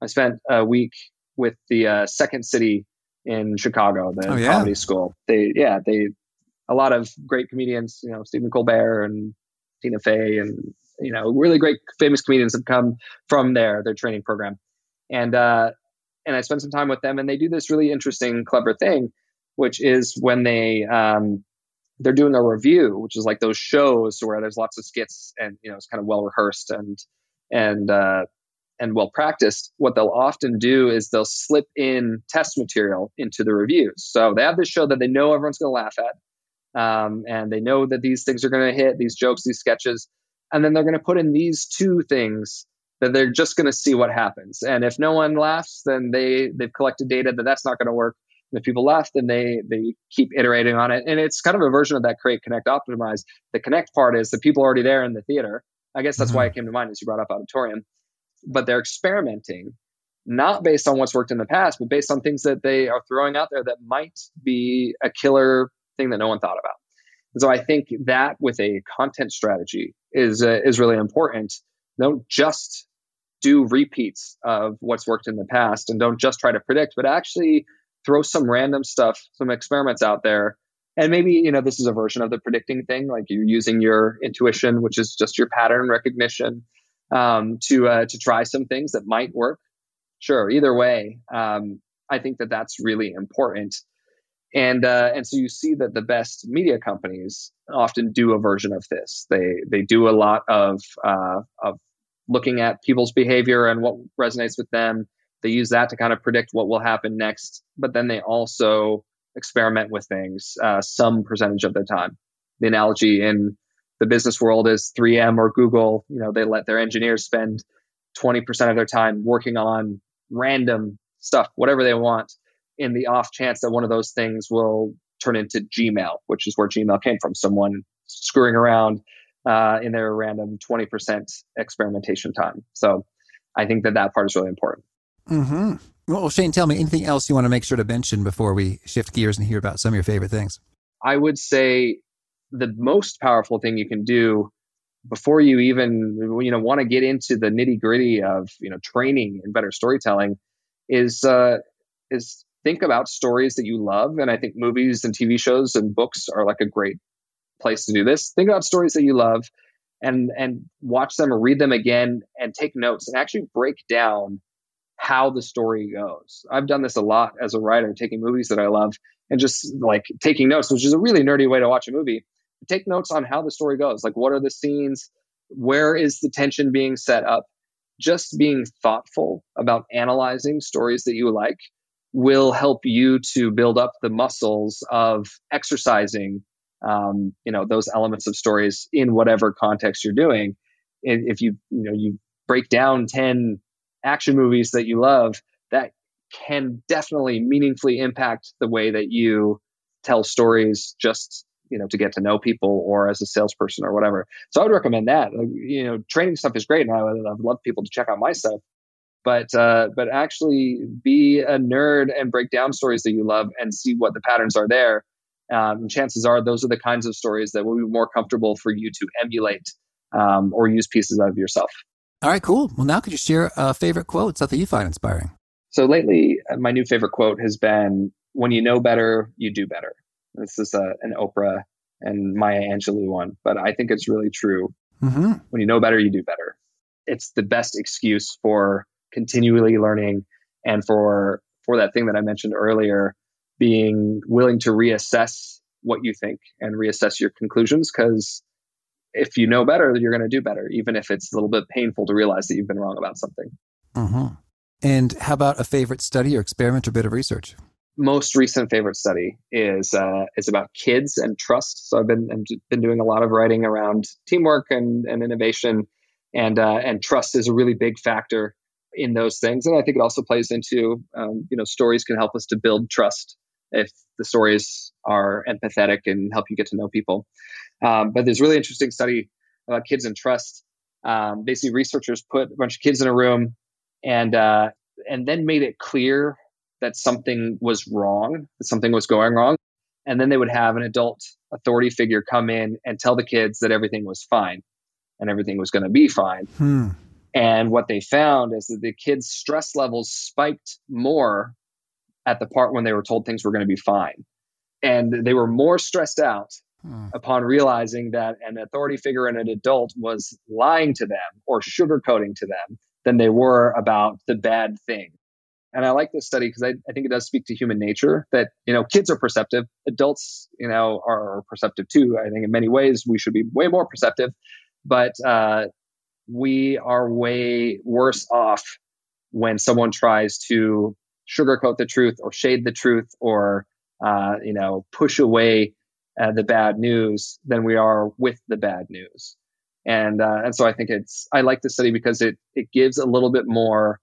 I 0.03 0.07
spent 0.07 0.37
a 0.49 0.65
week 0.65 0.93
with 1.37 1.55
the 1.69 1.87
uh, 1.87 2.07
Second 2.07 2.45
City 2.45 2.87
in 3.25 3.57
Chicago, 3.57 4.13
the 4.17 4.29
oh, 4.29 4.37
yeah. 4.37 4.53
comedy 4.53 4.75
school. 4.75 5.15
They, 5.29 5.53
yeah, 5.55 5.79
they, 5.85 6.09
a 6.69 6.75
lot 6.75 6.93
of 6.93 7.11
great 7.27 7.49
comedians, 7.51 8.01
you 8.03 8.11
know, 8.11 8.25
Stephen 8.25 8.51
Colbert 8.51 9.05
and 9.05 9.35
Tina 9.83 9.99
Fey, 9.99 10.39
and 10.39 10.75
you 11.01 11.13
know, 11.13 11.31
really 11.31 11.59
great 11.59 11.79
famous 11.99 12.23
comedians 12.23 12.55
have 12.55 12.65
come 12.65 12.97
from 13.29 13.55
there, 13.55 13.83
their 13.85 13.95
training 13.95 14.23
program. 14.23 14.59
And 15.11 15.35
uh, 15.35 15.71
and 16.27 16.37
I 16.37 16.43
spend 16.43 16.63
some 16.63 16.71
time 16.71 16.89
with 16.89 17.01
them, 17.01 17.19
and 17.19 17.29
they 17.29 17.37
do 17.37 17.49
this 17.49 17.71
really 17.71 17.91
interesting, 17.91 18.45
clever 18.45 18.75
thing, 18.75 19.13
which 19.57 19.81
is 19.81 20.17
when 20.21 20.43
they 20.43 20.85
um, 20.85 21.45
they're 21.99 22.13
doing 22.13 22.35
a 22.35 22.43
revue, 22.43 22.97
which 22.99 23.17
is 23.17 23.25
like 23.25 23.41
those 23.41 23.59
shows 23.59 24.19
where 24.23 24.41
there's 24.41 24.57
lots 24.57 24.79
of 24.79 24.85
skits 24.85 25.33
and 25.39 25.59
you 25.63 25.71
know 25.71 25.77
it's 25.77 25.87
kind 25.87 26.01
of 26.01 26.07
well 26.07 26.23
rehearsed 26.23 26.71
and 26.71 26.99
and 27.51 27.91
uh, 27.91 28.25
and 28.81 28.95
well 28.95 29.11
practiced. 29.13 29.73
What 29.77 29.95
they'll 29.95 30.09
often 30.09 30.59
do 30.59 30.89
is 30.89 31.11
they'll 31.11 31.25
slip 31.25 31.67
in 31.77 32.23
test 32.29 32.59
material 32.59 33.13
into 33.19 33.45
the 33.45 33.55
revues. 33.55 33.95
So 33.99 34.35
they 34.35 34.43
have 34.43 34.57
this 34.57 34.69
show 34.69 34.87
that 34.87 34.99
they 34.99 35.07
know 35.07 35.35
everyone's 35.35 35.59
going 35.59 35.69
to 35.69 35.75
laugh 35.75 35.95
at, 35.99 36.17
um, 36.75 37.25
and 37.29 37.51
they 37.51 37.61
know 37.61 37.87
that 37.87 38.01
these 38.01 38.25
things 38.25 38.45
are 38.45 38.51
going 38.51 38.75
to 38.75 38.83
hit 38.83 38.99
these 38.99 39.15
jokes, 39.15 39.43
these 39.45 39.59
sketches, 39.59 40.09
and 40.53 40.65
then 40.65 40.73
they're 40.73 40.85
going 40.85 40.95
to 40.95 41.01
put 41.01 41.19
in 41.19 41.33
these 41.33 41.67
two 41.67 42.03
things 42.09 42.67
that 43.01 43.13
they're 43.13 43.31
just 43.31 43.57
going 43.57 43.67
to 43.67 43.73
see 43.73 43.95
what 43.95 44.11
happens. 44.11 44.63
And 44.63 44.85
if 44.85 44.99
no 44.99 45.13
one 45.13 45.37
laughs, 45.37 45.83
then 45.85 46.11
they 46.13 46.51
they've 46.55 46.73
collected 46.73 47.09
data 47.09 47.33
that 47.35 47.43
that's 47.43 47.65
not 47.65 47.79
going 47.79 47.87
to 47.87 47.93
work. 47.93 48.17
And 48.53 48.59
if 48.59 48.65
people 48.65 48.85
laugh, 48.85 49.11
then 49.15 49.27
they 49.27 49.63
they 49.69 49.95
keep 50.11 50.31
iterating 50.37 50.77
on 50.77 50.91
it. 50.91 51.05
And 51.07 51.19
it's 51.19 51.41
kind 51.41 51.55
of 51.55 51.63
a 51.63 51.71
version 51.71 51.97
of 51.97 52.03
that 52.03 52.19
create, 52.21 52.43
connect, 52.43 52.67
optimize. 52.67 53.23
The 53.53 53.61
connect 53.61 53.95
part 53.95 54.17
is 54.17 54.31
the 54.31 54.39
people 54.39 54.63
already 54.63 54.83
there 54.83 55.05
in 55.05 55.15
the 55.15 55.23
theater. 55.23 55.63
I 55.95 56.03
guess 56.03 56.17
that's 56.17 56.31
mm-hmm. 56.31 56.37
why 56.37 56.47
it 56.47 56.55
came 56.55 56.67
to 56.67 56.73
mind 56.73 56.91
as 56.91 57.01
you 57.01 57.07
brought 57.07 57.21
up 57.21 57.29
auditorium. 57.31 57.85
But 58.47 58.67
they're 58.67 58.81
experimenting, 58.81 59.73
not 60.25 60.63
based 60.63 60.89
on 60.89 60.99
what's 60.99 61.15
worked 61.15 61.31
in 61.31 61.39
the 61.39 61.47
past, 61.47 61.79
but 61.79 61.89
based 61.89 62.11
on 62.11 62.21
things 62.21 62.43
that 62.43 62.63
they 62.63 62.89
are 62.89 63.03
throwing 63.09 63.37
out 63.37 63.49
there 63.51 63.65
that 63.65 63.79
might 63.85 64.19
be 64.43 64.95
a 65.03 65.11
killer 65.11 65.71
thing 65.97 66.11
that 66.11 66.19
no 66.19 66.29
one 66.29 66.39
thought 66.39 66.59
about. 66.59 66.75
And 67.35 67.41
so 67.41 67.51
I 67.51 67.59
think 67.59 67.89
that 68.07 68.37
with 68.41 68.59
a 68.61 68.83
content 68.97 69.33
strategy 69.33 69.95
is 70.13 70.43
uh, 70.43 70.61
is 70.65 70.81
really 70.81 70.97
important. 70.97 71.55
Don't 72.01 72.29
just 72.29 72.87
do 73.43 73.67
repeats 73.67 74.37
of 74.45 74.77
what's 74.81 75.07
worked 75.07 75.29
in 75.29 75.37
the 75.37 75.47
past 75.47 75.91
and 75.91 75.99
don't 75.99 76.21
just 76.21 76.41
try 76.41 76.53
to 76.53 76.61
predict, 76.61 76.95
but 76.97 77.07
actually 77.07 77.67
throw 78.05 78.23
some 78.23 78.51
random 78.51 78.85
stuff, 78.85 79.21
some 79.35 79.51
experiments 79.51 80.03
out 80.03 80.23
there. 80.23 80.57
And 80.97 81.11
maybe, 81.11 81.33
you 81.33 81.53
know, 81.53 81.61
this 81.61 81.79
is 81.79 81.87
a 81.87 81.93
version 81.93 82.23
of 82.23 82.31
the 82.31 82.39
predicting 82.39 82.85
thing, 82.85 83.07
like 83.07 83.25
you're 83.29 83.45
using 83.45 83.81
your 83.81 84.19
intuition, 84.23 84.83
which 84.83 84.99
is 84.99 85.15
just 85.15 85.39
your 85.39 85.49
pattern 85.49 85.89
recognition, 85.89 86.65
um, 87.15 87.59
to 87.69 87.89
uh, 87.89 88.05
to 88.07 88.19
try 88.19 88.43
some 88.43 88.65
things 88.65 88.93
that 88.93 89.07
might 89.07 89.35
work. 89.35 89.61
Sure, 90.19 90.51
either 90.51 90.75
way, 90.75 91.21
um, 91.33 91.81
I 92.11 92.19
think 92.19 92.39
that 92.39 92.51
that's 92.51 92.77
really 92.83 93.13
important. 93.13 93.75
And 94.55 94.85
uh, 94.85 95.13
and 95.15 95.27
so 95.27 95.37
you 95.37 95.49
see 95.49 95.75
that 95.75 95.95
the 95.95 96.03
best 96.03 96.47
media 96.49 96.79
companies 96.79 97.53
often 97.73 98.13
do 98.13 98.33
a 98.33 98.39
version 98.39 98.73
of 98.73 98.85
this. 98.91 99.27
They 99.31 99.63
they 99.69 99.83
do 99.83 100.09
a 100.09 100.11
lot 100.11 100.43
of 100.49 100.81
uh, 101.05 101.43
of 101.63 101.79
looking 102.29 102.61
at 102.61 102.83
people's 102.83 103.13
behavior 103.13 103.67
and 103.67 103.81
what 103.81 103.97
resonates 104.21 104.59
with 104.59 104.69
them. 104.71 105.07
They 105.43 105.51
use 105.51 105.71
that 105.71 105.91
to 105.91 105.97
kind 105.97 106.13
of 106.13 106.23
predict 106.23 106.51
what 106.53 106.69
will 106.69 106.81
happen 106.81 107.17
next, 107.17 107.63
but 107.79 107.93
then 107.93 108.09
they 108.09 108.21
also 108.21 109.05
experiment 109.37 109.91
with 109.91 110.07
things 110.07 110.55
uh, 110.63 110.81
some 110.81 111.23
percentage 111.23 111.65
of 111.65 111.73
the 111.73 111.85
time. 111.85 112.19
The 112.61 112.67
analogy 112.67 113.23
in 113.23 113.57
the 114.01 114.07
business 114.07 114.41
world 114.41 114.69
is 114.69 114.93
3M 114.99 115.39
or 115.39 115.51
Google. 115.53 116.05
You 116.09 116.21
know, 116.21 116.33
they 116.33 116.45
let 116.45 116.67
their 116.67 116.79
engineers 116.79 117.25
spend 117.25 117.63
20% 118.19 118.71
of 118.71 118.77
their 118.77 118.87
time 118.87 119.25
working 119.25 119.57
on 119.57 120.01
random 120.31 120.99
stuff, 121.21 121.49
whatever 121.55 121.85
they 121.85 121.95
want, 121.95 122.33
in 122.81 122.95
the 122.95 123.07
off 123.07 123.31
chance 123.31 123.61
that 123.61 123.71
one 123.71 123.85
of 123.85 123.91
those 123.91 124.13
things 124.13 124.49
will 124.51 124.95
turn 125.23 125.37
into 125.37 125.61
Gmail, 125.61 126.17
which 126.27 126.47
is 126.47 126.55
where 126.57 126.67
Gmail 126.67 127.01
came 127.03 127.19
from. 127.21 127.35
Someone 127.35 127.83
screwing 128.07 128.55
around 128.57 129.03
uh, 129.47 129.79
in 129.83 129.93
their 129.93 130.13
random 130.13 130.59
20% 130.59 131.43
experimentation 131.59 132.33
time. 132.33 132.65
So 132.73 133.05
I 133.57 133.67
think 133.67 133.85
that 133.85 133.95
that 133.95 134.15
part 134.15 134.31
is 134.31 134.35
really 134.35 134.49
important. 134.49 134.85
Mm-hmm. 135.29 135.75
Well, 136.09 136.31
Shane, 136.31 136.53
tell 136.53 136.67
me 136.67 136.77
anything 136.77 137.05
else 137.05 137.29
you 137.29 137.35
want 137.35 137.45
to 137.45 137.51
make 137.51 137.65
sure 137.65 137.77
to 137.77 137.85
mention 137.85 138.25
before 138.25 138.55
we 138.55 138.81
shift 138.87 139.13
gears 139.13 139.39
and 139.39 139.47
hear 139.47 139.59
about 139.59 139.79
some 139.79 139.91
of 139.91 139.95
your 139.95 140.03
favorite 140.03 140.31
things. 140.31 140.59
I 141.05 141.17
would 141.17 141.39
say 141.39 141.99
the 142.51 142.73
most 142.77 143.21
powerful 143.21 143.59
thing 143.59 143.77
you 143.77 143.87
can 143.87 144.05
do 144.05 144.51
before 145.09 145.41
you 145.41 145.59
even 145.61 146.41
you 146.43 146.51
know 146.51 146.59
want 146.59 146.81
to 146.81 146.85
get 146.85 147.03
into 147.03 147.37
the 147.37 147.47
nitty 147.47 147.81
gritty 147.81 148.23
of 148.23 148.51
you 148.61 148.69
know 148.69 148.77
training 148.83 149.41
and 149.43 149.53
better 149.55 149.73
storytelling 149.73 150.39
is 150.91 151.25
uh, 151.25 151.59
is 152.11 152.45
think 152.65 152.83
about 152.83 153.09
stories 153.09 153.55
that 153.55 153.65
you 153.65 153.83
love 153.83 154.19
and 154.19 154.31
i 154.31 154.37
think 154.37 154.55
movies 154.57 155.05
and 155.05 155.15
tv 155.15 155.41
shows 155.41 155.75
and 155.75 155.95
books 155.95 156.29
are 156.29 156.45
like 156.45 156.61
a 156.61 156.67
great 156.67 156.99
place 157.61 157.87
to 157.87 157.93
do 157.93 158.05
this. 158.05 158.33
Think 158.35 158.49
about 158.49 158.65
stories 158.65 158.95
that 158.95 159.03
you 159.03 159.17
love 159.17 159.47
and 160.03 160.31
and 160.37 160.65
watch 160.81 161.17
them 161.17 161.33
or 161.33 161.39
read 161.39 161.59
them 161.59 161.73
again 161.73 162.23
and 162.39 162.55
take 162.55 162.73
notes 162.75 163.09
and 163.09 163.21
actually 163.21 163.45
break 163.55 163.77
down 163.89 164.41
how 164.97 165.31
the 165.31 165.43
story 165.43 165.93
goes. 165.95 166.45
I've 166.51 166.67
done 166.67 166.83
this 166.83 166.97
a 166.97 167.03
lot 167.03 167.33
as 167.43 167.55
a 167.55 167.61
writer, 167.61 167.95
taking 167.97 168.21
movies 168.21 168.49
that 168.49 168.59
I 168.59 168.69
love 168.69 168.95
and 169.29 169.39
just 169.39 169.75
like 169.79 170.05
taking 170.21 170.49
notes, 170.49 170.71
which 170.71 170.85
is 170.85 170.93
a 170.93 170.99
really 170.99 171.23
nerdy 171.23 171.49
way 171.49 171.61
to 171.61 171.69
watch 171.69 171.89
a 171.89 171.93
movie. 171.93 172.25
Take 172.69 172.87
notes 172.87 173.11
on 173.11 173.25
how 173.25 173.43
the 173.43 173.51
story 173.51 173.79
goes. 173.79 174.03
Like 174.03 174.17
what 174.17 174.33
are 174.33 174.41
the 174.41 174.51
scenes? 174.51 175.11
Where 175.49 175.95
is 175.95 176.21
the 176.21 176.31
tension 176.31 176.73
being 176.73 176.97
set 176.97 177.25
up? 177.25 177.45
Just 177.99 178.37
being 178.39 178.65
thoughtful 178.83 179.45
about 179.59 179.85
analyzing 179.93 180.61
stories 180.61 181.05
that 181.05 181.15
you 181.15 181.31
like 181.31 181.59
will 182.13 182.53
help 182.53 182.81
you 182.85 183.21
to 183.35 183.51
build 183.51 183.79
up 183.79 183.93
the 184.03 184.11
muscles 184.11 184.85
of 184.91 185.29
exercising 185.53 186.43
um, 186.83 187.35
you 187.45 187.53
know 187.53 187.67
those 187.69 187.89
elements 187.93 188.27
of 188.27 188.37
stories 188.37 188.89
in 188.93 189.13
whatever 189.15 189.53
context 189.53 190.05
you're 190.05 190.15
doing. 190.15 190.57
If 191.03 191.41
you 191.41 191.57
you 191.71 191.83
know 191.83 191.93
you 191.95 192.19
break 192.49 192.69
down 192.69 193.07
ten 193.07 193.61
action 194.05 194.37
movies 194.37 194.71
that 194.73 194.87
you 194.87 195.01
love, 195.01 195.37
that 195.71 195.93
can 196.47 196.83
definitely 196.89 197.41
meaningfully 197.41 197.99
impact 197.99 198.53
the 198.61 198.69
way 198.69 198.93
that 198.93 199.11
you 199.11 199.61
tell 200.05 200.25
stories 200.25 200.95
just 200.99 201.45
you 201.71 201.79
know 201.79 201.87
to 201.89 201.99
get 201.99 202.13
to 202.13 202.21
know 202.21 202.39
people 202.39 202.83
or 202.87 203.09
as 203.09 203.21
a 203.21 203.27
salesperson 203.27 203.85
or 203.85 203.93
whatever. 203.93 204.27
So 204.51 204.61
i 204.61 204.65
would 204.65 204.73
recommend 204.73 205.09
that. 205.09 205.35
Like, 205.35 205.49
you 205.53 205.85
know 205.85 205.99
training 206.09 206.37
stuff 206.37 206.53
is 206.57 206.65
great 206.65 206.87
and 206.87 206.97
I 206.97 207.03
would, 207.03 207.41
love 207.41 207.59
people 207.63 207.85
to 207.85 207.91
check 207.91 208.09
out 208.09 208.19
my 208.19 208.33
stuff 208.33 208.61
but 209.25 209.53
uh, 209.55 209.89
but 209.95 210.09
actually 210.09 210.79
be 211.03 211.41
a 211.41 211.59
nerd 211.59 212.09
and 212.19 212.31
break 212.31 212.51
down 212.51 212.73
stories 212.73 213.03
that 213.03 213.13
you 213.13 213.25
love 213.25 213.49
and 213.59 213.75
see 213.75 213.95
what 213.95 214.15
the 214.15 214.21
patterns 214.21 214.57
are 214.57 214.69
there 214.69 215.05
um, 215.51 215.89
chances 215.89 216.25
are 216.25 216.43
those 216.43 216.65
are 216.65 216.69
the 216.69 216.79
kinds 216.79 217.07
of 217.07 217.17
stories 217.17 217.53
that 217.53 217.65
will 217.65 217.77
be 217.77 217.83
more 217.83 218.09
comfortable 218.09 218.57
for 218.57 218.73
you 218.73 218.91
to 218.91 219.07
emulate 219.23 219.73
um, 220.13 220.53
or 220.55 220.69
use 220.69 220.87
pieces 220.87 221.19
of 221.19 221.37
yourself. 221.37 221.71
All 222.23 222.31
right, 222.31 222.43
cool. 222.43 222.71
Well, 222.77 222.87
now 222.87 223.01
could 223.01 223.13
you 223.13 223.19
share 223.19 223.51
a 223.57 223.75
favorite 223.75 224.07
quote, 224.07 224.39
something 224.39 224.59
you 224.59 224.67
find 224.67 224.87
inspiring? 224.87 225.31
So 225.71 225.87
lately, 225.87 226.39
uh, 226.51 226.57
my 226.57 226.71
new 226.73 226.85
favorite 226.85 227.13
quote 227.13 227.41
has 227.41 227.57
been, 227.57 228.13
"When 228.33 228.51
you 228.51 228.63
know 228.63 228.81
better, 228.81 229.31
you 229.37 229.53
do 229.53 229.67
better." 229.67 229.95
This 230.35 230.59
is 230.59 230.75
a, 230.75 230.81
uh, 230.81 230.93
an 231.03 231.15
Oprah 231.17 231.63
and 232.01 232.35
Maya 232.35 232.61
Angelou 232.61 233.07
one, 233.07 233.37
but 233.45 233.57
I 233.57 233.73
think 233.73 233.91
it's 233.91 234.09
really 234.09 234.31
true. 234.31 234.73
Mm-hmm. 235.03 235.33
When 235.51 235.61
you 235.61 235.67
know 235.67 235.81
better, 235.81 235.99
you 235.99 236.11
do 236.11 236.23
better. 236.23 236.57
It's 237.07 237.31
the 237.33 237.43
best 237.43 237.79
excuse 237.79 238.39
for 238.43 238.87
continually 239.13 239.79
learning 239.79 240.25
and 240.65 240.85
for 240.85 241.43
for 241.65 241.79
that 241.79 241.93
thing 241.93 242.07
that 242.07 242.17
I 242.17 242.21
mentioned 242.21 242.55
earlier, 242.55 243.15
being 243.59 244.21
willing 244.27 244.59
to 244.61 244.71
reassess 244.71 245.61
what 245.83 246.01
you 246.03 246.13
think 246.19 246.41
and 246.61 246.75
reassess 246.75 247.21
your 247.21 247.31
conclusions 247.31 247.91
because 247.95 248.43
if 249.13 249.37
you 249.37 249.47
know 249.47 249.65
better, 249.65 249.95
you're 249.97 250.13
going 250.13 250.29
to 250.29 250.35
do 250.35 250.41
better, 250.41 250.69
even 250.71 250.97
if 250.97 251.11
it's 251.11 251.33
a 251.33 251.37
little 251.37 251.49
bit 251.49 251.69
painful 251.69 252.07
to 252.07 252.15
realize 252.15 252.47
that 252.47 252.55
you've 252.55 252.69
been 252.69 252.79
wrong 252.79 252.97
about 252.99 253.19
something. 253.19 253.51
Mm-hmm. 253.95 254.27
And 254.83 255.13
how 255.15 255.35
about 255.35 255.61
a 255.61 255.65
favorite 255.65 256.01
study 256.01 256.37
or 256.37 256.41
experiment 256.41 256.87
or 256.89 256.93
bit 256.93 257.07
of 257.07 257.13
research? 257.13 257.57
Most 257.97 258.35
recent 258.35 258.71
favorite 258.71 258.97
study 258.97 259.39
is 259.53 259.93
uh, 259.93 260.27
is 260.37 260.49
about 260.49 260.71
kids 260.73 261.19
and 261.19 261.39
trust. 261.39 261.91
So 261.91 261.99
I've 261.99 262.07
been 262.07 262.29
I've 262.33 262.45
been 262.71 262.81
doing 262.81 263.01
a 263.01 263.05
lot 263.05 263.23
of 263.23 263.31
writing 263.31 263.65
around 263.65 264.05
teamwork 264.27 264.67
and, 264.71 265.05
and 265.05 265.23
innovation, 265.23 265.87
and 266.33 266.59
uh, 266.59 266.79
and 266.83 267.03
trust 267.03 267.37
is 267.37 267.49
a 267.49 267.53
really 267.53 267.75
big 267.75 267.99
factor 267.99 268.55
in 268.95 269.15
those 269.15 269.39
things. 269.39 269.67
And 269.67 269.77
I 269.77 269.83
think 269.83 269.97
it 269.97 270.01
also 270.01 270.23
plays 270.23 270.51
into 270.51 271.03
um, 271.17 271.47
you 271.51 271.57
know 271.57 271.65
stories 271.65 272.05
can 272.05 272.17
help 272.17 272.35
us 272.35 272.47
to 272.47 272.57
build 272.57 272.91
trust 272.91 273.37
if 273.73 273.91
the 274.19 274.25
stories 274.25 274.93
are 275.05 275.45
empathetic 275.49 276.01
and 276.07 276.31
help 276.33 276.47
you 276.51 276.57
get 276.57 276.67
to 276.67 276.77
know 276.77 276.89
people. 276.89 277.27
Um, 277.85 278.13
but 278.13 278.25
there's 278.25 278.41
really 278.41 278.57
interesting 278.57 278.91
study 278.91 279.31
about 279.69 279.85
kids 279.87 280.05
and 280.05 280.17
trust. 280.17 280.65
Um, 281.05 281.45
basically, 281.45 281.73
researchers 281.73 282.23
put 282.23 282.49
a 282.53 282.57
bunch 282.57 282.77
of 282.77 282.81
kids 282.81 283.01
in 283.01 283.09
a 283.09 283.15
room 283.15 283.57
and 284.05 284.35
uh, 284.35 284.71
and 285.09 285.27
then 285.27 285.47
made 285.47 285.63
it 285.63 285.79
clear 285.79 286.37
that 286.81 286.97
something 286.97 287.59
was 287.61 287.87
wrong, 287.87 288.47
that 288.59 288.65
something 288.65 288.93
was 288.93 289.07
going 289.07 289.35
wrong, 289.35 289.57
and 290.07 290.21
then 290.21 290.29
they 290.29 290.37
would 290.37 290.51
have 290.51 290.77
an 290.77 290.83
adult 290.83 291.21
authority 291.53 291.91
figure 291.91 292.23
come 292.23 292.51
in 292.51 292.79
and 292.85 292.99
tell 292.99 293.17
the 293.17 293.25
kids 293.25 293.61
that 293.61 293.71
everything 293.71 294.05
was 294.05 294.23
fine 294.25 294.63
and 295.19 295.29
everything 295.29 295.59
was 295.59 295.71
going 295.71 295.83
to 295.83 295.91
be 295.91 296.09
fine. 296.09 296.47
Hmm. 296.57 296.89
And 297.35 297.71
what 297.71 297.89
they 297.89 298.01
found 298.01 298.53
is 298.57 298.67
that 298.67 298.81
the 298.81 298.93
kids' 298.93 299.29
stress 299.29 299.77
levels 299.77 300.11
spiked 300.11 300.79
more 300.89 301.55
at 302.27 302.41
the 302.41 302.47
part 302.47 302.73
when 302.73 302.85
they 302.85 302.93
were 302.93 303.03
told 303.03 303.25
things 303.25 303.45
were 303.45 303.53
going 303.53 303.61
to 303.61 303.67
be 303.67 303.77
fine. 303.77 304.25
And 304.83 305.25
they 305.25 305.35
were 305.35 305.47
more 305.47 305.79
stressed 305.79 306.19
out 306.19 306.53
hmm. 306.83 307.07
upon 307.15 307.45
realizing 307.45 308.13
that 308.13 308.37
an 308.47 308.59
authority 308.59 308.97
figure 308.97 309.27
and 309.27 309.39
an 309.39 309.49
adult 309.49 309.93
was 309.97 310.37
lying 310.49 310.95
to 310.95 311.07
them 311.07 311.19
or 311.47 311.61
sugarcoating 311.61 312.35
to 312.37 312.47
them 312.47 312.79
than 313.05 313.17
they 313.17 313.29
were 313.29 313.73
about 313.73 314.19
the 314.27 314.35
bad 314.35 314.77
thing. 314.87 315.13
And 315.73 315.87
I 315.87 315.93
like 315.93 316.11
this 316.13 316.27
study 316.27 316.49
because 316.49 316.65
I, 316.65 316.71
I, 316.89 316.93
think 316.93 317.07
it 317.07 317.11
does 317.11 317.27
speak 317.27 317.45
to 317.47 317.55
human 317.55 317.79
nature 317.79 318.27
that, 318.33 318.49
you 318.67 318.75
know, 318.75 318.83
kids 318.83 319.09
are 319.09 319.17
perceptive. 319.17 319.67
Adults, 319.87 320.49
you 320.59 320.69
know, 320.69 321.01
are 321.07 321.43
perceptive 321.49 321.87
too. 321.89 322.19
I 322.19 322.29
think 322.31 322.45
in 322.45 322.51
many 322.51 322.69
ways 322.69 323.05
we 323.07 323.19
should 323.19 323.33
be 323.33 323.45
way 323.53 323.69
more 323.69 323.87
perceptive, 323.87 324.31
but 324.85 325.13
uh, 325.25 325.67
we 326.33 326.79
are 326.79 327.11
way 327.11 327.81
worse 327.85 328.27
off 328.31 328.79
when 329.33 329.59
someone 329.59 329.91
tries 329.91 330.39
to 330.39 330.97
sugarcoat 331.29 331.77
the 331.77 331.87
truth 331.87 332.17
or 332.21 332.33
shade 332.33 332.65
the 332.65 332.73
truth 332.73 333.09
or, 333.21 333.67
uh, 334.05 334.35
you 334.45 334.53
know, 334.53 334.85
push 334.93 335.19
away 335.19 335.75
uh, 336.21 336.33
the 336.33 336.43
bad 336.43 336.79
news 336.79 337.39
than 337.47 337.65
we 337.65 337.77
are 337.77 338.11
with 338.19 338.41
the 338.49 338.57
bad 338.57 338.87
news. 338.91 339.37
And 339.87 340.21
uh, 340.21 340.43
and 340.45 340.55
so 340.55 340.67
I 340.67 340.73
think 340.73 340.91
it's 340.91 341.27
I 341.33 341.41
like 341.41 341.63
the 341.63 341.71
study 341.71 341.91
because 341.91 342.21
it 342.21 342.37
it 342.55 342.71
gives 342.71 342.99
a 342.99 343.07
little 343.07 343.33
bit 343.33 343.45
more 343.47 343.99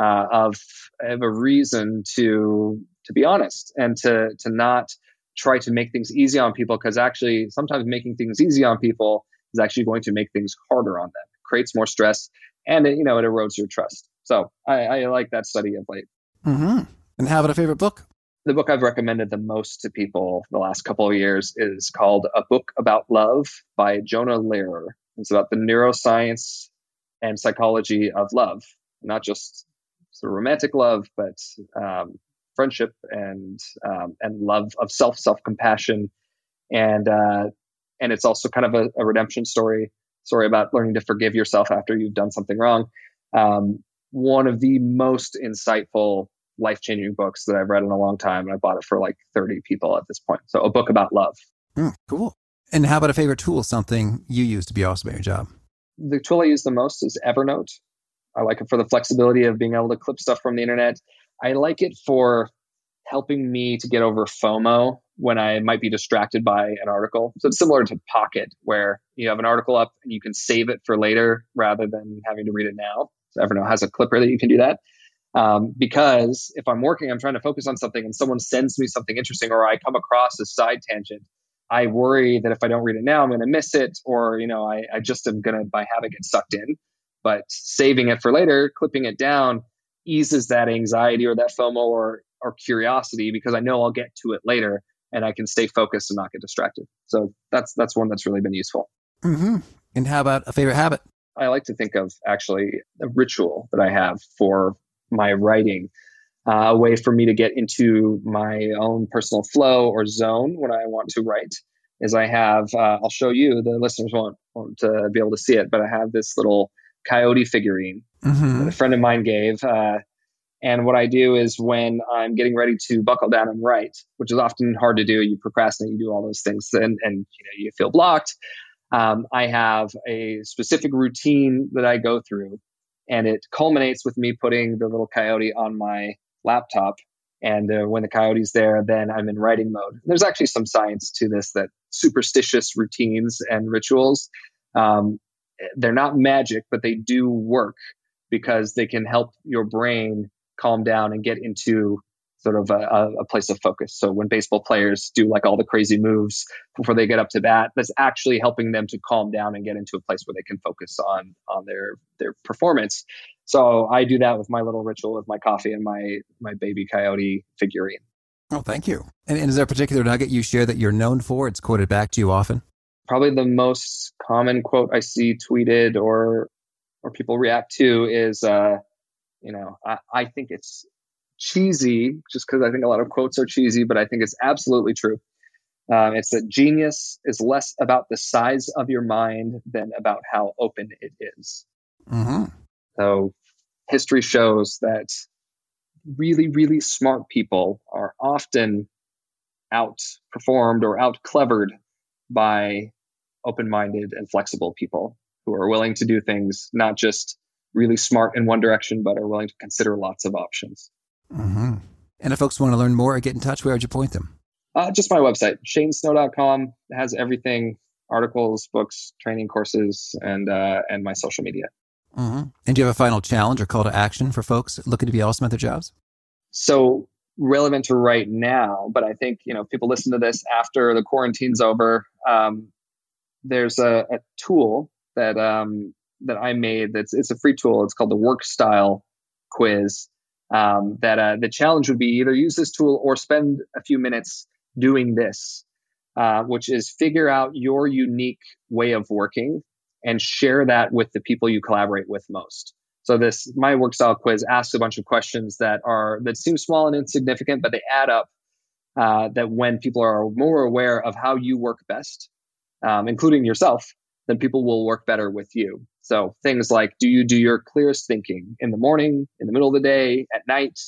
uh, 0.00 0.26
of 0.32 0.56
of 1.00 1.22
a 1.22 1.30
reason 1.30 2.04
to 2.14 2.80
to 3.06 3.12
be 3.12 3.24
honest 3.24 3.72
and 3.76 3.96
to 3.98 4.30
to 4.40 4.50
not 4.50 4.88
try 5.36 5.58
to 5.58 5.70
make 5.72 5.92
things 5.92 6.10
easy 6.14 6.38
on 6.38 6.52
people 6.52 6.78
because 6.78 6.96
actually 6.96 7.48
sometimes 7.50 7.84
making 7.86 8.16
things 8.16 8.40
easy 8.40 8.64
on 8.64 8.78
people 8.78 9.26
is 9.54 9.60
actually 9.60 9.84
going 9.84 10.02
to 10.02 10.12
make 10.12 10.30
things 10.32 10.54
harder 10.70 10.98
on 10.98 11.06
them 11.06 11.29
creates 11.50 11.74
more 11.74 11.86
stress 11.86 12.30
and 12.66 12.86
it, 12.86 12.96
you 12.96 13.04
know 13.04 13.18
it 13.18 13.24
erodes 13.24 13.58
your 13.58 13.66
trust. 13.66 14.08
So 14.22 14.50
I, 14.66 14.84
I 14.84 15.06
like 15.06 15.30
that 15.32 15.46
study 15.46 15.74
of 15.74 15.84
late. 15.88 16.06
Mm-hmm. 16.46 16.84
and 17.18 17.28
how 17.28 17.40
about 17.40 17.50
a 17.50 17.54
favorite 17.54 17.76
book? 17.76 18.06
The 18.46 18.54
book 18.54 18.70
I've 18.70 18.80
recommended 18.80 19.28
the 19.28 19.36
most 19.36 19.82
to 19.82 19.90
people 19.90 20.44
the 20.50 20.58
last 20.58 20.82
couple 20.82 21.10
of 21.10 21.14
years 21.14 21.52
is 21.56 21.90
called 21.90 22.26
A 22.34 22.42
Book 22.48 22.72
About 22.78 23.04
Love 23.10 23.48
by 23.76 24.00
Jonah 24.00 24.38
Lehrer. 24.38 24.86
It's 25.18 25.30
about 25.30 25.50
the 25.50 25.56
neuroscience 25.56 26.70
and 27.20 27.38
psychology 27.38 28.10
of 28.10 28.28
love, 28.32 28.62
not 29.02 29.22
just 29.22 29.66
sort 30.12 30.30
of 30.30 30.36
romantic 30.36 30.74
love, 30.74 31.06
but 31.18 31.36
um, 31.76 32.18
friendship 32.56 32.94
and 33.10 33.60
um, 33.86 34.16
and 34.22 34.40
love 34.40 34.72
of 34.78 34.90
self, 34.90 35.18
self 35.18 35.42
compassion, 35.44 36.10
and 36.70 37.06
uh, 37.08 37.44
and 38.00 38.12
it's 38.12 38.24
also 38.24 38.48
kind 38.48 38.66
of 38.66 38.74
a, 38.74 38.90
a, 38.98 39.04
redemption 39.04 39.44
story, 39.44 39.92
story 40.24 40.46
about 40.46 40.72
learning 40.72 40.94
to 40.94 41.00
forgive 41.00 41.34
yourself 41.34 41.70
after 41.70 41.96
you've 41.96 42.14
done 42.14 42.30
something 42.30 42.58
wrong. 42.58 42.86
Um, 43.36 43.82
one 44.10 44.46
of 44.46 44.60
the 44.60 44.78
most 44.78 45.38
insightful, 45.42 46.26
life 46.58 46.80
changing 46.80 47.14
books 47.16 47.44
that 47.44 47.56
I've 47.56 47.68
read 47.68 47.82
in 47.82 47.90
a 47.90 47.98
long 47.98 48.18
time, 48.18 48.46
and 48.46 48.54
I 48.54 48.56
bought 48.56 48.76
it 48.76 48.84
for 48.84 48.98
like 48.98 49.16
thirty 49.34 49.60
people 49.64 49.96
at 49.96 50.04
this 50.08 50.18
point. 50.18 50.40
So 50.46 50.60
a 50.60 50.70
book 50.70 50.90
about 50.90 51.12
love. 51.12 51.36
Mm, 51.76 51.94
cool. 52.08 52.36
And 52.72 52.86
how 52.86 52.98
about 52.98 53.10
a 53.10 53.14
favorite 53.14 53.38
tool, 53.38 53.62
something 53.62 54.24
you 54.28 54.44
use 54.44 54.66
to 54.66 54.74
be 54.74 54.84
awesome 54.84 55.10
at 55.10 55.14
your 55.16 55.22
job? 55.22 55.48
The 55.98 56.20
tool 56.20 56.40
I 56.40 56.44
use 56.44 56.62
the 56.62 56.70
most 56.70 57.02
is 57.02 57.18
Evernote. 57.26 57.70
I 58.36 58.42
like 58.42 58.60
it 58.60 58.68
for 58.68 58.78
the 58.78 58.84
flexibility 58.84 59.44
of 59.44 59.58
being 59.58 59.74
able 59.74 59.88
to 59.88 59.96
clip 59.96 60.20
stuff 60.20 60.40
from 60.40 60.56
the 60.56 60.62
internet. 60.62 60.96
I 61.42 61.52
like 61.52 61.82
it 61.82 61.98
for 62.06 62.48
helping 63.06 63.50
me 63.50 63.76
to 63.78 63.88
get 63.88 64.02
over 64.02 64.24
FOMO 64.24 65.00
when 65.20 65.38
I 65.38 65.60
might 65.60 65.80
be 65.80 65.90
distracted 65.90 66.44
by 66.44 66.68
an 66.68 66.88
article. 66.88 67.32
So 67.38 67.48
it's 67.48 67.58
similar 67.58 67.84
to 67.84 68.00
Pocket, 68.10 68.54
where 68.62 69.00
you 69.16 69.28
have 69.28 69.38
an 69.38 69.44
article 69.44 69.76
up 69.76 69.92
and 70.02 70.12
you 70.12 70.20
can 70.20 70.34
save 70.34 70.68
it 70.68 70.80
for 70.84 70.98
later 70.98 71.44
rather 71.54 71.86
than 71.86 72.20
having 72.26 72.46
to 72.46 72.52
read 72.52 72.66
it 72.66 72.74
now. 72.76 73.08
So 73.32 73.42
Evernote 73.42 73.68
has 73.68 73.82
a 73.82 73.90
clipper 73.90 74.20
that 74.20 74.28
you 74.28 74.38
can 74.38 74.48
do 74.48 74.58
that. 74.58 74.78
Um, 75.32 75.74
because 75.78 76.52
if 76.56 76.66
I'm 76.66 76.82
working, 76.82 77.10
I'm 77.10 77.20
trying 77.20 77.34
to 77.34 77.40
focus 77.40 77.66
on 77.68 77.76
something 77.76 78.04
and 78.04 78.14
someone 78.14 78.40
sends 78.40 78.78
me 78.78 78.88
something 78.88 79.16
interesting 79.16 79.52
or 79.52 79.64
I 79.66 79.76
come 79.76 79.94
across 79.94 80.40
a 80.40 80.46
side 80.46 80.80
tangent 80.88 81.22
I 81.70 81.86
worry 81.86 82.40
that 82.40 82.50
if 82.50 82.58
I 82.62 82.68
don't 82.68 82.82
read 82.82 82.96
it 82.96 83.04
now, 83.04 83.22
I'm 83.22 83.28
going 83.28 83.40
to 83.40 83.46
miss 83.46 83.74
it, 83.74 83.98
or 84.04 84.38
you 84.40 84.48
know, 84.48 84.68
I, 84.68 84.82
I 84.92 85.00
just 85.00 85.26
am 85.26 85.40
going 85.40 85.56
to 85.56 85.64
by 85.64 85.86
habit 85.92 86.10
get 86.10 86.24
sucked 86.24 86.54
in. 86.54 86.76
But 87.22 87.44
saving 87.48 88.08
it 88.08 88.20
for 88.22 88.32
later, 88.32 88.72
clipping 88.76 89.04
it 89.04 89.18
down, 89.18 89.62
eases 90.06 90.48
that 90.48 90.68
anxiety 90.68 91.26
or 91.26 91.36
that 91.36 91.52
FOMO 91.58 91.76
or 91.76 92.22
or 92.42 92.54
curiosity 92.54 93.30
because 93.30 93.54
I 93.54 93.60
know 93.60 93.82
I'll 93.82 93.92
get 93.92 94.14
to 94.22 94.32
it 94.32 94.40
later 94.44 94.82
and 95.12 95.24
I 95.24 95.32
can 95.32 95.46
stay 95.46 95.66
focused 95.66 96.10
and 96.10 96.16
not 96.16 96.32
get 96.32 96.40
distracted. 96.40 96.86
So 97.06 97.32
that's 97.50 97.74
that's 97.74 97.96
one 97.96 98.08
that's 98.08 98.26
really 98.26 98.40
been 98.40 98.54
useful. 98.54 98.88
Mm-hmm. 99.24 99.56
And 99.94 100.06
how 100.06 100.20
about 100.20 100.44
a 100.46 100.52
favorite 100.52 100.76
habit? 100.76 101.00
I 101.36 101.48
like 101.48 101.64
to 101.64 101.74
think 101.74 101.94
of 101.94 102.12
actually 102.26 102.80
a 103.02 103.08
ritual 103.08 103.68
that 103.72 103.80
I 103.80 103.90
have 103.90 104.18
for 104.36 104.76
my 105.10 105.32
writing 105.32 105.88
uh, 106.46 106.70
a 106.70 106.76
way 106.76 106.96
for 106.96 107.12
me 107.12 107.26
to 107.26 107.34
get 107.34 107.52
into 107.54 108.20
my 108.24 108.70
own 108.78 109.06
personal 109.10 109.42
flow 109.42 109.88
or 109.90 110.06
zone 110.06 110.54
when 110.56 110.72
I 110.72 110.86
want 110.86 111.10
to 111.10 111.22
write 111.22 111.54
is 112.00 112.14
I 112.14 112.26
have, 112.26 112.72
uh, 112.72 112.98
I'll 113.02 113.10
show 113.10 113.28
you, 113.30 113.62
the 113.62 113.78
listeners 113.78 114.10
won't, 114.12 114.36
won't 114.54 114.82
uh, 114.82 115.08
be 115.12 115.20
able 115.20 115.32
to 115.32 115.36
see 115.36 115.56
it, 115.56 115.70
but 115.70 115.82
I 115.82 115.86
have 115.86 116.12
this 116.12 116.36
little 116.36 116.70
coyote 117.06 117.44
figurine 117.44 118.02
mm-hmm. 118.24 118.60
that 118.60 118.68
a 118.68 118.72
friend 118.72 118.94
of 118.94 119.00
mine 119.00 119.22
gave. 119.22 119.62
Uh, 119.62 119.98
and 120.62 120.84
what 120.84 120.96
I 120.96 121.06
do 121.06 121.36
is 121.36 121.56
when 121.58 122.00
I'm 122.12 122.34
getting 122.34 122.56
ready 122.56 122.76
to 122.88 123.02
buckle 123.02 123.28
down 123.30 123.48
and 123.48 123.62
write, 123.62 123.96
which 124.18 124.30
is 124.30 124.38
often 124.38 124.74
hard 124.78 124.98
to 124.98 125.04
do, 125.04 125.22
you 125.22 125.38
procrastinate, 125.40 125.92
you 125.92 125.98
do 125.98 126.10
all 126.10 126.22
those 126.22 126.42
things, 126.42 126.68
and, 126.72 126.98
and 127.02 127.14
you 127.14 127.44
know 127.44 127.56
you 127.56 127.70
feel 127.76 127.90
blocked. 127.90 128.34
Um, 128.92 129.26
I 129.32 129.46
have 129.46 129.90
a 130.08 130.40
specific 130.42 130.92
routine 130.92 131.70
that 131.72 131.84
I 131.84 131.98
go 131.98 132.20
through, 132.26 132.58
and 133.08 133.26
it 133.26 133.46
culminates 133.52 134.04
with 134.04 134.18
me 134.18 134.36
putting 134.38 134.78
the 134.78 134.88
little 134.88 135.06
coyote 135.06 135.52
on 135.56 135.78
my 135.78 136.14
laptop. 136.44 136.96
And 137.42 137.70
uh, 137.72 137.88
when 137.88 138.02
the 138.02 138.08
coyote's 138.08 138.52
there, 138.52 138.84
then 138.86 139.10
I'm 139.10 139.30
in 139.30 139.38
writing 139.38 139.72
mode. 139.72 140.00
There's 140.04 140.22
actually 140.22 140.46
some 140.46 140.66
science 140.66 141.10
to 141.16 141.28
this 141.28 141.52
that 141.52 141.70
superstitious 141.88 142.72
routines 142.76 143.38
and 143.48 143.70
rituals, 143.70 144.28
um, 144.74 145.18
they're 145.76 145.92
not 145.92 146.16
magic, 146.16 146.64
but 146.70 146.82
they 146.82 146.94
do 146.94 147.28
work 147.28 147.76
because 148.30 148.74
they 148.74 148.86
can 148.86 149.04
help 149.04 149.30
your 149.44 149.64
brain 149.64 150.30
calm 150.60 150.84
down 150.84 151.12
and 151.12 151.22
get 151.22 151.38
into 151.40 152.00
sort 152.40 152.56
of 152.56 152.70
a, 152.70 153.10
a, 153.20 153.24
place 153.26 153.50
of 153.50 153.58
focus. 153.62 153.94
So 153.94 154.10
when 154.10 154.28
baseball 154.28 154.62
players 154.66 155.12
do 155.14 155.28
like 155.28 155.44
all 155.44 155.56
the 155.56 155.64
crazy 155.64 155.98
moves 155.98 156.46
before 156.76 156.94
they 156.94 157.06
get 157.06 157.18
up 157.18 157.28
to 157.30 157.40
bat, 157.40 157.70
that's 157.76 157.90
actually 157.98 158.38
helping 158.38 158.72
them 158.72 158.86
to 158.88 158.98
calm 158.98 159.30
down 159.30 159.54
and 159.54 159.64
get 159.64 159.76
into 159.76 159.96
a 159.96 160.00
place 160.00 160.22
where 160.24 160.34
they 160.34 160.42
can 160.42 160.58
focus 160.58 160.98
on 160.98 161.34
on 161.48 161.64
their 161.66 161.94
their 162.18 162.34
performance. 162.44 163.04
So 163.44 163.88
I 163.88 164.04
do 164.04 164.18
that 164.18 164.38
with 164.38 164.48
my 164.48 164.62
little 164.62 164.82
ritual 164.82 165.14
with 165.14 165.28
my 165.28 165.38
coffee 165.38 165.72
and 165.72 165.84
my 165.84 166.18
my 166.40 166.54
baby 166.54 166.86
coyote 166.86 167.44
figurine. 167.58 168.00
Oh, 168.52 168.62
thank 168.62 168.88
you. 168.88 169.06
And, 169.26 169.38
and 169.38 169.48
is 169.48 169.56
there 169.56 169.64
a 169.64 169.68
particular 169.68 170.02
nugget 170.02 170.28
you 170.28 170.42
share 170.42 170.66
that 170.66 170.76
you're 170.76 170.92
known 170.92 171.20
for? 171.20 171.46
It's 171.46 171.60
quoted 171.60 171.88
back 171.88 172.10
to 172.12 172.20
you 172.20 172.30
often. 172.30 172.62
Probably 173.06 173.34
the 173.34 173.44
most 173.44 174.12
common 174.26 174.62
quote 174.62 174.90
I 174.92 175.00
see 175.00 175.36
tweeted 175.36 175.96
or 175.96 176.48
or 177.02 177.10
people 177.10 177.38
react 177.38 177.72
to 177.76 178.04
is, 178.04 178.42
uh, 178.42 178.76
you 179.42 179.52
know, 179.52 179.78
I, 179.84 179.98
I 180.12 180.24
think 180.26 180.48
it's 180.50 180.86
cheesy, 181.38 182.20
just 182.30 182.46
because 182.46 182.62
I 182.66 182.70
think 182.70 182.84
a 182.84 182.88
lot 182.88 183.00
of 183.00 183.08
quotes 183.08 183.38
are 183.38 183.46
cheesy, 183.46 183.84
but 183.84 183.96
I 183.96 184.06
think 184.06 184.22
it's 184.22 184.34
absolutely 184.42 184.94
true. 184.94 185.18
Um, 185.92 186.14
it's 186.14 186.30
that 186.30 186.48
genius 186.48 187.18
is 187.24 187.40
less 187.40 187.74
about 187.80 188.06
the 188.08 188.16
size 188.16 188.68
of 188.68 188.90
your 188.90 189.02
mind 189.02 189.60
than 189.66 189.90
about 189.98 190.20
how 190.30 190.52
open 190.58 190.90
it 191.00 191.12
is. 191.38 191.66
Mm-hmm. 192.08 192.44
So 192.98 193.32
history 193.88 194.22
shows 194.22 194.78
that 194.82 195.08
really, 196.16 196.48
really 196.48 196.80
smart 196.80 197.28
people 197.28 197.80
are 197.92 198.14
often 198.20 198.88
outperformed 199.72 200.82
or 200.82 200.98
outclevered 200.98 201.68
by 202.28 202.92
open 203.44 203.68
minded 203.68 204.12
and 204.12 204.30
flexible 204.30 204.74
people 204.76 205.16
who 205.46 205.54
are 205.54 205.68
willing 205.68 205.94
to 205.94 206.04
do 206.04 206.20
things 206.20 206.70
not 206.72 206.96
just 206.96 207.38
really 207.74 207.96
smart 207.96 208.36
in 208.36 208.46
one 208.46 208.60
direction, 208.60 209.02
but 209.02 209.18
are 209.18 209.26
willing 209.26 209.48
to 209.48 209.54
consider 209.60 209.96
lots 209.96 210.24
of 210.24 210.34
options. 210.34 210.90
Mm-hmm. 211.32 211.74
And 212.20 212.32
if 212.32 212.38
folks 212.38 212.60
want 212.60 212.72
to 212.72 212.76
learn 212.76 212.94
more 212.94 213.16
or 213.16 213.20
get 213.20 213.34
in 213.34 213.40
touch, 213.40 213.64
where 213.64 213.74
would 213.74 213.82
you 213.82 213.88
point 213.88 214.12
them? 214.12 214.36
Uh, 214.74 214.90
just 214.90 215.10
my 215.10 215.18
website, 215.18 215.58
shanesnow.com. 215.66 216.72
It 216.90 216.96
has 216.96 217.14
everything 217.14 217.76
articles, 218.08 218.68
books, 218.72 219.12
training 219.20 219.48
courses, 219.48 220.14
and, 220.20 220.48
uh, 220.48 220.82
and 220.88 221.02
my 221.02 221.12
social 221.12 221.44
media. 221.44 221.66
Mm-hmm. 222.16 222.48
And 222.66 222.76
do 222.76 222.80
you 222.80 222.86
have 222.86 222.94
a 222.94 222.98
final 222.98 223.20
challenge 223.20 223.60
or 223.60 223.66
call 223.66 223.84
to 223.84 223.94
action 223.94 224.32
for 224.32 224.42
folks 224.42 224.84
looking 224.86 225.06
to 225.06 225.12
be 225.12 225.22
awesome 225.22 225.44
at 225.44 225.50
their 225.50 225.58
jobs? 225.58 225.92
So 226.50 227.08
relevant 227.38 227.86
to 227.86 227.94
right 227.94 228.28
now, 228.28 228.90
but 228.92 229.04
I 229.04 229.14
think 229.14 229.40
you 229.44 229.54
know 229.54 229.64
people 229.64 229.88
listen 229.88 230.12
to 230.12 230.18
this 230.18 230.44
after 230.52 230.94
the 230.94 231.02
quarantine's 231.02 231.60
over. 231.60 232.06
Um, 232.28 232.68
there's 233.44 233.78
a, 233.78 234.06
a, 234.10 234.18
tool 234.36 234.90
that 235.16 235.38
um, 235.38 235.94
that 236.26 236.36
I 236.36 236.52
made. 236.52 236.92
That's 236.92 237.14
it's 237.14 237.30
a 237.30 237.38
free 237.38 237.54
tool. 237.54 237.84
It's 237.84 237.94
called 237.94 238.10
the 238.10 238.16
Work 238.16 238.44
Style 238.44 239.04
Quiz. 239.50 240.08
Um, 240.52 240.98
that 241.00 241.18
uh, 241.18 241.36
the 241.40 241.48
challenge 241.48 241.88
would 241.88 241.98
be 241.98 242.18
either 242.20 242.34
use 242.34 242.56
this 242.56 242.72
tool 242.72 243.00
or 243.04 243.14
spend 243.14 243.60
a 243.76 243.82
few 243.82 244.00
minutes 244.00 244.48
doing 244.76 245.14
this, 245.14 245.64
uh, 246.16 246.42
which 246.42 246.68
is 246.68 246.90
figure 246.90 247.28
out 247.28 247.50
your 247.54 247.86
unique 247.86 248.40
way 248.68 248.92
of 248.92 249.06
working 249.10 249.62
and 250.04 250.20
share 250.20 250.66
that 250.66 250.92
with 250.92 251.12
the 251.12 251.20
people 251.20 251.48
you 251.48 251.60
collaborate 251.60 252.08
with 252.08 252.24
most. 252.28 252.74
So 253.04 253.16
this 253.16 253.50
my 253.56 253.76
work 253.76 253.94
style 253.94 254.14
quiz 254.14 254.44
asks 254.48 254.74
a 254.74 254.78
bunch 254.78 254.98
of 254.98 255.04
questions 255.04 255.58
that 255.58 255.80
are 255.84 256.20
that 256.24 256.36
seem 256.36 256.58
small 256.58 256.86
and 256.86 256.96
insignificant, 256.96 257.62
but 257.62 257.72
they 257.72 257.82
add 257.90 258.10
up. 258.10 258.28
Uh, 259.00 259.28
that 259.32 259.48
when 259.48 259.78
people 259.78 260.02
are 260.02 260.28
more 260.30 260.64
aware 260.64 261.00
of 261.00 261.14
how 261.14 261.36
you 261.36 261.56
work 261.56 261.78
best, 261.86 262.28
um, 262.86 263.06
including 263.06 263.44
yourself, 263.44 263.94
then 264.30 264.38
people 264.38 264.64
will 264.64 264.86
work 264.86 265.04
better 265.06 265.28
with 265.28 265.48
you. 265.54 265.84
So 266.02 266.36
things 266.42 266.70
like, 266.70 266.92
do 267.00 267.08
you 267.08 267.24
do 267.24 267.36
your 267.36 267.60
clearest 267.60 268.06
thinking 268.06 268.56
in 268.60 268.70
the 268.70 268.76
morning, 268.76 269.26
in 269.40 269.46
the 269.46 269.52
middle 269.52 269.68
of 269.68 269.74
the 269.74 269.80
day, 269.80 270.26
at 270.32 270.42
night? 270.46 270.78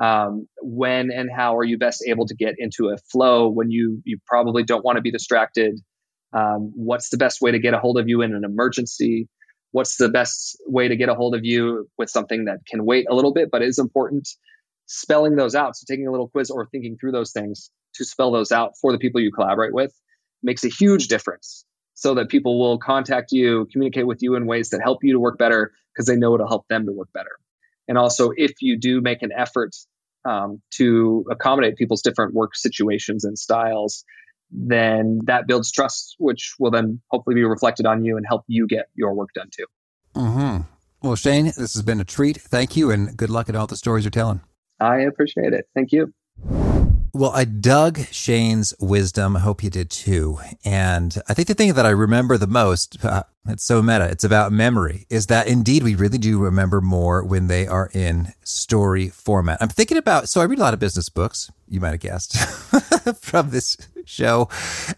Um, 0.00 0.48
when 0.60 1.12
and 1.12 1.30
how 1.30 1.56
are 1.56 1.64
you 1.64 1.78
best 1.78 2.02
able 2.06 2.26
to 2.26 2.34
get 2.34 2.54
into 2.58 2.88
a 2.88 2.96
flow 3.12 3.48
when 3.48 3.70
you 3.70 4.02
you 4.04 4.18
probably 4.26 4.64
don't 4.64 4.84
want 4.84 4.96
to 4.96 5.02
be 5.02 5.12
distracted? 5.12 5.78
Um, 6.32 6.72
what's 6.74 7.10
the 7.10 7.18
best 7.18 7.40
way 7.40 7.52
to 7.52 7.58
get 7.60 7.72
a 7.72 7.78
hold 7.78 7.98
of 7.98 8.08
you 8.08 8.22
in 8.22 8.34
an 8.34 8.42
emergency? 8.44 9.28
What's 9.70 9.96
the 9.96 10.08
best 10.08 10.58
way 10.66 10.88
to 10.88 10.96
get 10.96 11.08
a 11.08 11.14
hold 11.14 11.36
of 11.36 11.44
you 11.44 11.88
with 11.98 12.10
something 12.10 12.46
that 12.46 12.58
can 12.68 12.84
wait 12.84 13.06
a 13.08 13.14
little 13.14 13.32
bit 13.32 13.48
but 13.52 13.62
is 13.62 13.78
important? 13.78 14.28
Spelling 14.86 15.36
those 15.36 15.54
out. 15.54 15.76
So 15.76 15.84
taking 15.88 16.08
a 16.08 16.10
little 16.10 16.28
quiz 16.28 16.50
or 16.50 16.66
thinking 16.66 16.96
through 17.00 17.12
those 17.12 17.30
things 17.32 17.70
to 17.94 18.04
spell 18.04 18.32
those 18.32 18.50
out 18.50 18.72
for 18.80 18.90
the 18.90 18.98
people 18.98 19.20
you 19.20 19.30
collaborate 19.30 19.72
with 19.72 19.92
makes 20.42 20.64
a 20.64 20.68
huge 20.68 21.06
difference 21.06 21.64
so 21.94 22.14
that 22.14 22.28
people 22.28 22.58
will 22.58 22.78
contact 22.78 23.32
you, 23.32 23.66
communicate 23.72 24.06
with 24.06 24.22
you 24.22 24.34
in 24.34 24.46
ways 24.46 24.70
that 24.70 24.80
help 24.82 25.04
you 25.04 25.12
to 25.12 25.20
work 25.20 25.38
better 25.38 25.72
because 25.92 26.06
they 26.06 26.16
know 26.16 26.34
it'll 26.34 26.48
help 26.48 26.66
them 26.68 26.86
to 26.86 26.92
work 26.92 27.08
better. 27.12 27.30
And 27.88 27.98
also, 27.98 28.30
if 28.34 28.52
you 28.60 28.78
do 28.78 29.00
make 29.00 29.22
an 29.22 29.30
effort 29.36 29.74
um, 30.24 30.62
to 30.72 31.24
accommodate 31.30 31.76
people's 31.76 32.02
different 32.02 32.34
work 32.34 32.54
situations 32.54 33.24
and 33.24 33.38
styles, 33.38 34.04
then 34.50 35.20
that 35.24 35.46
builds 35.46 35.72
trust, 35.72 36.14
which 36.18 36.54
will 36.58 36.70
then 36.70 37.00
hopefully 37.10 37.34
be 37.34 37.44
reflected 37.44 37.86
on 37.86 38.04
you 38.04 38.16
and 38.16 38.26
help 38.26 38.44
you 38.46 38.66
get 38.66 38.86
your 38.94 39.14
work 39.14 39.30
done 39.34 39.48
too. 39.50 39.66
Mm-hmm. 40.14 40.62
Well, 41.02 41.16
Shane, 41.16 41.46
this 41.46 41.74
has 41.74 41.82
been 41.82 42.00
a 42.00 42.04
treat. 42.04 42.40
Thank 42.40 42.76
you, 42.76 42.90
and 42.90 43.16
good 43.16 43.30
luck 43.30 43.48
at 43.48 43.56
all 43.56 43.66
the 43.66 43.76
stories 43.76 44.04
you're 44.04 44.10
telling. 44.10 44.40
I 44.78 45.00
appreciate 45.00 45.52
it. 45.52 45.66
Thank 45.74 45.92
you. 45.92 46.12
Well, 47.14 47.32
I 47.32 47.44
dug 47.44 47.98
Shane's 48.10 48.72
wisdom. 48.80 49.36
I 49.36 49.40
hope 49.40 49.62
you 49.62 49.68
did 49.68 49.90
too. 49.90 50.38
And 50.64 51.14
I 51.28 51.34
think 51.34 51.46
the 51.46 51.54
thing 51.54 51.74
that 51.74 51.84
I 51.84 51.90
remember 51.90 52.38
the 52.38 52.46
most, 52.46 53.04
uh, 53.04 53.24
it's 53.48 53.64
so 53.64 53.82
meta, 53.82 54.04
it's 54.04 54.22
about 54.22 54.52
memory, 54.52 55.06
is 55.10 55.26
that 55.26 55.48
indeed 55.48 55.82
we 55.82 55.96
really 55.96 56.18
do 56.18 56.38
remember 56.38 56.80
more 56.80 57.24
when 57.24 57.48
they 57.48 57.66
are 57.66 57.90
in 57.92 58.32
story 58.44 59.08
format. 59.08 59.58
I'm 59.60 59.68
thinking 59.68 59.96
about, 59.96 60.28
so 60.28 60.40
I 60.40 60.44
read 60.44 60.60
a 60.60 60.62
lot 60.62 60.74
of 60.74 60.80
business 60.80 61.08
books, 61.08 61.50
you 61.68 61.80
might 61.80 61.90
have 61.90 62.00
guessed, 62.00 62.36
from 63.20 63.50
this 63.50 63.76
show. 64.04 64.48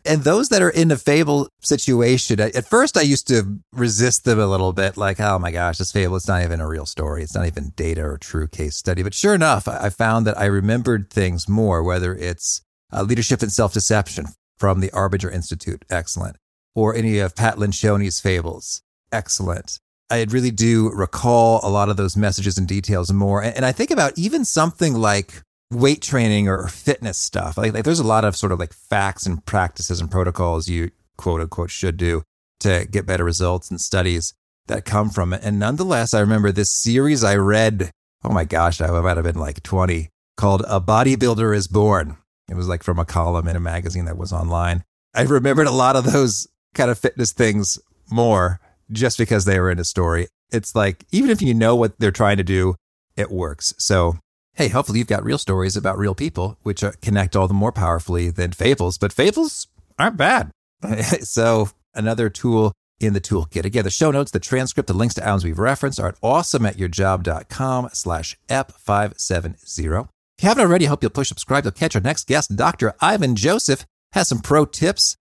And 0.05 0.25
those 0.25 0.51
that 0.51 0.61
are 0.61 0.71
in 0.71 0.91
a 0.91 0.97
fable 0.97 1.49
situation, 1.63 2.39
at 2.39 2.69
first 2.69 2.99
I 2.99 3.03
used 3.03 3.29
to 3.29 3.61
resist 3.73 4.25
them 4.25 4.39
a 4.39 4.47
little 4.47 4.75
bit, 4.75 4.99
like, 4.99 5.21
oh 5.21 5.39
my 5.39 5.51
gosh, 5.51 5.79
this 5.79 5.93
fable, 5.93 6.17
it's 6.17 6.29
not 6.29 6.43
even 6.43 6.61
a 6.61 6.69
real 6.69 6.87
story. 6.87 7.23
It's 7.23 7.35
not 7.35 7.47
even 7.47 7.73
data 7.77 8.03
or 8.03 8.19
true 8.19 8.47
case 8.47 8.77
study. 8.77 9.03
But 9.03 9.15
sure 9.15 9.35
enough, 9.35 9.67
I 9.67 9.89
found 9.89 10.27
that 10.27 10.39
I 10.39 10.47
remembered 10.47 11.11
things 11.11 11.49
more, 11.49 11.83
whether 11.83 12.15
it's 12.15 12.61
uh, 12.93 13.03
leadership 13.03 13.43
and 13.43 13.53
self 13.53 13.73
deception 13.73 14.27
from 14.59 14.81
the 14.81 14.91
Arbinger 14.91 15.33
Institute, 15.33 15.85
excellent, 15.91 16.37
or 16.75 16.95
any 16.95 17.19
of 17.19 17.37
Pat 17.37 17.57
Lencioni's 17.57 18.21
fables, 18.21 18.83
excellent. 19.13 19.79
I 20.11 20.27
really 20.29 20.51
do 20.51 20.91
recall 20.91 21.61
a 21.63 21.71
lot 21.71 21.89
of 21.89 21.97
those 21.97 22.17
messages 22.17 22.59
and 22.59 22.69
details 22.69 23.13
more. 23.13 23.43
And 23.43 23.65
I 23.65 23.73
think 23.73 23.91
about 23.91 24.19
even 24.19 24.45
something 24.45 24.95
like 24.95 25.43
weight 25.71 26.03
training 26.03 26.49
or 26.49 26.69
fitness 26.69 27.19
stuff. 27.19 27.57
Like, 27.57 27.75
like 27.75 27.85
there's 27.85 28.01
a 28.01 28.07
lot 28.07 28.25
of 28.25 28.37
sort 28.37 28.53
of 28.53 28.59
like 28.59 28.73
facts 28.73 29.27
and 29.27 29.45
practices 29.45 30.01
and 30.01 30.11
protocols 30.11 30.69
you 30.69 30.91
quote 31.17 31.41
unquote 31.41 31.71
should 31.71 31.97
do 31.97 32.23
to 32.61 32.87
get 32.91 33.07
better 33.07 33.25
results 33.25 33.71
and 33.71 33.81
studies 33.81 34.35
that 34.67 34.85
come 34.85 35.11
from 35.11 35.33
it. 35.33 35.41
And 35.43 35.59
nonetheless, 35.59 36.15
I 36.15 36.21
remember 36.21 36.53
this 36.53 36.71
series 36.71 37.25
I 37.25 37.37
read. 37.37 37.91
Oh 38.23 38.33
my 38.33 38.45
gosh, 38.45 38.81
I 38.81 38.89
might 38.89 39.17
have 39.17 39.25
been 39.25 39.35
like 39.37 39.63
20 39.63 40.09
called 40.37 40.63
A 40.69 40.81
Bodybuilder 40.81 41.55
is 41.55 41.69
Born. 41.69 42.17
It 42.49 42.55
was 42.55 42.69
like 42.69 42.83
from 42.83 42.99
a 42.99 43.05
column 43.05 43.49
in 43.49 43.57
a 43.57 43.61
magazine 43.61 44.05
that 44.07 44.19
was 44.19 44.33
online. 44.33 44.85
I 45.15 45.23
remembered 45.23 45.67
a 45.67 45.73
lot 45.73 45.97
of 45.97 46.11
those 46.11 46.49
kind 46.75 46.91
of 46.91 46.99
fitness 46.99 47.33
things 47.33 47.79
more 48.11 48.61
just 48.91 49.19
because 49.19 49.45
they 49.45 49.59
were 49.59 49.71
in 49.71 49.79
a 49.79 49.85
story. 49.85 50.29
It's 50.53 50.75
like, 50.75 51.05
even 51.11 51.31
if 51.31 51.41
you 51.41 51.55
know 51.55 51.75
what 51.75 51.99
they're 51.99 52.11
trying 52.11 52.37
to 52.37 52.45
do, 52.45 52.75
it 53.17 53.31
works. 53.31 53.75
So 53.79 54.19
hey, 54.55 54.69
hopefully 54.69 54.99
you've 54.99 55.09
got 55.09 55.25
real 55.25 55.39
stories 55.39 55.77
about 55.77 55.99
real 55.99 56.15
people, 56.15 56.59
which 56.63 56.83
uh, 56.83 56.93
connect 57.03 57.37
all 57.37 57.49
the 57.49 57.55
more 57.55 57.73
powerfully 57.73 58.31
than 58.31 58.53
fables. 58.53 58.99
But 58.99 59.13
fables 59.13 59.67
aren't 59.99 60.17
bad. 60.17 60.51
so 61.21 61.71
another 61.95 62.31
tool 62.31 62.73
in 63.01 63.13
the 63.13 63.21
toolkit. 63.21 63.65
Again, 63.65 63.85
the 63.85 63.91
show 63.91 64.11
notes, 64.11 64.31
the 64.31 64.41
transcript, 64.41 64.87
the 64.87 64.95
links 64.95 65.15
to 65.17 65.25
items 65.25 65.45
we've 65.45 65.59
referenced 65.59 66.01
are 66.01 66.09
at 66.09 66.21
awesomeatyourjob.com 66.21 67.91
slash 67.93 68.37
ep570. 68.49 70.09
If 70.37 70.43
you 70.43 70.49
haven't 70.49 70.65
already, 70.65 70.87
I 70.87 70.89
hope 70.89 71.03
you'll 71.03 71.11
push 71.11 71.29
subscribe. 71.29 71.65
You'll 71.65 71.73
catch 71.73 71.95
our 71.95 72.03
next 72.03 72.27
guest, 72.27 72.57
Dr. 72.57 72.95
Ivan 73.01 73.37
Joseph, 73.37 73.85
has 74.13 74.29
some 74.29 74.41
pro 74.41 74.65
tips 74.65 75.17